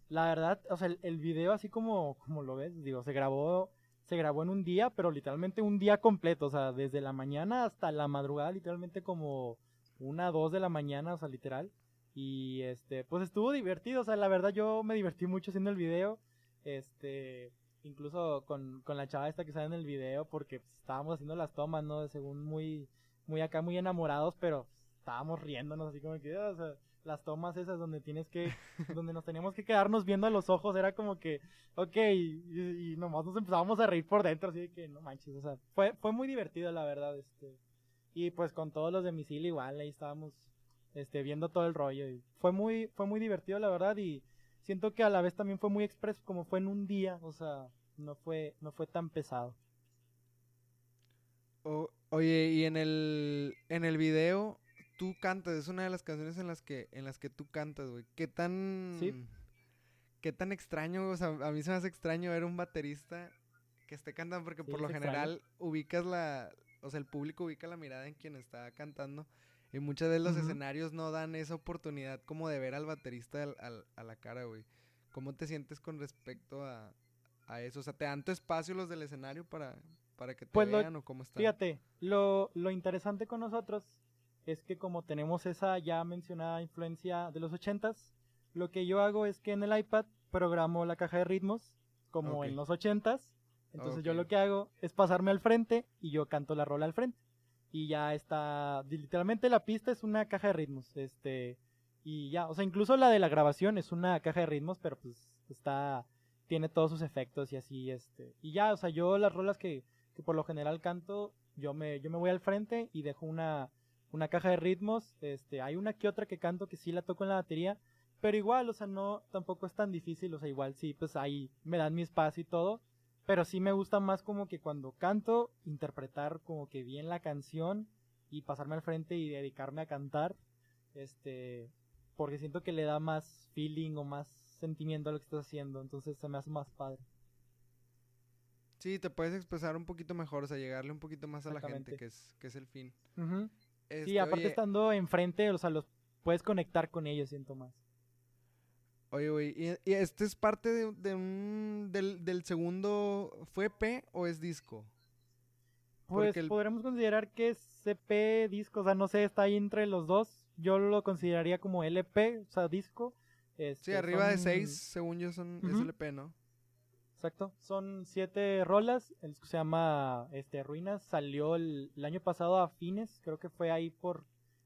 la 0.08 0.26
verdad, 0.26 0.60
o 0.70 0.76
sea, 0.76 0.88
el, 1.02 1.18
video 1.18 1.52
así 1.52 1.68
como, 1.68 2.14
como 2.18 2.42
lo 2.42 2.56
ves, 2.56 2.82
digo, 2.82 3.02
se 3.02 3.12
grabó 3.12 3.70
se 4.06 4.16
grabó 4.16 4.44
en 4.44 4.50
un 4.50 4.62
día, 4.62 4.90
pero 4.90 5.10
literalmente 5.10 5.62
un 5.62 5.80
día 5.80 5.98
completo, 5.98 6.46
o 6.46 6.50
sea, 6.50 6.72
desde 6.72 7.00
la 7.00 7.12
mañana 7.12 7.64
hasta 7.64 7.90
la 7.90 8.06
madrugada, 8.06 8.52
literalmente 8.52 9.02
como 9.02 9.58
una, 9.98 10.30
dos 10.30 10.52
de 10.52 10.60
la 10.60 10.68
mañana, 10.68 11.14
o 11.14 11.18
sea, 11.18 11.28
literal. 11.28 11.72
Y 12.14 12.62
este, 12.62 13.04
pues 13.04 13.24
estuvo 13.24 13.50
divertido, 13.52 14.00
o 14.00 14.04
sea, 14.04 14.14
la 14.16 14.28
verdad 14.28 14.50
yo 14.50 14.82
me 14.84 14.94
divertí 14.94 15.26
mucho 15.26 15.50
haciendo 15.50 15.70
el 15.70 15.76
video, 15.76 16.20
este, 16.64 17.52
incluso 17.82 18.44
con, 18.46 18.80
con 18.82 18.96
la 18.96 19.08
chava 19.08 19.28
esta 19.28 19.44
que 19.44 19.52
sale 19.52 19.66
en 19.66 19.72
el 19.72 19.84
video, 19.84 20.24
porque 20.24 20.62
estábamos 20.78 21.14
haciendo 21.14 21.34
las 21.34 21.52
tomas, 21.52 21.82
¿no? 21.82 22.06
Según 22.08 22.44
muy, 22.44 22.88
muy 23.26 23.40
acá, 23.40 23.60
muy 23.60 23.76
enamorados, 23.76 24.34
pero 24.38 24.68
estábamos 24.98 25.42
riéndonos 25.42 25.88
así 25.88 26.00
como 26.00 26.18
que, 26.20 26.36
o 26.36 26.54
sea, 26.54 26.74
las 27.06 27.22
tomas 27.22 27.56
esas 27.56 27.78
donde 27.78 28.00
tienes 28.00 28.28
que, 28.28 28.52
donde 28.94 29.12
nos 29.12 29.24
teníamos 29.24 29.54
que 29.54 29.64
quedarnos 29.64 30.04
viendo 30.04 30.26
a 30.26 30.30
los 30.30 30.50
ojos, 30.50 30.76
era 30.76 30.92
como 30.94 31.18
que, 31.18 31.40
ok, 31.76 31.96
y, 31.96 32.94
nomás 32.98 33.24
nos 33.24 33.36
empezábamos 33.36 33.80
a 33.80 33.86
reír 33.86 34.06
por 34.06 34.22
dentro, 34.22 34.50
así 34.50 34.68
que 34.70 34.88
no 34.88 35.00
manches, 35.00 35.36
o 35.36 35.40
sea, 35.40 35.56
fue, 35.74 35.94
fue 35.94 36.12
muy 36.12 36.28
divertido 36.28 36.70
la 36.72 36.84
verdad, 36.84 37.16
este, 37.16 37.56
y 38.12 38.30
pues 38.30 38.52
con 38.52 38.70
todos 38.72 38.92
los 38.92 39.04
de 39.04 39.12
misil 39.12 39.46
igual, 39.46 39.80
ahí 39.80 39.88
estábamos, 39.88 40.32
este, 40.94 41.22
viendo 41.22 41.48
todo 41.48 41.66
el 41.66 41.74
rollo, 41.74 42.08
y 42.08 42.22
fue 42.38 42.52
muy, 42.52 42.88
fue 42.88 43.06
muy 43.06 43.20
divertido 43.20 43.58
la 43.58 43.70
verdad, 43.70 43.96
y 43.96 44.22
siento 44.62 44.92
que 44.94 45.04
a 45.04 45.10
la 45.10 45.22
vez 45.22 45.34
también 45.34 45.58
fue 45.58 45.70
muy 45.70 45.84
expreso, 45.84 46.20
como 46.24 46.44
fue 46.44 46.58
en 46.58 46.66
un 46.66 46.86
día, 46.86 47.18
o 47.22 47.32
sea, 47.32 47.68
no 47.96 48.16
fue, 48.16 48.54
no 48.60 48.72
fue 48.72 48.86
tan 48.86 49.10
pesado. 49.10 49.54
oye, 52.10 52.48
y 52.48 52.64
en 52.64 52.76
el, 52.76 53.54
en 53.68 53.84
el 53.84 53.96
video, 53.96 54.58
tú 54.96 55.14
cantas, 55.20 55.54
es 55.54 55.68
una 55.68 55.84
de 55.84 55.90
las 55.90 56.02
canciones 56.02 56.38
en 56.38 56.46
las 56.46 56.62
que, 56.62 56.88
en 56.92 57.04
las 57.04 57.18
que 57.18 57.30
tú 57.30 57.46
cantas, 57.50 57.88
güey. 57.88 58.04
¿Qué 58.14 58.26
tan... 58.26 58.96
¿Sí? 58.98 59.26
¿Qué 60.20 60.32
tan 60.32 60.50
extraño? 60.50 61.08
O 61.10 61.16
sea, 61.16 61.28
a 61.28 61.52
mí 61.52 61.62
se 61.62 61.70
me 61.70 61.76
hace 61.76 61.88
extraño 61.88 62.30
ver 62.30 62.44
un 62.44 62.56
baterista 62.56 63.30
que 63.86 63.94
esté 63.94 64.12
cantando 64.14 64.44
porque 64.44 64.64
por 64.64 64.80
lo 64.80 64.88
general 64.88 65.42
ubicas 65.58 66.04
la... 66.04 66.50
O 66.82 66.90
sea, 66.90 66.98
el 66.98 67.06
público 67.06 67.44
ubica 67.44 67.66
la 67.66 67.76
mirada 67.76 68.06
en 68.08 68.14
quien 68.14 68.36
está 68.36 68.70
cantando. 68.72 69.26
Y 69.72 69.80
muchas 69.80 70.08
veces 70.08 70.22
los 70.22 70.36
escenarios 70.36 70.92
no 70.92 71.10
dan 71.10 71.34
esa 71.34 71.54
oportunidad 71.54 72.22
como 72.24 72.48
de 72.48 72.58
ver 72.58 72.74
al 72.74 72.86
baterista 72.86 73.54
a 73.96 74.02
la 74.02 74.16
cara, 74.16 74.44
güey. 74.44 74.64
¿Cómo 75.12 75.34
te 75.34 75.46
sientes 75.46 75.80
con 75.80 75.98
respecto 75.98 76.64
a, 76.64 76.92
a 77.46 77.62
eso? 77.62 77.80
O 77.80 77.82
sea, 77.82 77.92
¿te 77.92 78.04
dan 78.04 78.22
tu 78.22 78.32
espacio 78.32 78.74
los 78.74 78.88
del 78.88 79.02
escenario 79.02 79.44
para, 79.44 79.76
para 80.16 80.34
que 80.34 80.46
te 80.46 80.52
pues 80.52 80.70
vean 80.70 80.96
o 80.96 81.04
cómo 81.04 81.22
está? 81.22 81.38
Fíjate, 81.38 81.80
lo, 82.00 82.50
lo 82.54 82.70
interesante 82.70 83.26
con 83.26 83.40
nosotros 83.40 83.88
es 84.46 84.62
que 84.62 84.78
como 84.78 85.02
tenemos 85.02 85.44
esa 85.44 85.78
ya 85.78 86.02
mencionada 86.04 86.62
influencia 86.62 87.30
de 87.32 87.40
los 87.40 87.52
ochentas, 87.52 88.12
lo 88.54 88.70
que 88.70 88.86
yo 88.86 89.00
hago 89.00 89.26
es 89.26 89.40
que 89.40 89.52
en 89.52 89.62
el 89.62 89.76
iPad 89.76 90.06
programo 90.30 90.86
la 90.86 90.96
caja 90.96 91.18
de 91.18 91.24
ritmos 91.24 91.74
como 92.10 92.44
en 92.44 92.56
los 92.56 92.70
ochentas. 92.70 93.30
Entonces 93.74 94.02
yo 94.02 94.14
lo 94.14 94.26
que 94.26 94.36
hago 94.36 94.70
es 94.80 94.94
pasarme 94.94 95.30
al 95.30 95.40
frente 95.40 95.84
y 96.00 96.10
yo 96.10 96.26
canto 96.26 96.54
la 96.54 96.64
rola 96.64 96.86
al 96.86 96.94
frente. 96.94 97.18
Y 97.72 97.88
ya 97.88 98.14
está, 98.14 98.84
literalmente 98.88 99.50
la 99.50 99.64
pista 99.64 99.90
es 99.90 100.02
una 100.02 100.28
caja 100.28 100.46
de 100.46 100.52
ritmos, 100.54 100.96
este, 100.96 101.58
y 102.04 102.30
ya, 102.30 102.48
o 102.48 102.54
sea, 102.54 102.64
incluso 102.64 102.96
la 102.96 103.10
de 103.10 103.18
la 103.18 103.28
grabación 103.28 103.76
es 103.76 103.92
una 103.92 104.20
caja 104.20 104.40
de 104.40 104.46
ritmos, 104.46 104.78
pero 104.78 104.96
pues 104.96 105.28
está, 105.50 106.06
tiene 106.46 106.70
todos 106.70 106.92
sus 106.92 107.02
efectos 107.02 107.52
y 107.52 107.56
así, 107.56 107.90
este, 107.90 108.34
y 108.40 108.52
ya, 108.52 108.72
o 108.72 108.76
sea, 108.78 108.88
yo 108.88 109.18
las 109.18 109.34
rolas 109.34 109.58
que, 109.58 109.84
que 110.14 110.22
por 110.22 110.36
lo 110.36 110.44
general 110.44 110.80
canto, 110.80 111.34
yo 111.56 111.74
me, 111.74 112.00
yo 112.00 112.08
me 112.08 112.16
voy 112.16 112.30
al 112.30 112.40
frente 112.40 112.88
y 112.92 113.02
dejo 113.02 113.26
una, 113.26 113.68
una 114.12 114.28
caja 114.28 114.50
de 114.50 114.56
ritmos, 114.56 115.16
este, 115.20 115.60
hay 115.60 115.76
una 115.76 115.92
que 115.92 116.08
otra 116.08 116.26
que 116.26 116.38
canto 116.38 116.68
que 116.68 116.76
sí 116.76 116.92
la 116.92 117.02
toco 117.02 117.24
en 117.24 117.30
la 117.30 117.36
batería, 117.36 117.78
pero 118.20 118.36
igual, 118.36 118.68
o 118.68 118.72
sea, 118.72 118.86
no, 118.86 119.22
tampoco 119.30 119.66
es 119.66 119.74
tan 119.74 119.92
difícil, 119.92 120.32
o 120.34 120.38
sea, 120.38 120.48
igual 120.48 120.74
sí, 120.74 120.94
pues 120.94 121.16
ahí 121.16 121.50
me 121.64 121.78
dan 121.78 121.94
mi 121.94 122.02
espacio 122.02 122.40
y 122.40 122.44
todo, 122.44 122.80
pero 123.26 123.44
sí 123.44 123.60
me 123.60 123.72
gusta 123.72 124.00
más 124.00 124.22
como 124.22 124.46
que 124.48 124.60
cuando 124.60 124.92
canto, 124.92 125.50
interpretar 125.64 126.40
como 126.40 126.68
que 126.68 126.82
bien 126.82 127.08
la 127.08 127.20
canción 127.20 127.88
y 128.30 128.42
pasarme 128.42 128.76
al 128.76 128.82
frente 128.82 129.16
y 129.16 129.28
dedicarme 129.28 129.82
a 129.82 129.86
cantar. 129.86 130.36
Este, 130.94 131.68
porque 132.16 132.38
siento 132.38 132.62
que 132.62 132.72
le 132.72 132.84
da 132.84 132.98
más 132.98 133.50
feeling 133.54 133.96
o 133.96 134.04
más 134.04 134.28
sentimiento 134.58 135.10
a 135.10 135.12
lo 135.12 135.18
que 135.18 135.24
estás 135.24 135.46
haciendo, 135.46 135.80
entonces 135.80 136.16
se 136.16 136.28
me 136.28 136.38
hace 136.38 136.50
más 136.50 136.70
padre. 136.70 136.98
Sí, 138.78 138.98
te 138.98 139.10
puedes 139.10 139.34
expresar 139.34 139.76
un 139.76 139.84
poquito 139.84 140.14
mejor, 140.14 140.44
o 140.44 140.46
sea, 140.46 140.56
llegarle 140.56 140.92
un 140.92 140.98
poquito 140.98 141.28
más 141.28 141.46
a 141.46 141.52
la 141.52 141.60
gente, 141.60 141.96
que 141.96 142.06
es, 142.06 142.36
que 142.38 142.46
es 142.46 142.56
el 142.56 142.66
fin. 142.66 142.92
Este, 143.88 144.20
aparte 144.20 144.46
estando 144.46 144.92
enfrente, 144.92 145.50
o 145.50 145.58
sea, 145.58 145.70
los 145.70 145.86
puedes 146.22 146.42
conectar 146.42 146.90
con 146.90 147.06
ellos, 147.06 147.28
siento 147.28 147.54
más. 147.54 147.72
Oye, 149.10 149.30
güey, 149.30 149.54
¿y, 149.56 149.92
este 149.92 150.24
es 150.24 150.34
parte 150.34 150.68
de, 150.70 151.14
un, 151.14 151.90
del, 151.92 152.44
segundo, 152.44 153.46
fue 153.52 153.70
P 153.70 154.04
o 154.12 154.26
es 154.26 154.40
disco? 154.40 154.84
Pues 156.06 156.36
podremos 156.48 156.82
considerar 156.82 157.32
que 157.32 157.48
es 157.48 157.58
CP, 157.82 158.48
disco, 158.48 158.80
o 158.80 158.84
sea, 158.84 158.94
no 158.94 159.08
sé, 159.08 159.24
está 159.24 159.42
ahí 159.42 159.56
entre 159.56 159.86
los 159.86 160.06
dos. 160.06 160.46
Yo 160.56 160.78
lo 160.78 161.02
consideraría 161.02 161.58
como 161.58 161.82
LP, 161.82 162.40
o 162.40 162.52
sea, 162.52 162.68
disco. 162.68 163.14
Este, 163.58 163.92
sí, 163.92 163.92
arriba 163.92 164.28
de 164.28 164.38
seis, 164.38 164.76
según 164.76 165.18
yo, 165.18 165.32
son, 165.32 165.60
es 165.64 165.80
LP, 165.80 166.12
¿no? 166.12 166.32
Exacto, 167.16 167.52
son 167.60 168.04
siete 168.04 168.62
rolas, 168.64 169.14
el 169.22 169.30
disco 169.30 169.46
se 169.46 169.56
llama 169.56 170.28
este, 170.32 170.62
Ruinas, 170.62 171.02
salió 171.02 171.56
el, 171.56 171.90
el 171.96 172.04
año 172.04 172.20
pasado 172.20 172.58
a 172.58 172.68
fines, 172.68 173.18
creo 173.22 173.38
que 173.38 173.48
fue 173.48 173.70
ahí 173.70 173.88
por 173.90 174.24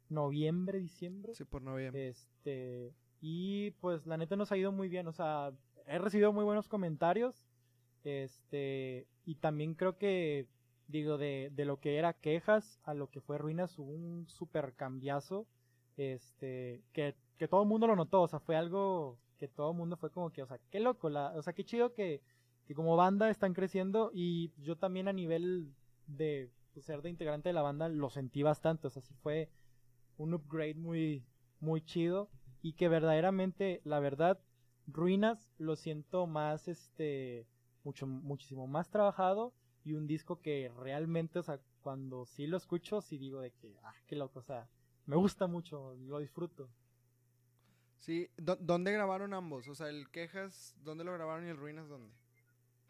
noviembre, 0.09 0.80
diciembre. 0.80 1.32
Sí, 1.34 1.44
por 1.44 1.62
noviembre. 1.62 2.09
Este, 2.09 2.92
y 3.20 3.70
pues 3.80 4.05
la 4.07 4.16
neta 4.16 4.34
nos 4.34 4.51
ha 4.51 4.57
ido 4.57 4.72
muy 4.72 4.88
bien, 4.88 5.07
o 5.07 5.12
sea, 5.12 5.53
he 5.86 5.98
recibido 5.98 6.32
muy 6.32 6.44
buenos 6.44 6.68
comentarios. 6.68 7.46
Este, 8.03 9.07
y 9.24 9.36
también 9.36 9.74
creo 9.74 9.96
que, 9.96 10.48
digo, 10.88 11.18
de, 11.18 11.51
de 11.55 11.64
lo 11.64 11.78
que 11.78 11.98
era 11.98 12.14
quejas 12.14 12.80
a 12.82 12.94
lo 12.94 13.11
que 13.11 13.20
fue 13.20 13.38
ruinas 13.38 13.78
hubo 13.78 13.92
un 13.92 14.26
super 14.28 14.74
cambiazo. 14.74 15.46
Este, 15.96 16.82
que, 16.92 17.14
que 17.38 17.46
todo 17.48 17.62
el 17.62 17.68
mundo 17.68 17.86
lo 17.86 17.94
notó, 17.96 18.22
o 18.22 18.28
sea, 18.28 18.40
fue 18.40 18.57
algo 18.57 19.18
que 19.38 19.48
todo 19.48 19.70
el 19.70 19.76
mundo 19.76 19.96
fue 19.96 20.11
como 20.11 20.30
que, 20.30 20.42
o 20.42 20.46
sea, 20.46 20.59
qué 20.70 20.80
loco, 20.80 21.11
la, 21.11 21.32
o 21.36 21.42
sea, 21.42 21.53
qué 21.53 21.64
chido 21.64 21.92
que, 21.92 22.20
que 22.71 22.75
como 22.77 22.95
banda 22.95 23.31
están 23.31 23.53
creciendo 23.53 24.12
y 24.14 24.53
yo 24.59 24.77
también 24.77 25.09
a 25.09 25.12
nivel 25.12 25.75
de 26.07 26.53
pues, 26.73 26.87
ser 26.87 27.03
de 27.03 27.11
integrante 27.11 27.49
de 27.49 27.53
la 27.53 27.62
banda 27.62 27.89
lo 27.89 28.11
sentí 28.11 28.45
bastante, 28.45 28.87
o 28.87 28.91
sea, 28.91 29.03
sí 29.03 29.12
fue 29.12 29.51
un 30.18 30.35
upgrade 30.35 30.77
muy, 30.77 31.25
muy 31.59 31.85
chido 31.85 32.31
y 32.62 32.75
que 32.75 32.89
verdaderamente, 32.89 33.81
la 33.83 33.99
verdad, 33.99 34.39
Ruinas 34.87 35.51
lo 35.59 35.75
siento 35.75 36.29
más, 36.29 36.68
este, 36.68 37.45
mucho, 37.83 38.07
muchísimo 38.07 38.68
más 38.68 38.89
trabajado 38.89 39.53
y 39.83 39.95
un 39.95 40.07
disco 40.07 40.41
que 40.41 40.71
realmente, 40.79 41.41
o 41.41 41.43
sea, 41.43 41.59
cuando 41.83 42.25
sí 42.25 42.47
lo 42.47 42.57
escucho, 42.57 43.01
sí 43.01 43.18
digo 43.18 43.41
de 43.41 43.51
que, 43.51 43.81
ah, 43.83 43.97
qué 44.07 44.14
loco, 44.14 44.39
o 44.39 44.45
sea, 44.45 44.68
me 45.07 45.16
gusta 45.16 45.49
mucho, 45.49 45.97
lo 45.97 46.21
disfruto. 46.21 46.71
Sí, 47.99 48.31
¿dónde 48.37 48.93
grabaron 48.93 49.35
ambos? 49.35 49.66
O 49.66 49.75
sea, 49.75 49.89
el 49.89 50.09
Quejas, 50.09 50.77
¿dónde 50.85 51.03
lo 51.03 51.12
grabaron 51.12 51.49
y 51.49 51.51
el 51.51 51.57
Ruinas 51.57 51.89
dónde? 51.89 52.14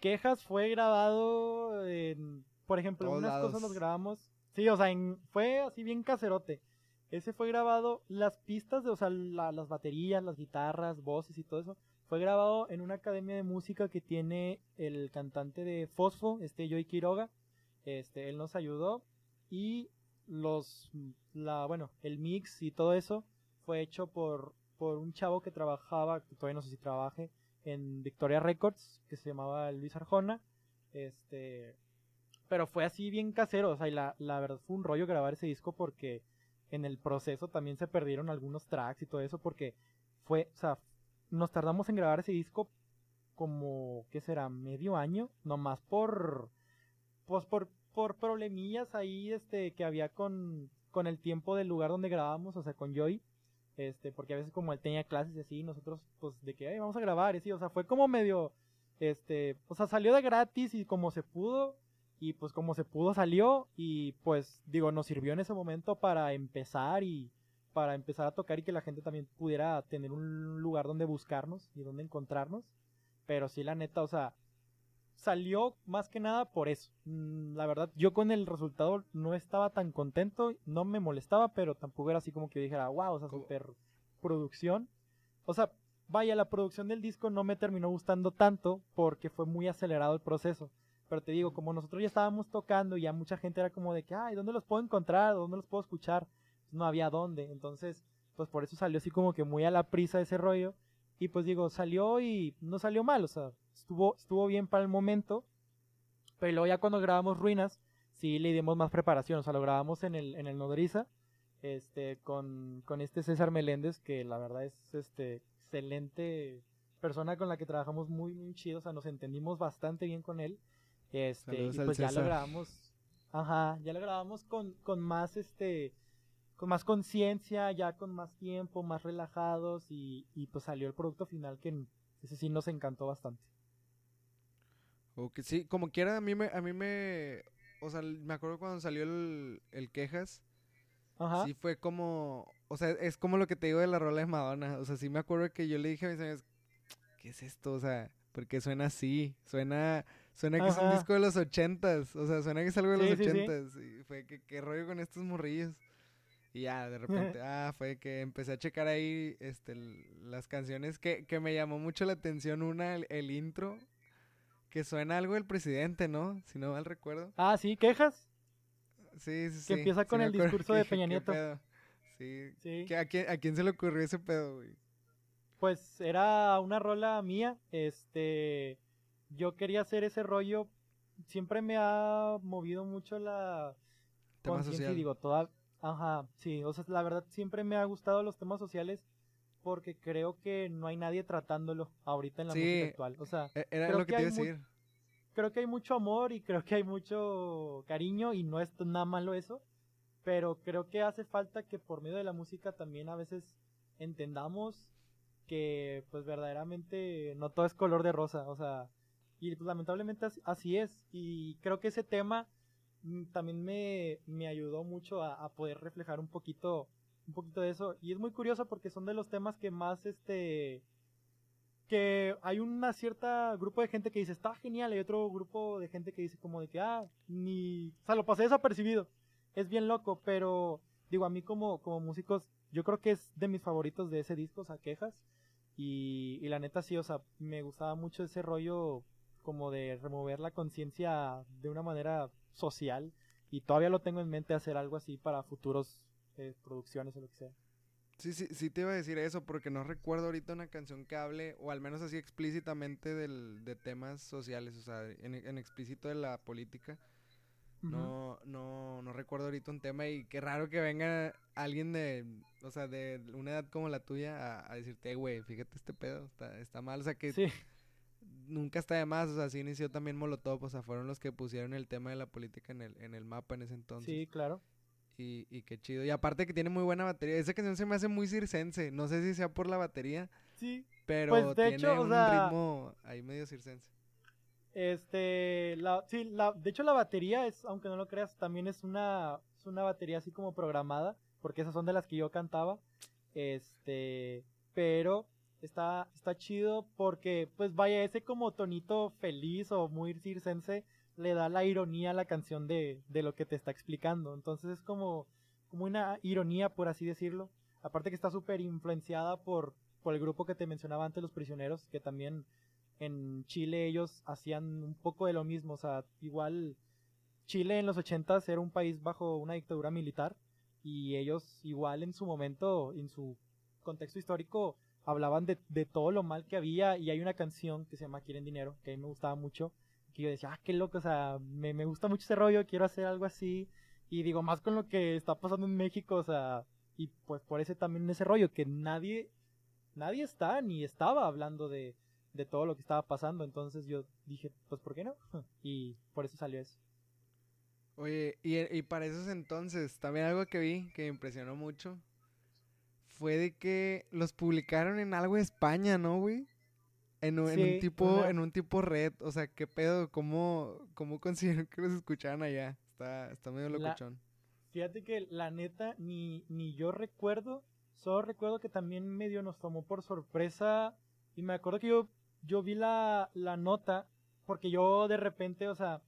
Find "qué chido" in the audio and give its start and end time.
275.62-276.02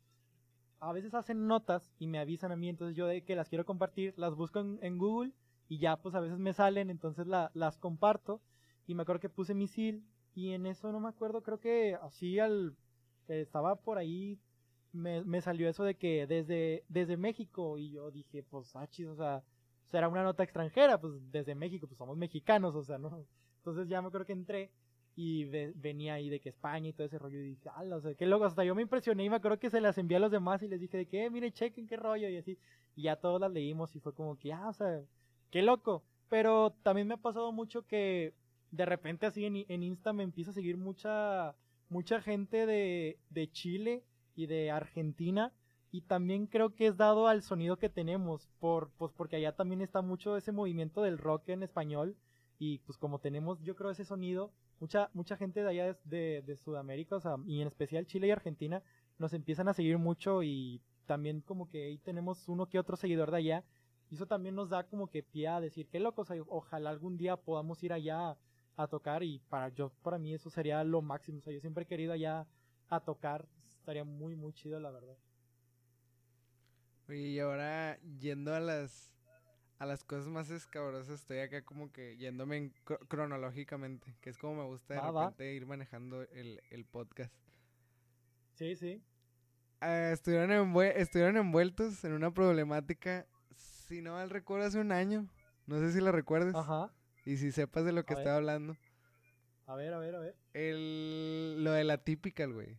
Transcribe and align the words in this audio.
a 0.80 0.92
veces 0.92 1.12
hacen 1.12 1.46
notas 1.46 1.92
y 1.98 2.06
me 2.06 2.18
avisan 2.18 2.52
a 2.52 2.56
mí, 2.56 2.70
entonces 2.70 2.96
yo 2.96 3.06
de 3.06 3.22
que 3.22 3.36
las 3.36 3.50
quiero 3.50 3.66
compartir, 3.66 4.14
las 4.16 4.34
busco 4.34 4.60
en, 4.60 4.78
en 4.80 4.96
Google, 4.96 5.32
y 5.68 5.78
ya 5.78 5.96
pues 5.96 6.14
a 6.14 6.20
veces 6.20 6.38
me 6.38 6.54
salen, 6.54 6.88
entonces 6.88 7.26
la, 7.26 7.50
las 7.52 7.76
comparto, 7.76 8.40
y 8.86 8.94
me 8.94 9.02
acuerdo 9.02 9.20
que 9.20 9.28
puse 9.28 9.54
misil 9.54 10.04
y 10.34 10.52
en 10.52 10.66
eso 10.66 10.90
no 10.92 11.00
me 11.00 11.08
acuerdo, 11.08 11.42
creo 11.42 11.58
que 11.60 11.96
así 12.02 12.38
al... 12.38 12.74
Estaba 13.28 13.76
por 13.76 13.98
ahí, 13.98 14.38
me, 14.92 15.22
me 15.24 15.40
salió 15.40 15.68
eso 15.68 15.84
de 15.84 15.94
que 15.94 16.26
desde, 16.26 16.84
desde 16.88 17.16
México 17.16 17.78
y 17.78 17.90
yo 17.90 18.10
dije, 18.10 18.42
pues, 18.42 18.74
ah, 18.74 18.88
o 19.08 19.14
sea, 19.14 19.42
será 19.90 20.08
una 20.08 20.24
nota 20.24 20.42
extranjera, 20.42 21.00
pues 21.00 21.14
desde 21.30 21.54
México, 21.54 21.86
pues 21.86 21.98
somos 21.98 22.16
mexicanos, 22.16 22.74
o 22.74 22.82
sea, 22.82 22.98
¿no? 22.98 23.24
Entonces 23.58 23.88
ya 23.88 24.02
me 24.02 24.08
acuerdo 24.08 24.26
que 24.26 24.32
entré 24.32 24.70
y 25.14 25.44
venía 25.44 26.14
ahí 26.14 26.30
de 26.30 26.40
que 26.40 26.48
España 26.48 26.88
y 26.88 26.92
todo 26.92 27.06
ese 27.06 27.18
rollo 27.18 27.38
y 27.38 27.50
dije, 27.50 27.68
ah, 27.74 27.84
o 27.92 28.00
sea, 28.00 28.14
qué 28.14 28.26
loco, 28.26 28.44
hasta 28.44 28.64
yo 28.64 28.74
me 28.74 28.82
impresioné 28.82 29.24
y 29.24 29.30
me 29.30 29.36
acuerdo 29.36 29.58
que 29.58 29.70
se 29.70 29.80
las 29.80 29.98
envié 29.98 30.16
a 30.16 30.20
los 30.20 30.30
demás 30.30 30.62
y 30.62 30.68
les 30.68 30.80
dije 30.80 30.96
de 30.96 31.06
que, 31.06 31.24
eh, 31.24 31.30
mire, 31.30 31.52
chequen 31.52 31.86
qué 31.86 31.96
rollo 31.96 32.28
y 32.28 32.36
así, 32.38 32.58
y 32.96 33.02
ya 33.02 33.16
todos 33.16 33.40
las 33.40 33.52
leímos 33.52 33.94
y 33.94 34.00
fue 34.00 34.14
como 34.14 34.38
que, 34.38 34.52
ah, 34.52 34.68
o 34.68 34.72
sea, 34.72 35.02
qué 35.50 35.62
loco, 35.62 36.02
pero 36.28 36.74
también 36.82 37.06
me 37.06 37.14
ha 37.14 37.18
pasado 37.18 37.52
mucho 37.52 37.86
que 37.86 38.32
de 38.72 38.86
repente 38.86 39.26
así 39.26 39.44
en, 39.44 39.64
en 39.68 39.82
Insta 39.82 40.12
me 40.12 40.24
empieza 40.24 40.50
a 40.50 40.54
seguir 40.54 40.76
mucha, 40.76 41.54
mucha 41.88 42.20
gente 42.20 42.66
de, 42.66 43.18
de 43.30 43.50
Chile 43.52 44.02
y 44.34 44.46
de 44.46 44.70
Argentina 44.70 45.52
y 45.92 46.00
también 46.00 46.46
creo 46.46 46.74
que 46.74 46.86
es 46.86 46.96
dado 46.96 47.28
al 47.28 47.42
sonido 47.42 47.76
que 47.76 47.90
tenemos, 47.90 48.48
por, 48.58 48.90
pues 48.96 49.12
porque 49.12 49.36
allá 49.36 49.54
también 49.54 49.82
está 49.82 50.00
mucho 50.00 50.38
ese 50.38 50.50
movimiento 50.50 51.02
del 51.02 51.18
rock 51.18 51.50
en 51.50 51.62
español 51.62 52.16
y 52.58 52.78
pues 52.78 52.96
como 52.96 53.18
tenemos 53.18 53.60
yo 53.62 53.76
creo 53.76 53.90
ese 53.90 54.06
sonido, 54.06 54.50
mucha, 54.80 55.10
mucha 55.12 55.36
gente 55.36 55.62
de 55.62 55.68
allá 55.68 55.98
de, 56.04 56.42
de, 56.46 56.56
Sudamérica, 56.56 57.16
o 57.16 57.20
sea, 57.20 57.36
y 57.46 57.60
en 57.60 57.68
especial 57.68 58.06
Chile 58.06 58.28
y 58.28 58.30
Argentina, 58.30 58.82
nos 59.18 59.34
empiezan 59.34 59.68
a 59.68 59.74
seguir 59.74 59.98
mucho 59.98 60.42
y 60.42 60.80
también 61.04 61.42
como 61.42 61.68
que 61.68 61.84
ahí 61.84 61.98
tenemos 61.98 62.48
uno 62.48 62.66
que 62.66 62.78
otro 62.78 62.96
seguidor 62.96 63.30
de 63.30 63.36
allá, 63.36 63.64
y 64.10 64.14
eso 64.14 64.26
también 64.26 64.54
nos 64.54 64.70
da 64.70 64.84
como 64.84 65.08
que 65.08 65.22
pie 65.22 65.48
a 65.48 65.60
decir, 65.60 65.88
qué 65.88 66.00
locos, 66.00 66.28
ojalá 66.48 66.90
algún 66.90 67.18
día 67.18 67.36
podamos 67.36 67.82
ir 67.82 67.92
allá 67.92 68.36
a 68.76 68.86
tocar 68.86 69.22
y 69.22 69.38
para 69.48 69.68
yo 69.68 69.90
para 70.02 70.18
mí 70.18 70.34
eso 70.34 70.50
sería 70.50 70.82
lo 70.84 71.02
máximo, 71.02 71.38
o 71.38 71.40
sea, 71.42 71.52
yo 71.52 71.60
siempre 71.60 71.84
he 71.84 71.86
querido 71.86 72.12
allá 72.12 72.46
a 72.88 73.00
tocar, 73.00 73.46
estaría 73.68 74.04
muy 74.04 74.34
muy 74.36 74.52
chido 74.52 74.80
la 74.80 74.90
verdad. 74.90 75.16
y 77.08 77.38
ahora 77.38 77.98
yendo 78.18 78.54
a 78.54 78.60
las 78.60 79.12
a 79.78 79.86
las 79.86 80.04
cosas 80.04 80.28
más 80.28 80.48
escabrosas, 80.50 81.20
estoy 81.20 81.40
acá 81.40 81.64
como 81.64 81.90
que 81.90 82.16
yéndome 82.16 82.70
cronológicamente, 83.08 84.14
que 84.20 84.30
es 84.30 84.38
como 84.38 84.62
me 84.62 84.64
gusta 84.64 84.94
de 84.94 85.00
repente 85.00 85.54
ir 85.54 85.66
manejando 85.66 86.22
el, 86.22 86.62
el 86.70 86.84
podcast. 86.84 87.34
Sí, 88.54 88.76
sí. 88.76 89.02
Ah, 89.80 90.10
estuvieron, 90.12 90.76
estuvieron 90.94 91.36
envueltos 91.36 92.04
en 92.04 92.12
una 92.12 92.32
problemática, 92.32 93.26
si 93.56 94.00
no 94.00 94.12
mal 94.12 94.30
recuerdo, 94.30 94.66
hace 94.66 94.78
un 94.78 94.92
año. 94.92 95.26
No 95.66 95.80
sé 95.80 95.90
si 95.90 96.00
la 96.00 96.12
recuerdes. 96.12 96.54
Ajá. 96.54 96.92
Y 97.24 97.36
si 97.36 97.52
sepas 97.52 97.84
de 97.84 97.92
lo 97.92 98.04
que 98.04 98.14
estaba 98.14 98.36
hablando. 98.36 98.76
A 99.66 99.76
ver, 99.76 99.94
a 99.94 99.98
ver, 99.98 100.14
a 100.16 100.18
ver. 100.18 100.36
El, 100.54 101.62
lo 101.62 101.72
de 101.72 101.84
la 101.84 101.98
típica, 101.98 102.46
güey. 102.46 102.78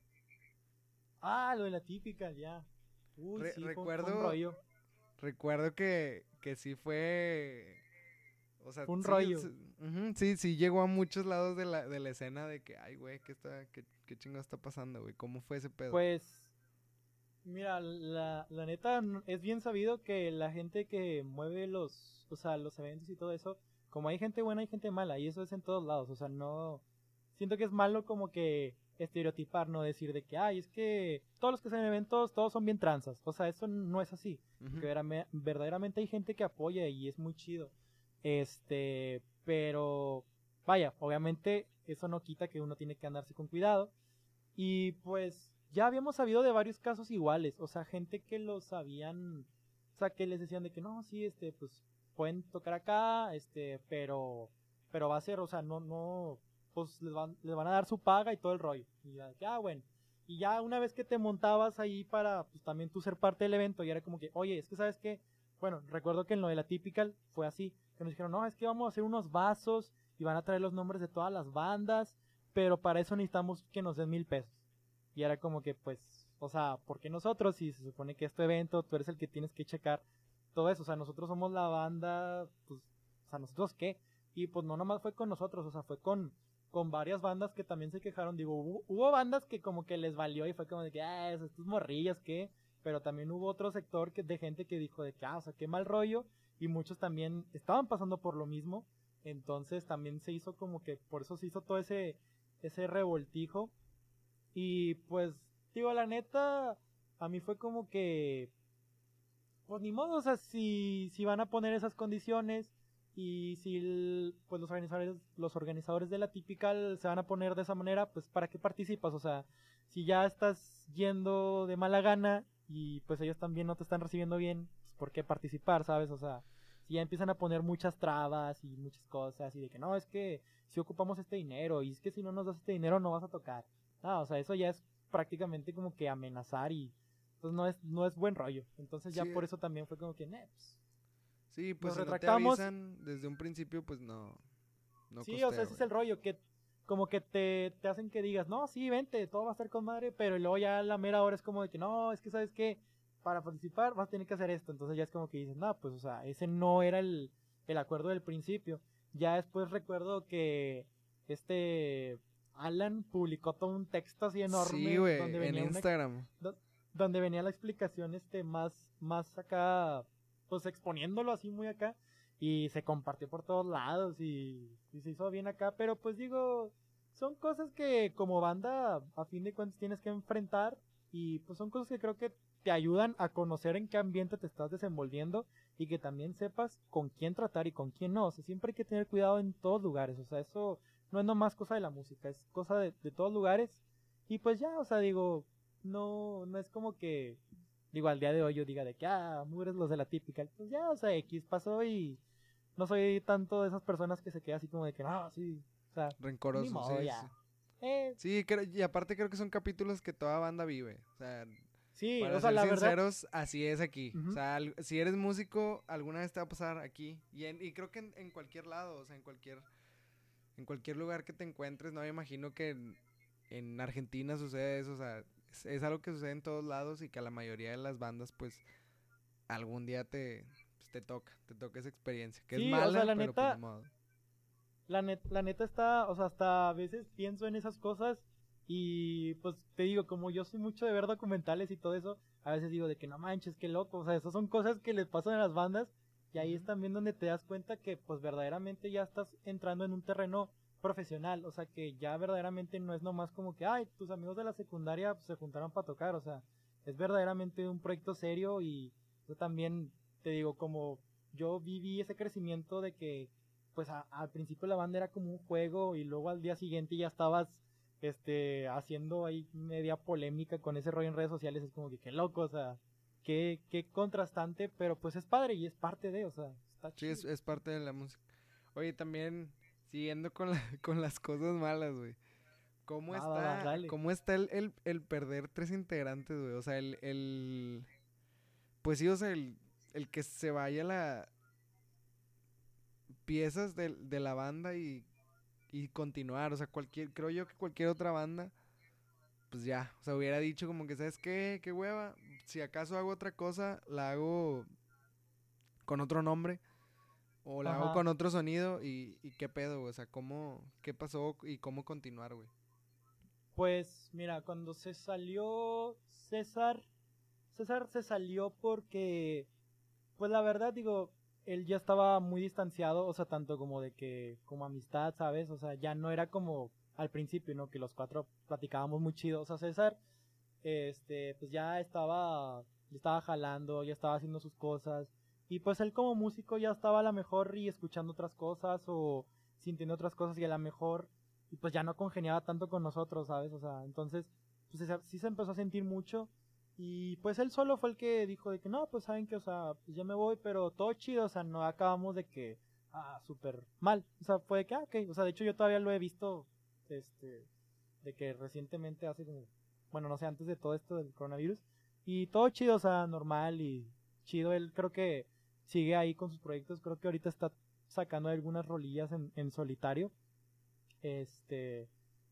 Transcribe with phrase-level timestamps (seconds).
[1.22, 2.66] Ah, lo de la típica, ya.
[3.16, 4.34] Uy, sí, recuerdo,
[5.22, 7.78] recuerdo que, que sí fue...
[8.66, 9.40] O sea, un rollo.
[10.16, 13.20] Sí, sí, llegó a muchos lados de la, de la escena de que, ay, güey,
[13.20, 15.14] ¿qué, está, qué, qué chingo está pasando, güey?
[15.14, 15.92] ¿Cómo fue ese pedo?
[15.92, 16.42] Pues,
[17.44, 22.58] mira, la, la neta, es bien sabido que la gente que mueve los, o sea,
[22.58, 23.60] los eventos y todo eso,
[23.94, 26.28] como hay gente buena, hay gente mala, y eso es en todos lados, o sea,
[26.28, 26.82] no,
[27.38, 31.52] siento que es malo como que estereotipar, no decir de que, ay, es que todos
[31.52, 34.40] los que hacen eventos, todos son bien tranzas, o sea, eso no es así,
[35.32, 37.70] verdaderamente hay gente que apoya y es muy chido,
[38.24, 40.26] este, pero,
[40.66, 43.92] vaya, obviamente eso no quita que uno tiene que andarse con cuidado,
[44.56, 49.46] y pues, ya habíamos sabido de varios casos iguales, o sea, gente que lo sabían,
[49.94, 51.80] o sea, que les decían de que no, sí, este, pues
[52.16, 54.50] pueden tocar acá, este, pero,
[54.92, 56.40] pero va a ser, o sea, no, no,
[56.74, 58.86] pues les van, les van a dar su paga y todo el rollo.
[59.04, 59.82] Y ya, ah, bueno.
[60.26, 63.54] Y ya una vez que te montabas ahí para, pues también tú ser parte del
[63.54, 65.20] evento, y era como que, oye, es que sabes que,
[65.60, 68.56] bueno, recuerdo que en lo de la Typical fue así, que nos dijeron, no, es
[68.56, 71.52] que vamos a hacer unos vasos y van a traer los nombres de todas las
[71.52, 72.16] bandas,
[72.54, 74.54] pero para eso necesitamos que nos den mil pesos.
[75.16, 76.00] Y era como que, pues,
[76.40, 77.56] o sea, ¿por qué nosotros?
[77.56, 80.02] Si se supone que este evento, tú eres el que tienes que checar
[80.54, 80.84] todo eso.
[80.84, 82.80] O sea, nosotros somos la banda, pues,
[83.28, 83.98] o sea, ¿nosotros qué?
[84.36, 86.32] Y pues no nomás fue con nosotros, o sea, fue con,
[86.72, 88.36] con varias bandas que también se quejaron.
[88.36, 88.54] Digo,
[88.88, 92.20] hubo, bandas que como que les valió y fue como de que, ah, estos morrillas,
[92.22, 92.50] ¿qué?
[92.82, 95.54] Pero también hubo otro sector que, de gente que dijo de que, ah, o sea,
[95.54, 96.26] qué mal rollo.
[96.60, 98.86] Y muchos también estaban pasando por lo mismo.
[99.24, 102.18] Entonces también se hizo como que, por eso se hizo todo ese,
[102.62, 103.70] ese revoltijo.
[104.54, 105.34] Y pues,
[105.74, 106.78] digo, la neta,
[107.20, 108.50] a mí fue como que,
[109.68, 112.72] pues ni modo, o sea, si, si van a poner esas condiciones
[113.16, 117.62] y si pues los organizadores, los organizadores de la Typical se van a poner de
[117.62, 119.14] esa manera, pues ¿para qué participas?
[119.14, 119.46] O sea,
[119.88, 124.38] si ya estás yendo de mala gana y pues ellos también no te están recibiendo
[124.38, 126.10] bien, pues ¿por qué participar, sabes?
[126.12, 126.44] O sea,
[126.88, 130.08] si ya empiezan a poner muchas trabas y muchas cosas y de que no, es
[130.08, 133.12] que si ocupamos este dinero y es que si no nos das este dinero no
[133.12, 133.66] vas a tocar.
[134.02, 136.92] No, o sea, eso ya es prácticamente como que amenazar y
[137.44, 138.64] pues no es, no es buen rollo.
[138.78, 140.78] Entonces ya por eso también fue como que, neps.
[141.50, 144.40] Sí, pues si no te avisan desde un principio, pues no.
[145.26, 146.40] sí, o sea, ese es el rollo, que
[146.86, 149.84] como que te, te, hacen que digas, no, sí, vente, todo va a estar con
[149.84, 152.54] madre, pero luego ya la mera hora es como de que, no, es que sabes
[152.54, 152.80] que
[153.24, 154.72] para participar vas a tener que hacer esto.
[154.72, 157.30] Entonces ya es como que dices, no, pues, o sea, ese no era el,
[157.68, 158.80] el acuerdo del principio.
[159.12, 160.86] Ya después recuerdo que
[161.28, 162.22] este
[162.54, 164.80] Alan publicó todo un texto así enorme.
[164.80, 166.26] Sí, güey, en Instagram
[166.94, 170.04] donde venía la explicación este más, más acá,
[170.48, 171.96] pues exponiéndolo así muy acá,
[172.40, 174.70] y se compartió por todos lados y,
[175.02, 176.72] se hizo bien acá, pero pues digo,
[177.14, 180.78] son cosas que como banda a fin de cuentas tienes que enfrentar
[181.12, 182.34] y pues son cosas que creo que
[182.64, 185.46] te ayudan a conocer en qué ambiente te estás desenvolviendo
[185.78, 188.28] y que también sepas con quién tratar y con quién no.
[188.28, 190.18] O sea, siempre hay que tener cuidado en todos lugares.
[190.20, 190.80] O sea, eso
[191.12, 193.80] no es nomás cosa de la música, es cosa de, de todos lugares.
[194.28, 195.46] Y pues ya, o sea, digo,
[195.84, 197.38] no, no es como que,
[197.92, 200.46] digo, al día de hoy yo diga de que, ah, mugres los de la típica.
[200.58, 202.18] Pues ya, o sea, X pasó y
[202.76, 205.62] no soy tanto de esas personas que se quedan así como de que, no, sí,
[205.92, 207.30] o sea, rencoroso, sí, ya.
[207.82, 208.46] Eh, sí.
[208.74, 211.46] y aparte creo que son capítulos que toda banda vive, o sea,
[211.94, 214.14] Sí, para o sea, ser la sinceros, así es aquí.
[214.28, 217.20] O sea, si eres músico, alguna vez te va a pasar aquí.
[217.32, 219.62] Y, y creo que en, en, cualquier lado, o sea, en cualquier,
[220.58, 222.98] en cualquier lugar que te encuentres, no me imagino que en,
[223.50, 224.94] en Argentina sucede eso.
[224.94, 225.24] O sea,
[225.66, 228.32] es, algo que sucede en todos lados y que a la mayoría de las bandas,
[228.32, 228.60] pues,
[229.48, 232.44] algún día te, pues, te toca, te toca esa experiencia.
[232.48, 233.92] Que es mala, la pero pues, neta,
[234.88, 238.18] La, la neta está, o sea, hasta a veces pienso en esas cosas
[238.68, 242.52] y pues te digo, como yo soy mucho de ver documentales y todo eso, a
[242.52, 245.08] veces digo de que no manches, qué loco, o sea, esas son cosas que les
[245.08, 245.90] pasan a las bandas
[246.34, 249.94] y ahí es también donde te das cuenta que pues verdaderamente ya estás entrando en
[249.94, 250.50] un terreno
[250.84, 254.44] profesional, o sea que ya verdaderamente no es nomás como que, ay, tus amigos de
[254.44, 256.44] la secundaria pues, se juntaron para tocar, o sea,
[256.86, 258.92] es verdaderamente un proyecto serio y
[259.30, 259.90] yo también
[260.24, 261.00] te digo, como
[261.34, 263.30] yo viví ese crecimiento de que,
[263.74, 267.08] pues al principio la banda era como un juego y luego al día siguiente ya
[267.08, 267.48] estabas,
[268.02, 272.12] este, haciendo ahí media polémica con ese rollo en redes sociales, es como que qué
[272.12, 272.78] loco, o sea,
[273.24, 277.16] qué, qué contrastante, pero pues es padre y es parte de, o sea, está chido.
[277.16, 278.22] Sí, es, es parte de la música.
[278.76, 279.50] Oye, también
[279.94, 282.16] siguiendo con, la, con las cosas malas, güey.
[282.86, 286.54] ¿Cómo está, ¿cómo está el, el, perder tres integrantes, güey?
[286.54, 287.86] O sea, el, el...
[288.82, 289.56] Pues sí, o sea, el,
[289.94, 291.30] el que se vaya la...
[293.24, 295.06] Piezas de, de la banda y,
[295.72, 296.52] y continuar.
[296.54, 297.14] O sea, cualquier...
[297.14, 298.52] Creo yo que cualquier otra banda
[299.52, 301.60] pues ya, o sea, hubiera dicho como que, ¿sabes qué?
[301.62, 302.16] ¿Qué hueva?
[302.44, 304.66] Si acaso hago otra cosa, la hago
[305.86, 306.60] con otro nombre
[307.44, 309.90] o la hago con otro sonido y, y qué pedo, güey?
[309.90, 312.48] O sea, ¿cómo, qué pasó y cómo continuar, güey?
[313.56, 316.82] Pues mira, cuando se salió César,
[317.56, 319.48] César se salió porque,
[320.18, 321.12] pues la verdad digo,
[321.46, 325.50] él ya estaba muy distanciado, o sea, tanto como de que, como amistad, ¿sabes?
[325.50, 327.70] O sea, ya no era como al principio, ¿no?
[327.70, 329.42] Que los cuatro platicábamos muy chido.
[329.42, 329.98] O sea, César,
[330.64, 335.08] este, pues ya estaba, ya estaba jalando, ya estaba haciendo sus cosas.
[335.50, 339.26] Y pues él como músico ya estaba a lo mejor y escuchando otras cosas o
[339.60, 341.08] sintiendo otras cosas y a lo mejor,
[341.52, 343.54] y pues ya no congeniaba tanto con nosotros, ¿sabes?
[343.54, 344.26] O sea, entonces,
[344.72, 346.28] pues sí se empezó a sentir mucho.
[346.78, 349.42] Y pues él solo fue el que dijo de que no, pues saben que, o
[349.42, 352.58] sea, pues ya me voy, pero todo chido, o sea, no acabamos de que,
[352.92, 354.04] ah, súper mal.
[354.22, 356.00] O sea, fue de que, ah, ok, o sea, de hecho yo todavía lo he
[356.00, 356.48] visto
[356.90, 357.46] este,
[358.04, 359.46] de que recientemente hace como,
[359.92, 361.60] bueno, no sé, antes de todo esto del coronavirus,
[362.06, 363.88] y todo chido, o sea, normal y
[364.26, 365.28] chido, él creo que
[365.66, 367.52] sigue ahí con sus proyectos, creo que ahorita está
[367.88, 370.12] sacando algunas rolillas en, en solitario,
[371.02, 371.88] este,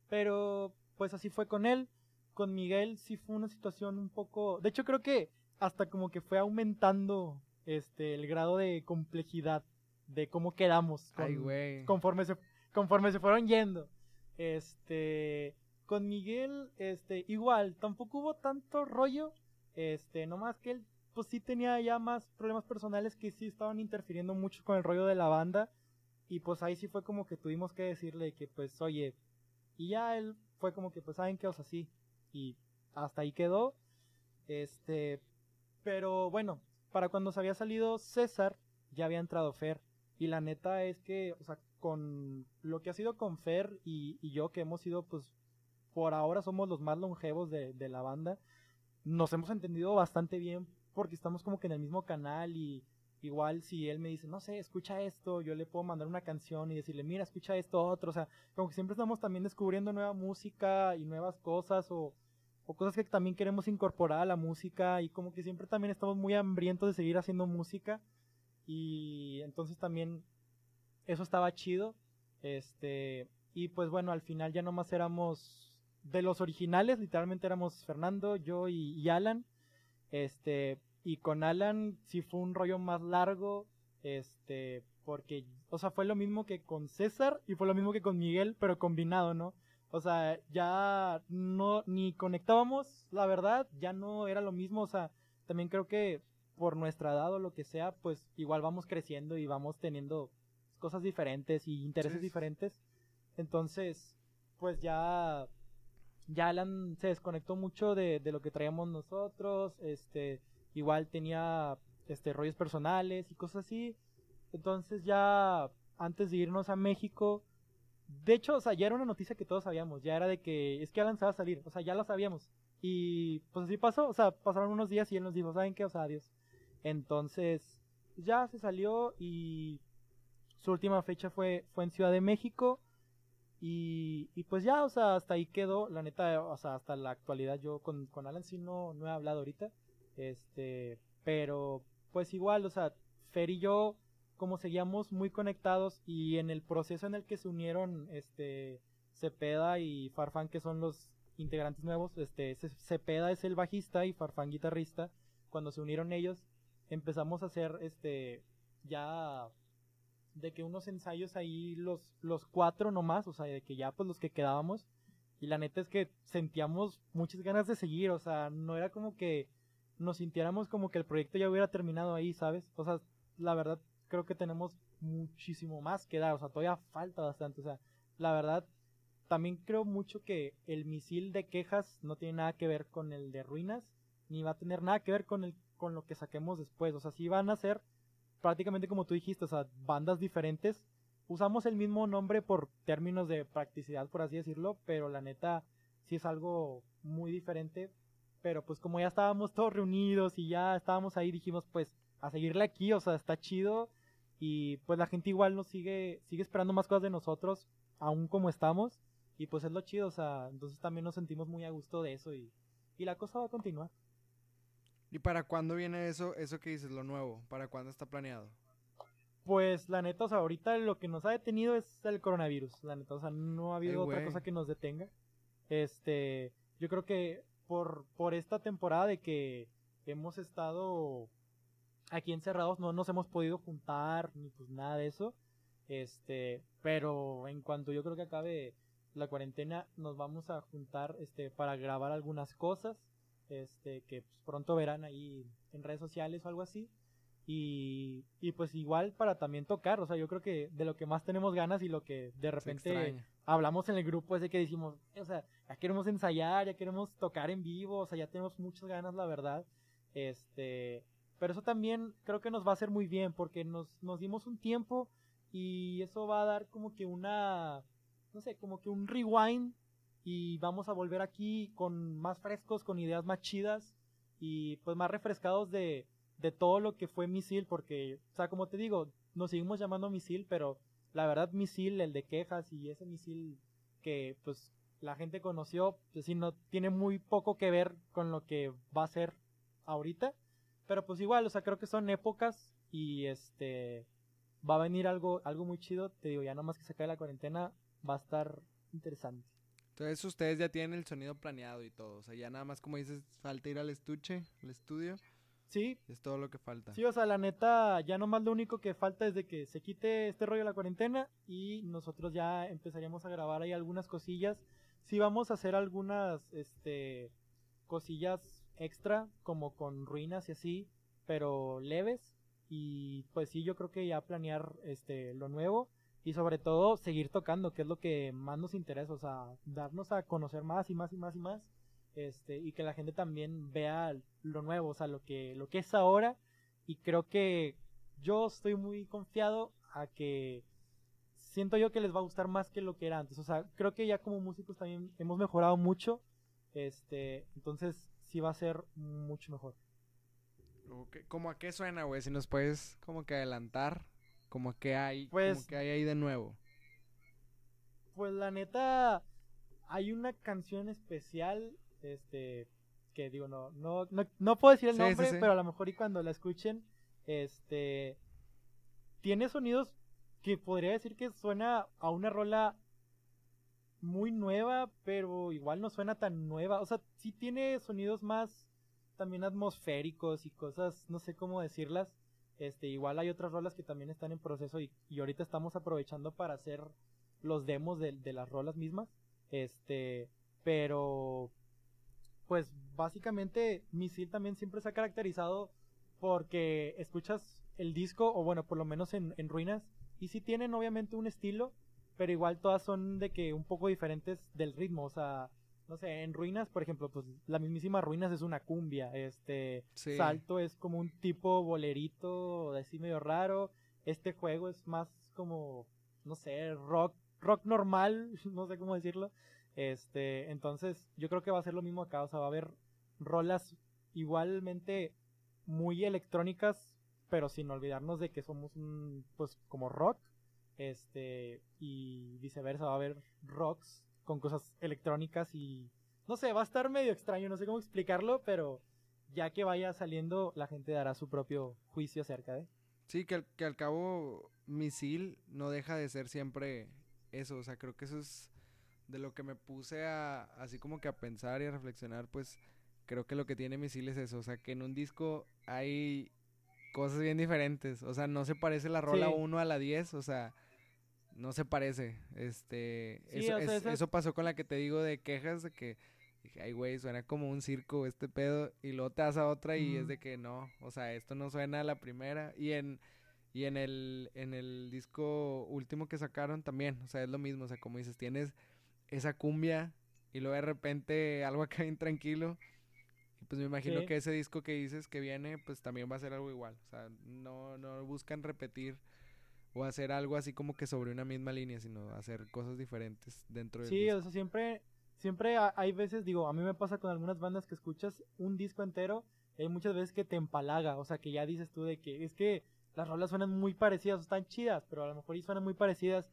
[0.09, 1.87] pero pues así fue con él,
[2.33, 5.29] con Miguel sí fue una situación un poco, de hecho creo que
[5.59, 9.63] hasta como que fue aumentando este el grado de complejidad
[10.07, 11.13] de cómo quedamos
[11.85, 12.35] conforme se
[12.71, 13.87] conforme se fueron yendo.
[14.37, 15.55] Este,
[15.85, 19.33] con Miguel, este, igual, tampoco hubo tanto rollo,
[19.75, 24.33] este, nomás que él, pues sí tenía ya más problemas personales que sí estaban interfiriendo
[24.33, 25.69] mucho con el rollo de la banda,
[26.29, 29.13] y pues ahí sí fue como que tuvimos que decirle que, pues, oye,
[29.77, 31.89] y ya él fue como que, pues, saben qué, o sea, sí,
[32.31, 32.55] y
[32.95, 33.75] hasta ahí quedó,
[34.47, 35.19] este,
[35.83, 38.55] pero bueno, para cuando se había salido César,
[38.91, 39.81] ya había entrado Fer,
[40.19, 44.17] y la neta es que, o sea, con lo que ha sido con Fer y,
[44.29, 45.29] yo, que hemos sido, pues,
[45.93, 48.39] por ahora somos los más longevos de, la banda,
[49.03, 52.83] nos hemos entendido bastante bien porque estamos como que en el mismo canal y
[53.21, 56.71] igual si él me dice, no sé, escucha esto, yo le puedo mandar una canción
[56.71, 60.13] y decirle, mira, escucha esto otro, o sea, como que siempre estamos también descubriendo nueva
[60.13, 62.13] música y nuevas cosas o,
[62.77, 66.33] cosas que también queremos incorporar a la música y como que siempre también estamos muy
[66.33, 67.99] hambrientos de seguir haciendo música
[68.65, 70.23] y entonces también
[71.05, 71.93] eso estaba chido.
[72.41, 75.73] Este, y pues bueno, al final ya nomás éramos
[76.03, 79.45] de los originales, literalmente éramos Fernando, yo y, Alan.
[80.11, 83.65] Este, y con Alan sí fue un rollo más largo,
[84.03, 88.01] este, porque, o sea, fue lo mismo que con César y fue lo mismo que
[88.01, 89.53] con Miguel, pero combinado, ¿no?
[89.89, 95.11] O sea, ya no, ni conectábamos, la verdad, ya no era lo mismo, o sea,
[95.47, 96.21] también creo que
[96.55, 100.29] por nuestra edad o lo que sea, pues igual vamos creciendo y vamos teniendo
[100.79, 102.73] cosas diferentes y intereses diferentes.
[103.35, 104.15] Entonces,
[104.59, 105.47] pues ya,
[106.33, 110.39] ya Alan se desconectó mucho de, de, lo que traíamos nosotros, este,
[110.73, 111.77] igual tenía,
[112.07, 113.95] este, rollos personales y cosas así.
[114.53, 117.43] Entonces ya, antes de irnos a México,
[118.25, 120.81] de hecho, o sea, ya era una noticia que todos sabíamos, ya era de que
[120.83, 122.49] es que Alan se va a salir, o sea, ya lo sabíamos.
[122.81, 125.85] Y pues así pasó, o sea, pasaron unos días y él nos dijo, ¿saben qué?
[125.85, 126.31] O sea, adiós.
[126.83, 127.79] Entonces,
[128.17, 129.79] ya se salió y
[130.59, 132.79] su última fecha fue, fue en Ciudad de México.
[133.63, 135.87] Y, pues ya, o sea, hasta ahí quedó.
[135.89, 139.11] La neta, o sea, hasta la actualidad yo con, con Alan sí no, no he
[139.11, 139.71] hablado ahorita.
[140.17, 142.93] Este, pero pues igual, o sea,
[143.31, 143.95] Fer y yo,
[144.35, 148.81] como seguíamos muy conectados y en el proceso en el que se unieron, este,
[149.13, 154.49] Cepeda y Farfán, que son los integrantes nuevos, este, Cepeda es el bajista y Farfán
[154.49, 155.11] guitarrista.
[155.51, 156.43] Cuando se unieron ellos,
[156.89, 158.43] empezamos a hacer este
[158.83, 159.47] ya
[160.35, 164.07] de que unos ensayos ahí los los cuatro nomás, o sea, de que ya pues
[164.07, 164.85] los que quedábamos
[165.39, 169.15] y la neta es que sentíamos muchas ganas de seguir, o sea, no era como
[169.15, 169.47] que
[169.97, 172.71] nos sintiéramos como que el proyecto ya hubiera terminado ahí, ¿sabes?
[172.75, 173.01] O sea,
[173.37, 177.63] la verdad creo que tenemos muchísimo más que dar, o sea, todavía falta bastante, o
[177.63, 177.79] sea,
[178.17, 178.65] la verdad
[179.27, 183.31] también creo mucho que el misil de quejas no tiene nada que ver con el
[183.31, 183.83] de ruinas,
[184.29, 186.93] ni va a tener nada que ver con el con lo que saquemos después.
[186.93, 187.81] O sea, si van a ser
[188.41, 190.81] prácticamente como tú dijiste, o sea, bandas diferentes.
[191.27, 195.63] Usamos el mismo nombre por términos de practicidad, por así decirlo, pero la neta
[196.05, 197.89] sí es algo muy diferente.
[198.41, 201.87] Pero pues como ya estábamos todos reunidos y ya estábamos ahí, dijimos pues
[202.21, 203.89] a seguirle aquí, o sea, está chido.
[204.39, 207.67] Y pues la gente igual nos sigue, sigue esperando más cosas de nosotros,
[207.99, 208.99] aún como estamos.
[209.37, 212.13] y pues es lo chido, o sea, entonces también nos sentimos muy a gusto de
[212.13, 212.51] eso y,
[212.97, 213.89] y la cosa va a continuar.
[215.11, 217.43] ¿Y para cuándo viene eso, eso que dices, lo nuevo?
[217.49, 218.49] ¿Para cuándo está planeado?
[219.43, 222.95] Pues la neta, o sea, ahorita lo que nos ha detenido es el coronavirus, la
[222.95, 225.07] neta, o sea, no ha habido otra cosa que nos detenga.
[225.69, 229.67] Este, yo creo que por, por esta temporada de que
[230.05, 231.27] hemos estado
[232.11, 235.33] aquí encerrados, no nos hemos podido juntar, ni pues nada de eso.
[235.89, 238.73] Este, pero en cuanto yo creo que acabe
[239.13, 242.97] la cuarentena, nos vamos a juntar, este, para grabar algunas cosas,
[243.51, 246.89] este, que pues, pronto verán ahí en redes sociales o algo así.
[247.47, 251.05] Y, y pues igual para también tocar, o sea, yo creo que de lo que
[251.05, 254.59] más tenemos ganas y lo que de repente hablamos en el grupo es de que
[254.59, 258.57] decimos, o sea, ya queremos ensayar, ya queremos tocar en vivo, o sea, ya tenemos
[258.59, 259.65] muchas ganas, la verdad.
[260.13, 261.03] Este,
[261.39, 264.45] pero eso también creo que nos va a hacer muy bien porque nos, nos dimos
[264.45, 265.09] un tiempo
[265.51, 267.83] y eso va a dar como que una,
[268.33, 269.73] no sé, como que un rewind
[270.23, 273.95] y vamos a volver aquí con más frescos, con ideas más chidas
[274.39, 276.05] y pues más refrescados de,
[276.37, 280.09] de todo lo que fue Misil, porque, o sea, como te digo, nos seguimos llamando
[280.09, 280.77] Misil, pero
[281.13, 283.57] la verdad Misil, el de quejas y ese Misil
[284.01, 288.45] que pues la gente conoció, pues sí, no tiene muy poco que ver con lo
[288.45, 289.33] que va a ser
[289.85, 290.33] ahorita,
[290.87, 294.05] pero pues igual, o sea, creo que son épocas y este
[294.67, 297.17] va a venir algo algo muy chido, te digo, ya nomás que se cae la
[297.17, 297.71] cuarentena
[298.07, 298.61] va a estar
[298.93, 299.50] interesante.
[300.01, 302.97] Entonces ustedes ya tienen el sonido planeado y todo, o sea, ya nada más como
[302.97, 305.15] dices, falta ir al estuche, al estudio
[305.67, 305.99] Sí.
[306.09, 306.91] Es todo lo que falta.
[306.93, 309.79] Sí, o sea, la neta, ya nomás lo único que falta es de que se
[309.79, 314.57] quite este rollo de la cuarentena y nosotros ya empezaríamos a grabar ahí algunas cosillas.
[315.05, 317.31] Sí vamos a hacer algunas, este,
[317.87, 320.89] cosillas extra, como con ruinas y así,
[321.27, 322.33] pero leves.
[322.67, 325.89] Y pues sí, yo creo que ya planear, este, lo nuevo
[326.23, 330.11] y sobre todo seguir tocando, que es lo que más nos interesa, o sea, darnos
[330.11, 331.61] a conocer más y más y más y más
[332.15, 335.79] este, y que la gente también vea lo nuevo, o sea, lo que, lo que
[335.79, 336.37] es ahora,
[336.85, 337.75] y creo que
[338.21, 340.63] yo estoy muy confiado a que
[341.37, 343.65] siento yo que les va a gustar más que lo que era antes, o sea,
[343.75, 346.21] creo que ya como músicos también hemos mejorado mucho,
[346.73, 349.75] este, entonces sí va a ser mucho mejor.
[351.29, 352.21] ¿Cómo a qué suena, güey?
[352.21, 354.03] Si nos puedes como que adelantar,
[354.51, 356.57] como que hay, pues, que hay ahí de nuevo.
[358.15, 359.23] Pues la neta,
[359.87, 361.71] hay una canción especial
[362.01, 362.67] este,
[363.13, 366.21] que digo, no, no, no, puedo decir el nombre, pero a lo mejor y cuando
[366.21, 366.83] la escuchen,
[367.27, 368.17] este,
[369.21, 369.95] tiene sonidos
[370.41, 372.75] que podría decir que suena a una rola
[374.01, 378.67] muy nueva, pero igual no suena tan nueva, o sea, sí tiene sonidos más
[379.15, 382.13] también atmosféricos y cosas, no sé cómo decirlas,
[382.61, 386.31] este, igual hay otras rolas que también están en proceso y, y ahorita estamos aprovechando
[386.31, 386.81] para hacer
[387.41, 389.09] los demos de, de las rolas mismas,
[389.51, 390.29] este,
[390.63, 391.51] pero
[392.47, 395.71] pues básicamente Misil también siempre se ha caracterizado
[396.19, 399.83] porque escuchas el disco, o bueno, por lo menos en, Ruinas,
[400.19, 401.73] y sí tienen obviamente un estilo,
[402.17, 405.49] pero igual todas son de que un poco diferentes del ritmo, o sea,
[405.91, 410.57] no sé, en Ruinas, por ejemplo, pues la mismísima Ruinas es una cumbia, este Salto
[410.57, 413.71] es como un tipo bolerito, así medio raro,
[414.05, 415.85] este juego es más como,
[416.23, 419.33] no sé, rock, rock normal, no sé cómo decirlo,
[419.75, 422.47] este, entonces, yo creo que va a ser lo mismo acá, o sea, va a
[422.47, 422.69] haber
[423.19, 423.75] rolas
[424.13, 425.13] igualmente
[425.65, 426.95] muy electrónicas,
[427.27, 430.17] pero sin olvidarnos de que somos un, pues, como rock,
[430.77, 435.91] este, y viceversa, va a haber rocks con cosas electrónicas y,
[436.25, 438.81] no sé, va a estar medio extraño, no sé cómo explicarlo, pero
[439.33, 442.65] ya que vaya saliendo, la gente dará su propio juicio acerca de.
[443.07, 446.87] Sí, que, que al cabo, Misil no deja de ser siempre
[447.33, 448.49] eso, o sea, creo que eso es
[449.09, 452.57] de lo que me puse a, así como que a pensar y a reflexionar, pues
[453.05, 456.31] creo que lo que tiene Misil es eso, o sea, que en un disco hay
[456.93, 460.21] cosas bien diferentes, o sea, no se parece la rola 1 a la 10, o
[460.21, 460.53] sea,
[461.35, 465.97] no se parece, este, eso, pasó con la que te digo de quejas de que
[466.43, 469.77] dije, ay güey, suena como un circo este pedo, y luego te das a otra
[469.77, 472.99] y es de que no, o sea, esto no suena a la primera, y en...
[473.53, 477.65] Y en el, en el disco último que sacaron también, o sea, es lo mismo,
[477.65, 478.53] o sea, como dices, tienes
[479.09, 479.93] esa cumbia
[480.31, 482.57] y luego de repente algo acá bien tranquilo.
[483.41, 486.19] Y pues me imagino que ese disco que dices que viene, pues también va a
[486.19, 486.77] ser algo igual.
[486.85, 488.97] O sea, no, no buscan repetir
[489.73, 493.83] o hacer algo así como que sobre una misma línea, sino hacer cosas diferentes dentro
[493.83, 494.81] de Sí, o sea, siempre,
[495.17, 498.83] siempre hay veces, digo, a mí me pasa con algunas bandas que escuchas un disco
[498.83, 499.23] entero
[499.57, 502.23] y hay muchas veces que te empalaga, o sea, que ya dices tú de que
[502.23, 502.63] es que
[502.95, 506.29] las rolas suenan muy parecidas, están chidas, pero a lo mejor y suenan muy parecidas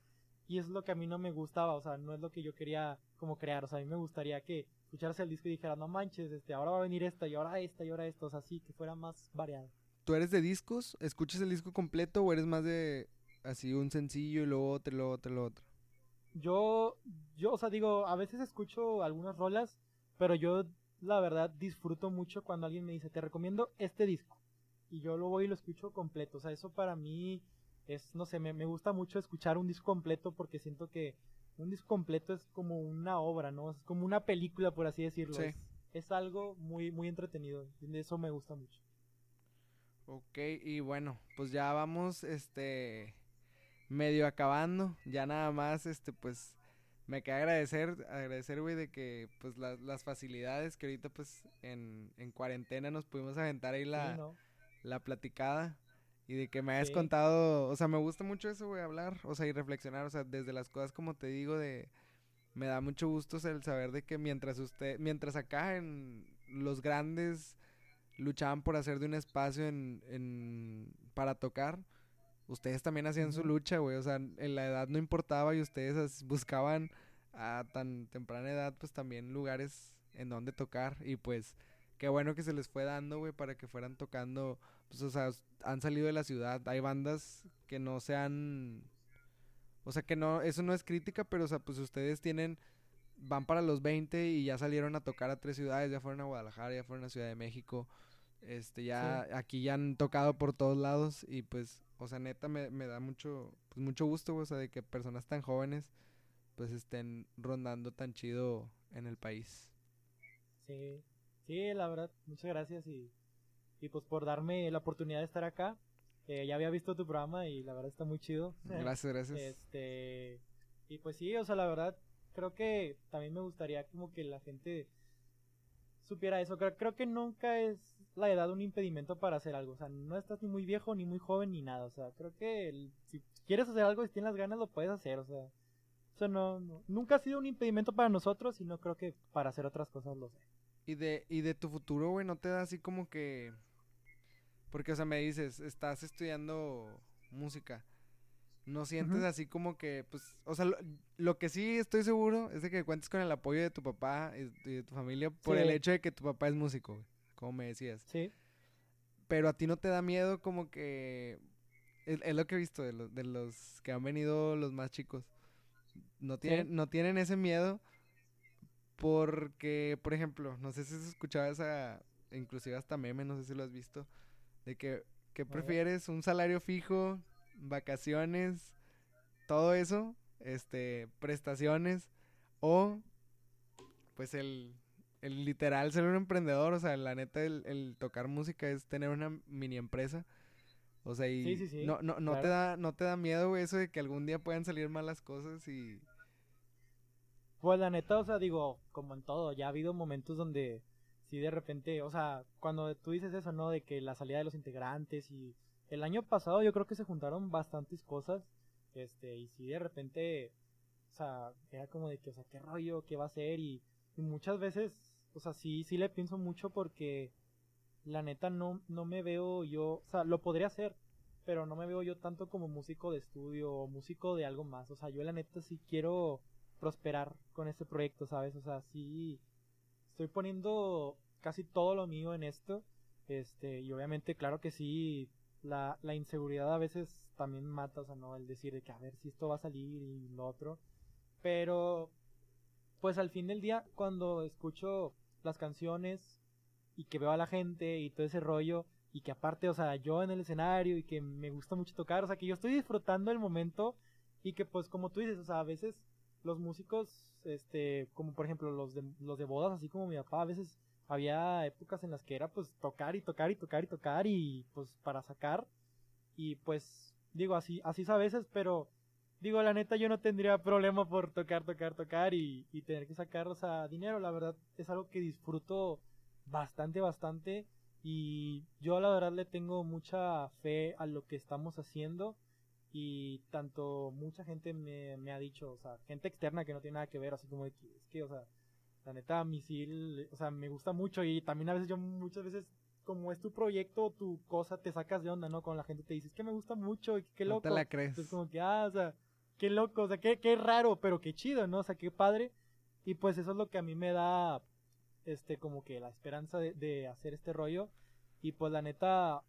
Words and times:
y 0.49 0.59
es 0.59 0.69
lo 0.69 0.83
que 0.83 0.93
a 0.93 0.95
mí 0.95 1.07
no 1.07 1.19
me 1.19 1.31
gustaba, 1.31 1.75
o 1.75 1.81
sea, 1.81 1.99
no 1.99 2.15
es 2.15 2.21
lo 2.21 2.31
que 2.31 2.43
yo 2.43 2.55
quería 2.55 2.99
como 3.17 3.39
crear, 3.39 3.65
o 3.65 3.69
sea, 3.69 3.79
a 3.79 3.83
mí 3.83 3.87
me 3.87 3.97
gustaría 3.97 4.41
que 4.41 4.67
escucharse 4.85 5.23
el 5.23 5.29
disco 5.29 5.49
y 5.49 5.53
dijera, 5.53 5.77
no 5.77 5.87
manches, 5.87 6.33
este, 6.33 6.55
ahora 6.55 6.71
va 6.73 6.79
a 6.79 6.83
venir 6.83 7.03
esta 7.03 7.29
y 7.29 7.35
ahora 7.35 7.61
esta 7.61 7.85
y 7.85 7.91
ahora 7.91 8.07
esto, 8.07 8.27
o 8.27 8.31
sea, 8.31 8.39
así, 8.39 8.61
que 8.61 8.73
fuera 8.73 8.95
más 8.95 9.31
variado. 9.35 9.69
¿Tú 10.05 10.15
eres 10.15 10.31
de 10.31 10.41
discos? 10.41 10.97
¿Escuchas 11.01 11.43
el 11.43 11.51
disco 11.51 11.71
completo 11.73 12.23
o 12.23 12.33
eres 12.33 12.47
más 12.47 12.65
de 12.65 13.11
así 13.49 13.75
un 13.75 13.91
sencillo 13.91 14.43
y 14.43 14.47
luego 14.47 14.71
otro, 14.71 14.95
y 14.95 14.97
luego 14.97 15.13
otro, 15.13 15.33
y 15.33 15.35
luego 15.35 15.49
otro? 15.49 15.65
Yo, 16.35 16.97
yo, 17.37 17.53
o 17.53 17.59
sea, 17.59 17.71
digo, 17.71 18.07
a 18.07 18.17
veces 18.17 18.41
escucho 18.41 19.03
algunas 19.03 19.37
rolas, 19.37 19.79
pero 20.19 20.35
yo 20.35 20.65
la 21.01 21.21
verdad 21.21 21.51
disfruto 21.51 22.11
mucho 22.11 22.45
cuando 22.45 22.67
alguien 22.67 22.85
me 22.85 22.93
dice, 22.93 23.11
te 23.11 23.21
recomiendo 23.21 23.71
este 23.79 24.07
disco. 24.07 24.37
Y 24.91 25.01
yo 25.01 25.17
lo 25.17 25.29
voy 25.29 25.45
y 25.45 25.49
lo 25.49 25.55
escucho 25.55 25.93
completo. 25.93 26.39
O 26.39 26.41
sea, 26.41 26.53
eso 26.53 26.71
para 26.71 26.97
mí 26.97 27.43
es, 27.87 28.15
no 28.15 28.27
sé, 28.27 28.39
me, 28.39 28.53
me 28.53 28.65
gusta 28.65 28.93
mucho 28.93 29.19
escuchar 29.19 29.59
un 29.59 29.67
disco 29.67 29.85
completo 29.85 30.33
porque 30.33 30.59
siento 30.59 30.91
que 30.91 31.15
un 31.57 31.71
disco 31.71 31.89
completo 31.89 32.35
es 32.35 32.47
como 32.49 32.81
una 32.81 33.19
obra, 33.19 33.51
¿no? 33.51 33.71
Es 33.71 33.83
como 33.83 34.05
una 34.05 34.25
película, 34.25 34.71
por 34.71 34.87
así 34.87 35.03
decirlo. 35.03 35.41
Es, 35.41 35.57
es, 35.93 36.13
algo 36.13 36.55
muy, 36.57 36.91
muy 36.91 37.09
entretenido. 37.09 37.67
Eso 37.93 38.17
me 38.17 38.31
gusta 38.31 38.55
mucho. 38.55 38.81
Ok, 40.07 40.39
y 40.63 40.81
bueno, 40.81 41.19
pues 41.37 41.51
ya 41.51 41.73
vamos, 41.73 42.25
este, 42.25 43.15
medio 43.89 44.27
acabando. 44.27 44.97
Ya 45.05 45.27
nada 45.27 45.51
más, 45.53 45.87
este, 45.87 46.13
pues, 46.13 46.55
me 47.07 47.23
queda 47.23 47.39
agradecer, 47.39 48.07
agradecer, 48.11 48.61
güey, 48.61 48.75
de 48.75 48.91
que, 48.91 49.29
pues, 49.41 49.57
las 49.57 50.05
facilidades 50.05 50.77
que 50.77 50.87
ahorita, 50.87 51.09
pues, 51.09 51.43
en, 51.63 52.13
en 52.17 52.33
cuarentena 52.33 52.91
nos 52.91 53.07
pudimos 53.07 53.39
aventar 53.39 53.75
ahí 53.75 53.85
la, 53.85 54.35
la 54.83 55.01
platicada. 55.01 55.77
Y 56.27 56.35
de 56.35 56.49
que 56.49 56.61
me 56.61 56.75
hayas 56.75 56.91
contado, 56.91 57.69
o 57.71 57.77
sea, 57.77 57.89
me 57.89 57.97
gusta 57.97 58.23
mucho 58.23 58.51
eso, 58.51 58.69
güey, 58.69 58.83
hablar, 58.83 59.19
o 59.23 59.35
sea, 59.35 59.47
y 59.47 59.53
reflexionar, 59.53 60.05
o 60.05 60.11
sea, 60.11 60.25
desde 60.25 60.53
las 60.53 60.69
cosas 60.69 60.93
como 60.93 61.15
te 61.15 61.29
digo, 61.29 61.57
de, 61.57 61.89
me 62.53 62.67
da 62.67 62.83
mucho 62.83 63.09
gusto 63.09 63.39
el 63.49 63.63
saber 63.63 63.93
de 63.93 64.03
que 64.03 64.19
mientras 64.19 64.59
usted, 64.59 64.99
mientras 64.99 65.37
acá 65.37 65.77
en 65.77 66.27
los 66.47 66.83
grandes 66.83 67.57
luchaban 68.19 68.63
por 68.63 68.77
hacer 68.77 68.99
de 68.99 69.07
un 69.07 69.15
espacio 69.15 69.67
en, 69.67 70.03
en 70.09 70.93
para 71.15 71.35
tocar, 71.35 71.79
ustedes 72.49 72.83
también 72.83 73.07
hacían 73.07 73.33
su 73.33 73.45
lucha, 73.45 73.79
güey, 73.79 73.97
o 73.97 74.03
sea, 74.03 74.17
en 74.17 74.55
la 74.55 74.67
edad 74.67 74.89
no 74.89 74.99
importaba 74.99 75.55
y 75.55 75.61
ustedes 75.61 76.23
buscaban 76.25 76.91
a 77.33 77.65
tan 77.73 78.09
temprana 78.09 78.51
edad, 78.51 78.75
pues 78.77 78.93
también 78.93 79.33
lugares 79.33 79.95
en 80.15 80.29
donde 80.29 80.53
tocar 80.53 80.97
y 81.01 81.17
pues 81.17 81.55
qué 81.99 82.09
bueno 82.09 82.35
que 82.35 82.43
se 82.43 82.53
les 82.53 82.69
fue 82.69 82.85
dando, 82.85 83.19
güey, 83.19 83.33
para 83.33 83.57
que 83.57 83.69
fueran 83.69 83.97
tocando 83.97 84.59
pues, 84.89 85.03
o 85.03 85.11
sea, 85.11 85.31
han 85.63 85.81
salido 85.81 86.07
de 86.07 86.13
la 86.13 86.25
ciudad. 86.25 86.67
Hay 86.67 86.81
bandas 86.81 87.45
que 87.67 87.79
no 87.79 88.01
sean, 88.01 88.83
o 89.85 89.93
sea, 89.93 90.03
que 90.03 90.17
no, 90.17 90.43
eso 90.43 90.63
no 90.63 90.75
es 90.75 90.85
crítica, 90.85 91.25
pero, 91.25 91.45
o 91.45 91.49
sea, 91.49 91.59
pues 91.59 91.79
ustedes 91.79 92.21
tienen, 92.21 92.59
van 93.17 93.47
para 93.47 93.63
los 93.63 93.83
20 93.83 94.29
y 94.29 94.45
ya 94.45 94.59
salieron 94.59 94.97
a 94.97 95.01
tocar 95.01 95.31
a 95.31 95.41
tres 95.41 95.57
ciudades, 95.57 95.91
ya 95.91 96.01
fueron 96.01 96.21
a 96.21 96.25
Guadalajara, 96.25 96.75
ya 96.75 96.85
fueron 96.85 97.05
a 97.05 97.09
Ciudad 97.09 97.29
de 97.29 97.37
México. 97.37 97.89
Este, 98.41 98.85
ya, 98.85 99.27
aquí 99.37 99.63
ya 99.63 99.75
han 99.75 99.97
tocado 99.97 100.39
por 100.39 100.53
todos 100.53 100.79
lados 100.79 101.27
y 101.29 101.43
pues, 101.43 101.81
o 101.99 102.09
sea, 102.09 102.19
neta 102.19 102.49
me, 102.49 102.71
me 102.71 102.87
da 102.87 103.01
mucho, 103.01 103.53
pues 103.69 103.79
mucho 103.79 104.07
gusto, 104.07 104.35
o 104.37 104.47
sea, 104.47 104.57
de 104.57 104.71
que 104.71 104.83
personas 104.83 105.27
tan 105.27 105.43
jóvenes, 105.43 105.91
pues 106.55 106.71
estén 106.71 107.27
rondando 107.37 107.93
tan 107.93 108.15
chido 108.15 108.71
en 108.93 109.07
el 109.07 109.17
país. 109.17 109.69
Sí, 110.67 111.03
sí, 111.47 111.75
la 111.75 111.89
verdad, 111.89 112.11
muchas 112.27 112.49
gracias 112.49 112.87
y 112.87 113.11
y 113.81 113.89
pues 113.89 114.05
por 114.05 114.25
darme 114.25 114.71
la 114.71 114.79
oportunidad 114.79 115.21
de 115.21 115.25
estar 115.25 115.45
acá. 115.45 115.77
ya 116.27 116.55
había 116.55 116.71
visto 116.71 116.95
tu 116.95 117.07
programa 117.07 117.47
y 117.49 117.63
la 117.63 117.73
verdad 117.75 117.89
está 117.89 118.05
muy 118.05 118.19
chido. 118.19 118.55
Gracias, 118.65 119.13
gracias. 119.13 119.39
Este, 119.39 120.41
y 120.89 120.99
pues 120.99 121.17
sí, 121.17 121.35
o 121.37 121.45
sea, 121.45 121.55
la 121.55 121.67
verdad, 121.67 121.97
creo 122.35 122.55
que 122.55 122.99
también 123.11 123.33
me 123.33 123.41
gustaría 123.41 123.85
como 123.87 124.13
que 124.13 124.25
la 124.25 124.41
gente 124.41 124.89
supiera 126.05 126.41
eso. 126.41 126.59
Creo, 126.59 126.77
creo 126.77 126.95
que 126.95 127.07
nunca 127.07 127.61
es 127.61 127.98
la 128.19 128.31
edad 128.31 128.51
un 128.51 128.61
impedimento 128.61 129.19
para 129.19 129.37
hacer 129.37 129.55
algo. 129.55 129.73
O 129.73 129.77
sea, 129.77 129.89
no 129.89 130.17
estás 130.17 130.43
ni 130.43 130.49
muy 130.49 130.67
viejo, 130.67 130.95
ni 130.95 131.05
muy 131.05 131.19
joven, 131.19 131.53
ni 131.53 131.63
nada. 131.63 131.87
O 131.87 131.91
sea, 131.91 132.11
creo 132.13 132.35
que 132.37 132.91
si 133.11 133.23
quieres 133.47 133.69
hacer 133.69 133.85
algo 133.85 134.05
y 134.05 134.09
tienes 134.09 134.31
las 134.31 134.37
ganas, 134.37 134.59
lo 134.59 134.67
puedes 134.67 134.91
hacer. 134.91 135.19
O 135.19 135.25
sea, 135.25 135.49
eso 136.15 136.29
no, 136.29 136.61
nunca 136.87 137.17
ha 137.17 137.21
sido 137.21 137.39
un 137.39 137.47
impedimento 137.47 137.93
para 137.93 138.09
nosotros 138.09 138.61
y 138.61 138.65
no 138.65 138.79
creo 138.79 138.97
que 138.97 139.15
para 139.33 139.51
hacer 139.51 139.67
otras 139.67 139.89
cosas 139.89 140.17
lo 140.17 140.29
sé. 140.29 140.39
Y 140.87 140.95
de, 140.95 141.25
y 141.29 141.43
de 141.43 141.55
tu 141.55 141.69
futuro, 141.69 142.11
güey, 142.11 142.27
¿no 142.27 142.37
te 142.37 142.49
da 142.49 142.63
así 142.63 142.79
como 142.79 143.09
que 143.09 143.53
porque, 144.71 144.93
o 144.93 144.97
sea, 144.97 145.05
me 145.05 145.19
dices, 145.19 145.61
estás 145.61 146.03
estudiando 146.03 147.01
música. 147.31 147.85
No 148.67 148.85
sientes 148.85 149.23
así 149.23 149.47
como 149.47 149.79
que, 149.79 150.05
pues, 150.11 150.37
o 150.45 150.55
sea, 150.55 150.67
lo, 151.17 151.39
que 151.39 151.49
sí 151.49 151.79
estoy 151.79 152.03
seguro 152.03 152.51
es 152.51 152.61
de 152.61 152.71
que 152.71 152.85
cuentes 152.85 153.09
con 153.09 153.23
el 153.23 153.33
apoyo 153.33 153.63
de 153.63 153.71
tu 153.71 153.83
papá 153.83 154.35
y, 154.37 154.71
de 154.71 154.83
tu 154.83 154.95
familia 154.95 155.31
por 155.31 155.57
el 155.57 155.71
hecho 155.71 155.91
de 155.91 156.03
que 156.03 156.13
tu 156.13 156.23
papá 156.23 156.49
es 156.49 156.55
músico, 156.55 157.03
como 157.39 157.53
me 157.53 157.67
decías. 157.67 158.03
Sí. 158.03 158.33
Pero 159.29 159.49
a 159.49 159.53
ti 159.53 159.69
no 159.69 159.77
te 159.77 159.89
da 159.89 160.03
miedo 160.03 160.41
como 160.41 160.71
que... 160.71 161.39
Es, 162.05 162.35
lo 162.35 162.47
que 162.47 162.57
he 162.57 162.59
visto 162.59 162.83
de, 162.83 162.93
de 162.93 163.23
los 163.23 163.81
que 163.83 163.93
han 163.93 164.03
venido 164.03 164.57
los 164.57 164.73
más 164.73 164.91
chicos. 164.91 165.25
No 166.19 166.39
tienen, 166.39 166.75
no 166.75 166.89
tienen 166.89 167.17
ese 167.17 167.37
miedo 167.37 167.81
porque, 168.97 169.99
por 170.03 170.15
ejemplo, 170.15 170.57
no 170.59 170.73
sé 170.73 170.85
si 170.85 170.95
has 170.95 171.07
escuchado 171.07 171.47
esa, 171.47 172.03
inclusive 172.33 172.75
hasta 172.75 172.97
meme, 172.97 173.25
no 173.25 173.37
sé 173.37 173.45
si 173.45 173.55
lo 173.55 173.63
has 173.63 173.73
visto, 173.73 174.07
de 174.65 174.75
que, 174.75 175.05
¿qué 175.33 175.47
prefieres? 175.47 176.09
¿Un 176.09 176.25
salario 176.25 176.61
fijo? 176.61 177.21
¿Vacaciones? 177.55 178.73
Todo 179.47 179.75
eso, 179.75 180.17
este, 180.41 181.09
prestaciones 181.21 182.11
o 182.61 183.01
pues 184.17 184.35
el, 184.35 184.75
el 185.21 185.45
literal 185.45 185.93
ser 185.93 186.05
un 186.05 186.15
emprendedor, 186.15 186.73
o 186.73 186.81
sea, 186.81 186.97
la 186.97 187.15
neta 187.15 187.43
el, 187.43 187.97
tocar 187.99 188.29
música 188.29 188.69
es 188.69 188.85
tener 188.87 189.09
una 189.09 189.31
mini 189.47 189.77
empresa. 189.77 190.25
O 191.05 191.15
sea, 191.15 191.29
y 191.29 191.57
no, 191.87 192.03
no, 192.03 192.21
no 192.21 192.41
te 192.41 192.49
da, 192.49 192.77
no 192.77 192.93
te 192.93 193.05
da 193.05 193.17
miedo, 193.17 193.57
eso 193.57 193.77
de 193.77 193.91
que 193.91 194.01
algún 194.01 194.27
día 194.27 194.39
puedan 194.39 194.65
salir 194.65 194.89
malas 194.89 195.23
cosas 195.23 195.67
y 195.67 195.99
pues 197.61 197.81
la 197.81 197.91
neta, 197.91 198.19
o 198.19 198.25
sea, 198.25 198.39
digo, 198.39 198.79
como 198.93 199.15
en 199.15 199.23
todo, 199.23 199.53
ya 199.53 199.67
ha 199.67 199.71
habido 199.71 199.93
momentos 199.93 200.37
donde 200.37 200.81
si 201.29 201.39
de 201.39 201.51
repente, 201.51 202.03
o 202.03 202.11
sea, 202.11 202.45
cuando 202.61 202.95
tú 202.95 203.11
dices 203.11 203.35
eso, 203.35 203.53
¿no? 203.53 203.71
De 203.71 203.83
que 203.83 204.01
la 204.01 204.15
salida 204.15 204.39
de 204.39 204.45
los 204.45 204.55
integrantes 204.55 205.31
y 205.31 205.55
el 205.91 206.03
año 206.03 206.23
pasado 206.23 206.63
yo 206.63 206.73
creo 206.73 206.87
que 206.87 206.95
se 206.95 207.05
juntaron 207.05 207.51
bastantes 207.51 208.03
cosas, 208.05 208.43
este, 208.95 209.37
y 209.37 209.49
si 209.49 209.67
de 209.67 209.79
repente, 209.79 210.53
o 211.13 211.15
sea, 211.17 211.53
era 211.73 211.87
como 211.89 212.09
de 212.09 212.19
que, 212.19 212.31
o 212.31 212.35
sea, 212.35 212.45
qué 212.45 212.61
rollo, 212.61 213.05
qué 213.05 213.17
va 213.17 213.27
a 213.27 213.31
ser 213.31 213.59
y, 213.61 213.83
muchas 214.17 214.59
veces, 214.59 214.93
o 215.35 215.41
sea, 215.41 215.53
sí, 215.55 215.85
sí 215.85 215.97
le 215.99 216.09
pienso 216.09 216.39
mucho 216.39 216.71
porque 216.71 217.33
la 218.05 218.23
neta 218.23 218.51
no, 218.51 218.81
no 218.89 219.05
me 219.05 219.23
veo 219.23 219.65
yo, 219.65 220.03
o 220.07 220.11
sea, 220.11 220.25
lo 220.25 220.41
podría 220.41 220.69
hacer, 220.69 220.95
pero 221.45 221.67
no 221.67 221.77
me 221.77 221.87
veo 221.87 222.03
yo 222.03 222.17
tanto 222.17 222.49
como 222.49 222.69
músico 222.69 223.11
de 223.11 223.19
estudio 223.19 223.73
o 223.73 223.87
músico 223.87 224.37
de 224.37 224.47
algo 224.47 224.65
más, 224.65 224.91
o 224.91 224.97
sea, 224.97 225.11
yo 225.11 225.23
la 225.25 225.33
neta 225.33 225.61
sí 225.63 225.81
quiero 225.89 226.41
prosperar 226.81 227.35
con 227.53 227.69
este 227.69 227.85
proyecto, 227.85 228.27
¿sabes? 228.27 228.55
O 228.57 228.63
sea, 228.63 228.83
sí 228.83 229.41
estoy 230.11 230.29
poniendo 230.29 231.17
casi 231.41 231.65
todo 231.65 231.95
lo 231.95 232.07
mío 232.07 232.35
en 232.35 232.43
esto. 232.43 232.83
Este, 233.29 233.81
y 233.81 233.93
obviamente, 233.93 234.35
claro 234.35 234.61
que 234.61 234.71
sí, 234.71 235.29
la, 235.63 235.99
la 236.03 236.15
inseguridad 236.15 236.73
a 236.75 236.79
veces 236.79 237.19
también 237.37 237.67
mata, 237.67 238.01
o 238.01 238.05
sea, 238.05 238.15
no 238.15 238.37
el 238.37 238.47
decir 238.47 238.73
de 238.73 238.83
que 238.83 238.93
a 238.93 238.99
ver 238.99 239.17
si 239.17 239.29
esto 239.29 239.49
va 239.49 239.57
a 239.57 239.59
salir 239.59 240.03
y 240.03 240.29
lo 240.31 240.47
otro. 240.47 240.79
Pero, 241.43 242.11
pues 243.01 243.19
al 243.19 243.31
fin 243.31 243.47
del 243.47 243.61
día, 243.61 243.85
cuando 243.95 244.43
escucho 244.43 245.13
las 245.43 245.59
canciones 245.59 246.39
y 246.97 247.05
que 247.05 247.19
veo 247.19 247.31
a 247.31 247.37
la 247.37 247.47
gente 247.47 247.99
y 247.99 248.11
todo 248.11 248.27
ese 248.27 248.41
rollo, 248.41 248.87
y 249.13 249.23
que 249.23 249.31
aparte, 249.31 249.69
o 249.69 249.75
sea, 249.75 249.97
yo 249.97 250.23
en 250.23 250.31
el 250.31 250.41
escenario 250.41 250.97
y 250.97 251.03
que 251.03 251.21
me 251.21 251.51
gusta 251.51 251.75
mucho 251.75 251.95
tocar, 251.95 252.25
o 252.25 252.27
sea, 252.27 252.37
que 252.37 252.47
yo 252.47 252.55
estoy 252.55 252.75
disfrutando 252.75 253.31
el 253.31 253.39
momento 253.39 253.97
y 254.43 254.53
que 254.53 254.65
pues 254.65 254.89
como 254.89 255.11
tú 255.11 255.21
dices, 255.21 255.39
o 255.39 255.45
sea, 255.45 255.61
a 255.61 255.65
veces 255.65 256.05
los 256.43 256.59
músicos 256.59 257.27
este, 257.45 258.09
como 258.15 258.35
por 258.35 258.45
ejemplo 258.45 258.71
los 258.71 258.95
de, 258.95 259.03
los 259.21 259.39
de 259.39 259.45
bodas, 259.45 259.73
así 259.73 259.89
como 259.89 260.07
mi 260.07 260.17
papá, 260.17 260.43
a 260.43 260.47
veces 260.47 260.79
había 261.09 261.67
épocas 261.67 262.05
en 262.05 262.11
las 262.11 262.23
que 262.23 262.37
era 262.37 262.49
pues 262.49 262.71
tocar 262.81 263.17
y 263.17 263.23
tocar 263.23 263.51
y 263.51 263.57
tocar 263.57 263.85
y 263.85 263.87
tocar 263.87 264.27
y 264.27 264.67
pues 264.75 264.95
para 265.03 265.23
sacar. 265.23 265.67
Y 266.37 266.57
pues 266.57 267.15
digo 267.33 267.55
así, 267.55 267.81
así 267.85 268.03
es 268.03 268.11
a 268.11 268.17
veces, 268.17 268.47
pero 268.53 268.89
digo 269.41 269.63
la 269.63 269.75
neta 269.75 269.97
yo 269.97 270.09
no 270.09 270.19
tendría 270.19 270.59
problema 270.59 271.09
por 271.09 271.31
tocar, 271.31 271.65
tocar, 271.65 271.95
tocar 271.95 272.35
y, 272.35 272.67
y 272.73 272.83
tener 272.83 273.07
que 273.07 273.15
sacar, 273.15 273.49
o 273.49 273.55
sea, 273.55 273.89
dinero, 273.89 274.19
la 274.19 274.31
verdad 274.31 274.57
es 274.77 274.89
algo 274.91 275.09
que 275.09 275.21
disfruto 275.21 276.01
bastante, 276.47 277.01
bastante 277.01 277.67
y 278.03 278.65
yo 278.81 279.01
la 279.01 279.11
verdad 279.11 279.33
le 279.33 279.45
tengo 279.45 279.85
mucha 279.85 280.49
fe 280.63 280.95
a 280.99 281.07
lo 281.07 281.27
que 281.27 281.37
estamos 281.37 281.79
haciendo 281.79 282.37
y 282.93 283.41
tanto 283.51 284.13
mucha 284.15 284.45
gente 284.45 284.73
me, 284.73 285.17
me, 285.19 285.33
ha 285.33 285.39
dicho, 285.39 285.73
o 285.73 285.79
sea, 285.79 285.99
gente 286.07 286.29
externa 286.29 286.65
que 286.65 286.73
no 286.73 286.81
tiene 286.81 286.95
nada 286.95 287.07
que 287.07 287.19
ver, 287.19 287.35
así 287.35 287.47
como 287.47 287.65
de 287.65 287.73
que, 287.73 287.97
es 287.97 288.07
que, 288.07 288.23
o 288.23 288.29
sea, 288.29 288.45
la 289.05 289.13
neta, 289.13 289.45
misil, 289.45 290.29
o 290.33 290.37
sea, 290.37 290.51
me 290.51 290.69
gusta 290.69 290.93
mucho 290.93 291.23
y 291.25 291.41
también 291.43 291.69
a 291.69 291.75
veces 291.75 291.89
yo 291.89 291.97
muchas 291.97 292.45
veces, 292.45 292.67
como 293.05 293.33
es 293.33 293.41
tu 293.41 293.53
proyecto, 293.53 294.11
tu 294.11 294.41
cosa, 294.49 294.79
te 294.81 294.93
sacas 294.93 295.23
de 295.23 295.31
onda, 295.31 295.49
¿no? 295.49 295.63
Con 295.63 295.77
la 295.77 295.85
gente 295.85 296.03
te 296.03 296.15
dice, 296.15 296.29
es 296.29 296.35
que 296.35 296.43
me 296.43 296.51
gusta 296.51 296.75
mucho 296.75 297.19
y 297.19 297.25
qué 297.35 297.45
loco. 297.45 297.69
No 297.69 297.75
te 297.75 297.75
la 297.75 297.85
crees. 297.85 298.11
Entonces 298.11 298.31
como 298.31 298.49
que, 298.49 298.61
ah, 298.61 298.85
o 298.87 298.91
sea, 298.91 299.15
qué 299.59 299.71
loco, 299.71 300.03
o 300.03 300.09
sea, 300.09 300.19
qué, 300.19 300.41
qué 300.41 300.57
raro, 300.57 300.97
pero 300.97 301.21
qué 301.21 301.35
chido, 301.35 301.67
¿no? 301.67 301.81
O 301.81 301.83
sea, 301.83 301.97
qué 301.97 302.11
padre. 302.11 302.53
Y 303.05 303.15
pues 303.15 303.39
eso 303.39 303.51
es 303.51 303.57
lo 303.57 303.69
que 303.69 303.79
a 303.79 303.83
mí 303.83 303.95
me 303.95 304.13
da, 304.13 304.63
este, 305.25 305.59
como 305.59 305.83
que 305.85 306.01
la 306.01 306.09
esperanza 306.09 306.59
de, 306.59 306.75
de 306.75 307.09
hacer 307.09 307.35
este 307.35 307.53
rollo. 307.53 307.89
Y 308.41 308.53
pues 308.53 308.73
la 308.73 308.83
neta, 308.83 309.43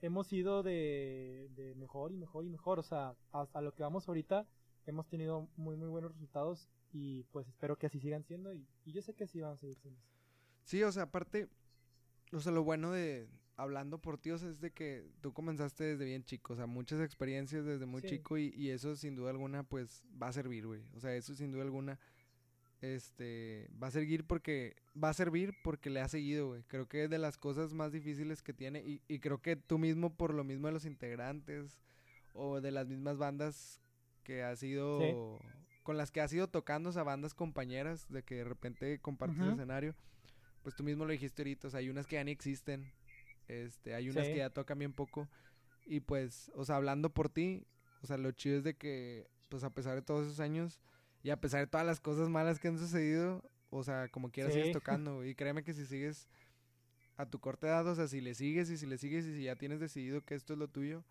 hemos 0.00 0.32
ido 0.32 0.62
de, 0.62 1.48
de 1.56 1.74
mejor 1.74 2.12
y 2.12 2.16
mejor 2.16 2.44
y 2.44 2.48
mejor. 2.48 2.78
O 2.78 2.82
sea, 2.82 3.14
hasta 3.32 3.60
lo 3.60 3.74
que 3.74 3.82
vamos 3.82 4.08
ahorita, 4.08 4.46
hemos 4.86 5.08
tenido 5.08 5.48
muy, 5.56 5.76
muy 5.76 5.88
buenos 5.88 6.12
resultados. 6.12 6.68
Y 6.92 7.24
pues 7.24 7.48
espero 7.48 7.76
que 7.76 7.86
así 7.86 8.00
sigan 8.00 8.24
siendo. 8.24 8.52
Y, 8.52 8.66
y 8.84 8.92
yo 8.92 9.02
sé 9.02 9.14
que 9.14 9.24
así 9.24 9.40
van 9.40 9.52
a 9.52 9.56
seguir 9.56 9.76
siendo. 9.78 10.00
Sí, 10.62 10.82
o 10.82 10.92
sea, 10.92 11.04
aparte, 11.04 11.48
o 12.32 12.40
sea, 12.40 12.52
lo 12.52 12.64
bueno 12.64 12.90
de, 12.92 13.28
hablando 13.56 13.98
por 13.98 14.18
ti, 14.18 14.30
o 14.30 14.38
sea, 14.38 14.50
es 14.50 14.60
de 14.60 14.70
que 14.70 15.08
tú 15.20 15.32
comenzaste 15.32 15.84
desde 15.84 16.04
bien 16.04 16.24
chico, 16.24 16.52
o 16.52 16.56
sea, 16.56 16.66
muchas 16.66 17.00
experiencias 17.00 17.64
desde 17.64 17.86
muy 17.86 18.02
chico 18.02 18.36
y, 18.36 18.52
y, 18.54 18.70
eso 18.70 18.94
sin 18.96 19.16
duda 19.16 19.30
alguna, 19.30 19.62
pues, 19.62 20.04
va 20.22 20.28
a 20.28 20.32
servir, 20.32 20.66
güey. 20.66 20.82
O 20.94 21.00
sea, 21.00 21.14
eso 21.14 21.34
sin 21.34 21.52
duda 21.52 21.62
alguna, 21.62 21.98
este, 22.82 23.70
va 23.82 23.88
a 23.88 23.90
servir 23.90 24.26
porque, 24.26 24.76
va 25.02 25.08
a 25.08 25.14
servir 25.14 25.54
porque 25.64 25.88
le 25.88 26.00
ha 26.00 26.08
seguido, 26.08 26.48
güey. 26.48 26.64
Creo 26.64 26.86
que 26.86 27.04
es 27.04 27.10
de 27.10 27.18
las 27.18 27.38
cosas 27.38 27.72
más 27.72 27.92
difíciles 27.92 28.42
que 28.42 28.52
tiene 28.52 28.80
y, 28.80 29.00
y 29.08 29.20
creo 29.20 29.40
que 29.40 29.56
tú 29.56 29.78
mismo, 29.78 30.14
por 30.14 30.34
lo 30.34 30.44
mismo 30.44 30.66
de 30.66 30.74
los 30.74 30.84
integrantes 30.84 31.80
o 32.34 32.60
de 32.60 32.70
las 32.70 32.86
mismas 32.86 33.16
bandas 33.16 33.80
que 34.22 34.42
has 34.42 34.62
ido, 34.62 35.40
con 35.82 35.96
las 35.96 36.10
que 36.10 36.20
has 36.20 36.32
ido 36.32 36.48
tocando, 36.48 36.90
o 36.90 36.92
sea, 36.92 37.04
bandas 37.04 37.32
compañeras, 37.32 38.06
de 38.10 38.22
que 38.22 38.36
de 38.36 38.44
repente 38.44 38.98
compartes 38.98 39.38
el 39.38 39.52
escenario, 39.52 39.94
pues 40.62 40.74
tú 40.74 40.82
mismo 40.82 41.04
lo 41.04 41.12
dijiste 41.12 41.42
ahorita, 41.42 41.68
o 41.68 41.70
sea, 41.70 41.78
hay 41.78 41.88
unas 41.88 42.06
que 42.06 42.16
ya 42.16 42.24
ni 42.24 42.32
existen 42.32 42.92
este, 43.48 43.94
hay 43.94 44.08
unas 44.08 44.26
que 44.26 44.36
ya 44.36 44.50
tocan 44.50 44.78
bien 44.78 44.92
poco. 44.92 45.28
Y 45.84 46.00
pues, 46.00 46.50
o 46.54 46.64
sea, 46.64 46.76
hablando 46.76 47.10
por 47.12 47.28
ti, 47.28 47.66
o 48.02 48.06
sea, 48.06 48.16
lo 48.16 48.32
chido 48.32 48.58
es 48.58 48.64
de 48.64 48.76
que, 48.76 49.28
pues 49.48 49.64
a 49.64 49.70
pesar 49.70 49.94
de 49.94 50.02
todos 50.02 50.26
esos 50.26 50.40
años 50.40 50.80
y 51.22 51.30
a 51.30 51.40
pesar 51.40 51.60
de 51.60 51.66
todas 51.66 51.86
las 51.86 52.00
cosas 52.00 52.28
malas 52.28 52.58
que 52.58 52.68
han 52.68 52.78
sucedido, 52.78 53.48
o 53.70 53.82
sea, 53.82 54.08
como 54.08 54.30
quieras 54.30 54.52
sigues 54.52 54.72
tocando. 54.72 55.24
Y 55.24 55.34
créeme 55.34 55.62
que 55.62 55.74
si 55.74 55.86
sigues 55.86 56.28
a 57.16 57.26
tu 57.26 57.38
corta 57.38 57.68
edad, 57.68 57.86
o 57.86 57.94
sea, 57.94 58.08
si 58.08 58.20
le 58.20 58.34
sigues 58.34 58.70
y 58.70 58.76
si 58.76 58.86
le 58.86 58.98
sigues 58.98 59.24
y 59.26 59.34
si 59.34 59.44
ya 59.44 59.56
tienes 59.56 59.80
decidido 59.80 60.24
que 60.24 60.34
esto 60.34 60.52
es 60.52 60.58
lo 60.58 60.68
tuyo, 60.68 61.04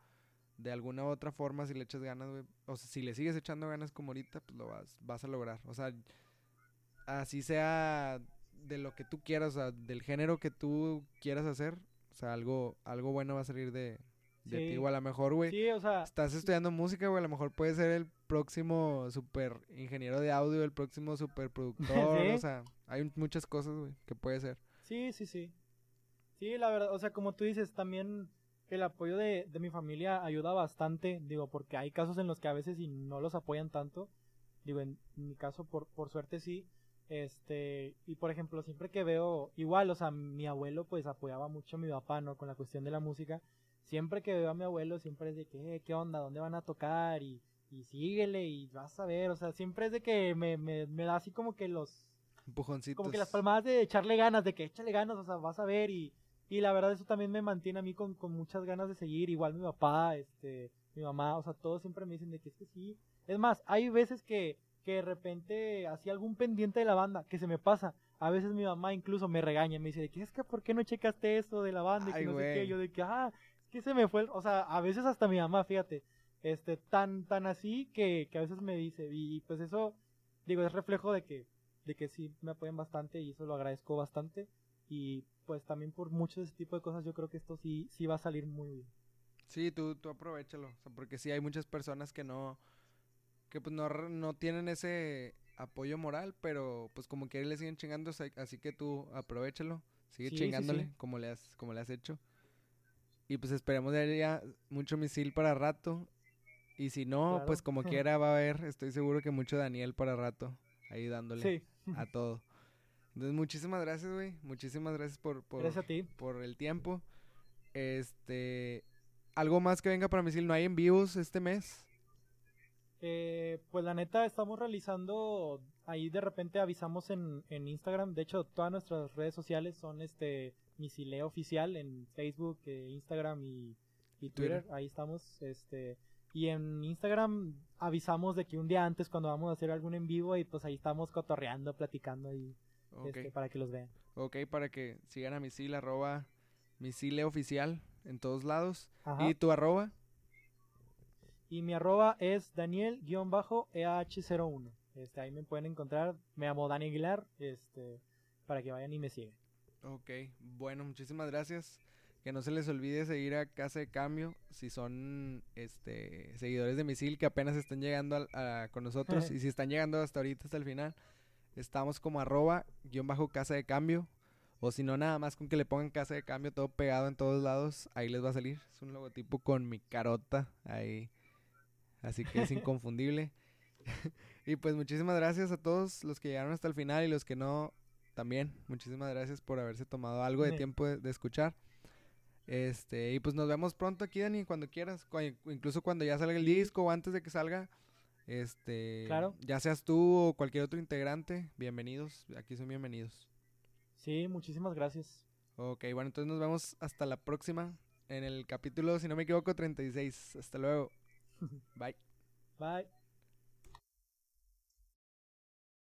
de 0.58 0.72
alguna 0.72 1.04
u 1.04 1.08
otra 1.08 1.32
forma, 1.32 1.66
si 1.68 1.74
le 1.74 1.84
echas 1.84 2.02
ganas, 2.02 2.46
o 2.66 2.78
sea, 2.78 2.90
si 2.90 3.02
le 3.02 3.16
sigues 3.16 3.36
echando 3.36 3.68
ganas 3.68 3.92
como 3.92 4.10
ahorita, 4.10 4.40
pues 4.42 4.58
lo 4.58 4.68
vas, 4.68 4.96
vas 5.02 5.24
a 5.24 5.28
lograr. 5.28 5.60
O 5.66 5.74
sea, 5.74 5.94
así 7.08 7.42
sea 7.42 8.22
de 8.68 8.78
lo 8.78 8.96
que 8.96 9.04
tú 9.04 9.22
quieras, 9.22 9.56
o 9.56 9.60
sea, 9.60 9.72
del 9.72 10.02
género 10.02 10.40
que 10.40 10.52
tú 10.52 11.06
quieras 11.22 11.46
hacer, 11.46 11.78
o 12.16 12.18
sea, 12.18 12.32
algo, 12.32 12.78
algo 12.86 13.12
bueno 13.12 13.36
va 13.36 13.42
a 13.42 13.44
salir 13.44 13.74
de, 13.74 14.00
de 14.46 14.70
ti. 14.70 14.78
O 14.78 14.88
a 14.88 14.92
lo 14.92 15.02
mejor, 15.02 15.34
güey, 15.34 15.52
sí, 15.52 15.70
o 15.70 15.82
sea, 15.82 16.04
estás 16.04 16.34
estudiando 16.34 16.72
música, 16.72 17.10
güey, 17.10 17.20
a 17.20 17.24
lo 17.24 17.28
mejor 17.28 17.52
puedes 17.52 17.76
ser 17.76 17.92
el 17.92 18.08
próximo 18.28 19.12
super 19.12 19.60
ingeniero 19.76 20.22
de 20.22 20.32
audio, 20.32 20.64
el 20.64 20.72
próximo 20.72 21.18
super 21.18 21.50
productor, 21.50 21.88
o 22.36 22.38
sea, 22.38 22.64
hay 22.88 23.12
muchas 23.16 23.46
cosas, 23.46 23.76
güey, 23.76 23.94
que 24.06 24.16
puede 24.16 24.40
ser. 24.40 24.58
Sí, 24.84 25.12
sí, 25.12 25.26
sí. 25.26 25.52
Sí, 26.40 26.58
la 26.58 26.70
verdad, 26.70 26.94
o 26.94 27.00
sea, 27.00 27.12
como 27.12 27.34
tú 27.34 27.44
dices, 27.44 27.74
también 27.74 28.30
el 28.70 28.84
apoyo 28.84 29.18
de, 29.18 29.46
de 29.50 29.60
mi 29.60 29.70
familia 29.70 30.24
ayuda 30.24 30.54
bastante, 30.54 31.20
digo, 31.22 31.50
porque 31.50 31.76
hay 31.76 31.92
casos 31.92 32.18
en 32.18 32.28
los 32.28 32.40
que 32.40 32.48
a 32.48 32.54
veces 32.54 32.80
y 32.80 32.88
no 32.88 33.20
los 33.20 33.36
apoyan 33.36 33.70
tanto, 33.70 34.10
digo, 34.64 34.80
en 34.80 34.98
mi 35.18 35.36
caso, 35.36 35.66
por, 35.66 35.86
por 35.88 36.10
suerte 36.10 36.40
sí, 36.40 36.66
este, 37.10 37.94
y 38.08 38.16
por 38.16 38.32
ejemplo, 38.32 38.62
siempre 38.64 38.90
que 38.90 39.04
veo, 39.04 39.52
igual, 39.56 39.90
o 39.90 39.96
sea, 39.96 40.12
mi 40.12 40.48
abuelo 40.48 40.86
pues 40.86 41.06
apoyaba 41.06 41.48
mucho 41.48 41.78
a 41.78 41.80
mi 41.80 41.90
papá, 41.90 42.22
¿no? 42.22 42.36
Con 42.36 42.48
la 42.48 42.56
cuestión 42.56 42.84
de 42.84 42.92
la 42.92 43.00
música. 43.00 43.42
Siempre 43.84 44.22
que 44.24 44.34
veo 44.34 44.50
a 44.50 44.56
mi 44.56 44.64
abuelo, 44.64 44.98
siempre 44.98 45.30
es 45.30 45.36
de 45.36 45.46
que, 45.46 45.76
eh, 45.76 45.80
¿qué 45.82 45.94
onda? 45.94 46.20
¿Dónde 46.20 46.40
van 46.40 46.56
a 46.56 46.64
tocar? 46.64 47.22
Y, 47.22 47.40
y 47.70 47.84
síguele 47.84 48.48
y 48.48 48.68
vas 48.68 49.00
a 49.00 49.06
ver, 49.06 49.30
o 49.30 49.36
sea, 49.36 49.52
siempre 49.52 49.88
es 49.88 49.92
de 49.92 50.02
que 50.02 50.34
me, 50.34 50.58
me, 50.58 50.88
me 50.88 51.04
da 51.04 51.18
así 51.18 51.32
como 51.32 51.56
que 51.56 51.68
los... 51.68 52.08
Empujoncitos. 52.48 52.98
Como 52.98 53.12
que 53.12 53.18
las 53.18 53.30
palmadas 53.30 53.64
de 53.64 53.82
echarle 53.82 54.16
ganas, 54.18 54.44
de 54.44 54.54
que 54.54 54.66
échale 54.66 54.92
ganas, 54.92 55.18
o 55.18 55.24
sea, 55.24 55.38
vas 55.38 55.60
a 55.60 55.66
ver 55.66 55.90
y, 55.90 56.14
y 56.50 56.62
la 56.62 56.74
verdad 56.74 56.92
eso 56.92 57.06
también 57.06 57.32
me 57.32 57.42
mantiene 57.42 57.80
a 57.80 57.82
mí 57.82 57.94
con, 57.94 58.14
con 58.14 58.32
muchas 58.32 58.66
ganas 58.66 58.88
de 58.88 58.96
seguir, 58.96 59.30
igual 59.30 59.54
mi 59.54 59.62
papá, 59.62 60.16
este, 60.16 60.72
mi 60.94 61.02
mamá, 61.02 61.38
o 61.38 61.44
sea, 61.44 61.54
todos 61.54 61.82
siempre 61.82 62.06
me 62.06 62.14
dicen 62.14 62.30
de 62.30 62.40
que 62.40 62.50
es 62.50 62.56
que 62.56 62.66
sí. 62.68 62.98
Es 63.28 63.40
más, 63.40 63.64
hay 63.66 63.90
veces 63.90 64.22
que 64.24 64.58
que 64.86 64.94
de 64.94 65.02
repente 65.02 65.88
hacía 65.88 66.14
algún 66.14 66.36
pendiente 66.36 66.80
de 66.80 66.86
la 66.86 66.94
banda 66.94 67.26
que 67.28 67.40
se 67.40 67.48
me 67.48 67.58
pasa. 67.58 67.96
A 68.20 68.30
veces 68.30 68.54
mi 68.54 68.64
mamá 68.64 68.94
incluso 68.94 69.28
me 69.28 69.42
regaña, 69.42 69.80
me 69.80 69.88
dice 69.88 70.02
de 70.02 70.10
que 70.10 70.22
es 70.22 70.32
que 70.32 70.44
¿por 70.44 70.62
qué 70.62 70.74
no 70.74 70.84
checaste 70.84 71.38
esto 71.38 71.64
de 71.64 71.72
la 71.72 71.82
banda? 71.82 72.12
y 72.12 72.14
que 72.14 72.26
no 72.26 72.38
sé 72.38 72.54
qué. 72.54 72.68
Yo 72.68 72.78
de 72.78 72.92
que, 72.92 73.02
ah, 73.02 73.34
es 73.64 73.70
que 73.70 73.82
se 73.82 73.94
me 73.96 74.08
fue, 74.08 74.28
o 74.32 74.42
sea, 74.42 74.62
a 74.62 74.80
veces 74.82 75.04
hasta 75.06 75.28
mi 75.28 75.38
mamá, 75.38 75.64
fíjate, 75.64 76.04
este, 76.44 76.78
tan, 76.78 77.26
tan 77.26 77.48
así 77.48 77.90
que, 77.94 78.30
que 78.32 78.38
a 78.38 78.42
veces 78.42 78.62
me 78.62 78.76
dice, 78.76 79.10
y 79.12 79.42
pues 79.42 79.60
eso, 79.60 79.96
digo, 80.46 80.64
es 80.64 80.72
reflejo 80.72 81.12
de 81.12 81.24
que, 81.24 81.48
de 81.86 81.96
que 81.96 82.08
sí 82.08 82.32
me 82.42 82.52
apoyan 82.52 82.78
bastante 82.78 83.20
y 83.20 83.32
eso 83.32 83.46
lo 83.46 83.56
agradezco 83.56 83.96
bastante. 83.96 84.48
Y 84.88 85.24
pues 85.48 85.64
también 85.66 85.92
por 85.92 86.12
mucho 86.12 86.40
de 86.40 86.46
ese 86.46 86.56
tipo 86.56 86.76
de 86.76 86.84
cosas 86.84 87.04
yo 87.04 87.14
creo 87.14 87.28
que 87.28 87.38
esto 87.38 87.58
sí, 87.58 87.88
sí 87.90 88.06
va 88.06 88.16
a 88.16 88.20
salir 88.20 88.46
muy 88.46 88.70
bien. 88.70 88.88
Sí, 89.48 89.72
tú, 89.72 89.96
tú 89.96 90.10
aprovechalo, 90.10 90.68
o 90.68 90.78
sea, 90.78 90.92
porque 90.94 91.18
sí 91.18 91.32
hay 91.32 91.40
muchas 91.40 91.66
personas 91.66 92.14
que 92.14 92.24
no, 92.24 92.60
que 93.56 93.62
pues 93.62 93.74
no, 93.74 93.88
no 94.10 94.34
tienen 94.34 94.68
ese 94.68 95.34
apoyo 95.56 95.98
moral, 95.98 96.36
pero 96.42 96.92
pues 96.94 97.08
como 97.08 97.30
quiere 97.30 97.46
le 97.46 97.56
siguen 97.56 97.78
chingando, 97.78 98.12
así 98.36 98.58
que 98.58 98.74
tú 98.74 99.08
aprovechalo, 99.14 99.82
sigue 100.10 100.32
chingándole 100.32 100.90
como 100.98 101.20
le 101.20 101.30
has 101.30 101.48
como 101.56 101.74
le 101.74 101.80
has 101.80 101.90
hecho. 101.90 102.20
Y 103.30 103.38
pues 103.38 103.54
esperemos 103.54 103.94
de 103.94 104.18
ya 104.18 104.44
mucho 104.70 104.98
misil 104.98 105.32
para 105.32 105.54
rato. 105.54 106.06
Y 106.78 106.90
si 106.90 107.06
no, 107.06 107.44
pues 107.48 107.62
como 107.62 107.84
quiera 107.84 108.18
va 108.18 108.32
a 108.32 108.36
haber, 108.36 108.66
estoy 108.66 108.92
seguro 108.92 109.22
que 109.22 109.32
mucho 109.32 109.56
Daniel 109.56 109.94
para 109.94 110.18
rato 110.18 110.58
ahí 110.90 111.08
dándole 111.08 111.64
a 111.96 112.06
todo. 112.08 112.44
Entonces, 113.14 113.34
muchísimas 113.34 113.80
gracias, 113.80 114.12
güey. 114.12 114.34
Muchísimas 114.44 114.96
gracias 114.96 115.18
por, 115.18 115.44
por, 115.44 115.64
por 116.18 116.44
el 116.44 116.58
tiempo. 116.58 117.02
Este, 117.74 118.84
algo 119.34 119.62
más 119.62 119.82
que 119.82 119.88
venga 119.88 120.10
para 120.10 120.24
misil, 120.24 120.46
no 120.46 120.54
hay 120.54 120.66
en 120.66 120.76
vivos 120.76 121.16
este 121.16 121.40
mes. 121.40 121.86
Eh, 123.08 123.60
pues 123.70 123.86
la 123.86 123.94
neta 123.94 124.26
estamos 124.26 124.58
realizando, 124.58 125.62
ahí 125.86 126.10
de 126.10 126.22
repente 126.22 126.58
avisamos 126.58 127.12
en, 127.12 127.44
en, 127.52 127.68
Instagram, 127.68 128.16
de 128.16 128.24
hecho 128.24 128.46
todas 128.46 128.72
nuestras 128.72 129.14
redes 129.14 129.36
sociales 129.36 129.78
son 129.78 130.02
este 130.02 130.56
Misileo 130.80 131.28
Oficial 131.28 131.78
en 131.78 132.08
Facebook, 132.16 132.58
eh, 132.66 132.88
Instagram 132.90 133.44
y, 133.44 133.76
Twitter. 134.18 134.66
ahí 134.72 134.88
estamos, 134.88 135.40
este 135.44 136.00
y 136.34 136.48
en 136.48 136.84
Instagram 136.84 137.54
avisamos 137.78 138.36
de 138.36 138.46
que 138.46 138.58
un 138.58 138.68
día 138.68 138.84
antes 138.84 139.08
cuando 139.08 139.30
vamos 139.30 139.52
a 139.52 139.54
hacer 139.54 139.70
algún 139.70 139.94
en 139.94 140.08
vivo 140.08 140.36
y 140.36 140.44
pues 140.44 140.66
ahí 140.66 140.74
estamos 140.74 141.12
cotorreando, 141.12 141.76
platicando 141.76 142.34
y 142.34 142.56
este, 143.06 143.30
para 143.30 143.50
que 143.50 143.60
los 143.60 143.70
vean. 143.70 143.88
Ok, 144.16 144.38
para 144.50 144.70
que 144.70 144.98
sigan 145.10 145.36
a 145.36 145.40
Misil, 145.40 145.76
arroba 145.76 146.26
Misile 146.80 147.24
Oficial 147.24 147.84
en 148.04 148.18
todos 148.18 148.44
lados. 148.44 148.90
¿Y 149.20 149.36
tu 149.36 149.52
arroba? 149.52 149.92
Y 151.50 151.62
mi 151.62 151.74
arroba 151.74 152.16
es 152.20 152.54
Daniel-EH01. 152.56 154.72
Este, 154.96 155.22
ahí 155.22 155.32
me 155.32 155.44
pueden 155.44 155.66
encontrar. 155.66 156.16
Me 156.36 156.48
llamo 156.48 156.68
Dani 156.68 156.86
Aguilar. 156.86 157.26
Este, 157.40 158.00
para 158.46 158.64
que 158.64 158.72
vayan 158.72 158.94
y 158.94 159.00
me 159.00 159.10
sigan. 159.10 159.34
Ok, 159.84 160.10
bueno, 160.40 160.84
muchísimas 160.84 161.28
gracias. 161.28 161.80
Que 162.24 162.32
no 162.32 162.42
se 162.42 162.50
les 162.50 162.68
olvide 162.68 163.06
seguir 163.06 163.36
a 163.36 163.46
Casa 163.46 163.80
de 163.80 163.88
Cambio 163.88 164.34
si 164.50 164.72
son 164.72 165.44
este 165.54 166.36
seguidores 166.40 166.76
de 166.76 166.84
Misil 166.84 167.20
que 167.20 167.28
apenas 167.28 167.56
están 167.56 167.82
llegando 167.82 168.28
con 168.72 168.84
nosotros. 168.84 169.30
y 169.32 169.40
si 169.40 169.48
están 169.48 169.70
llegando 169.70 170.02
hasta 170.02 170.20
ahorita, 170.20 170.46
hasta 170.46 170.58
el 170.58 170.64
final, 170.64 170.96
estamos 171.56 172.00
como 172.00 172.20
arroba 172.20 172.66
guion 172.84 173.06
bajo 173.06 173.28
Casa 173.28 173.54
de 173.54 173.64
Cambio. 173.64 174.08
O 174.60 174.72
si 174.72 174.82
no, 174.82 174.98
nada 174.98 175.20
más 175.20 175.36
con 175.36 175.48
que 175.48 175.58
le 175.58 175.66
pongan 175.66 175.92
Casa 175.92 176.16
de 176.16 176.24
Cambio 176.24 176.52
todo 176.52 176.70
pegado 176.70 177.08
en 177.08 177.16
todos 177.16 177.44
lados, 177.44 177.90
ahí 177.94 178.10
les 178.10 178.24
va 178.24 178.32
a 178.32 178.34
salir. 178.34 178.60
Es 178.74 178.82
un 178.82 178.94
logotipo 178.94 179.38
con 179.38 179.70
mi 179.70 179.80
carota 179.80 180.52
ahí 180.64 181.12
Así 182.06 182.24
que 182.24 182.44
es 182.44 182.52
inconfundible. 182.52 183.32
y 184.46 184.56
pues 184.56 184.76
muchísimas 184.76 185.16
gracias 185.16 185.52
a 185.52 185.58
todos 185.58 186.04
los 186.04 186.20
que 186.20 186.30
llegaron 186.30 186.54
hasta 186.54 186.68
el 186.68 186.76
final 186.76 187.04
y 187.04 187.08
los 187.08 187.26
que 187.26 187.36
no 187.36 187.74
también. 188.14 188.54
Muchísimas 188.68 189.14
gracias 189.14 189.42
por 189.42 189.60
haberse 189.60 189.86
tomado 189.86 190.24
algo 190.24 190.44
de 190.44 190.52
tiempo 190.54 190.86
de, 190.86 191.10
escuchar. 191.10 191.56
Este, 192.46 193.14
y 193.14 193.20
pues 193.20 193.34
nos 193.34 193.48
vemos 193.48 193.74
pronto 193.74 194.06
aquí, 194.06 194.20
Dani, 194.20 194.46
cuando 194.46 194.70
quieras. 194.70 195.08
incluso 195.46 195.82
cuando 195.82 196.06
ya 196.06 196.18
salga 196.18 196.38
el 196.38 196.46
disco 196.46 196.84
o 196.84 196.92
antes 196.92 197.12
de 197.12 197.22
que 197.22 197.30
salga. 197.32 197.70
Este, 198.28 199.06
claro. 199.08 199.36
ya 199.40 199.60
seas 199.60 199.84
tú 199.84 200.16
o 200.16 200.34
cualquier 200.34 200.64
otro 200.64 200.80
integrante, 200.80 201.50
bienvenidos. 201.58 202.26
Aquí 202.38 202.56
son 202.56 202.68
bienvenidos. 202.68 203.28
Sí, 203.96 204.28
muchísimas 204.28 204.76
gracias. 204.76 205.26
Ok, 205.58 205.86
bueno, 205.94 206.10
entonces 206.10 206.28
nos 206.28 206.40
vemos 206.40 206.76
hasta 206.80 207.06
la 207.06 207.18
próxima 207.18 207.78
en 208.10 208.24
el 208.24 208.46
capítulo, 208.46 209.00
si 209.00 209.08
no 209.08 209.16
me 209.16 209.24
equivoco, 209.24 209.56
36. 209.56 210.36
Hasta 210.36 210.58
luego. 210.60 210.92
Bye. 211.78 211.94
Bye. 212.60 212.86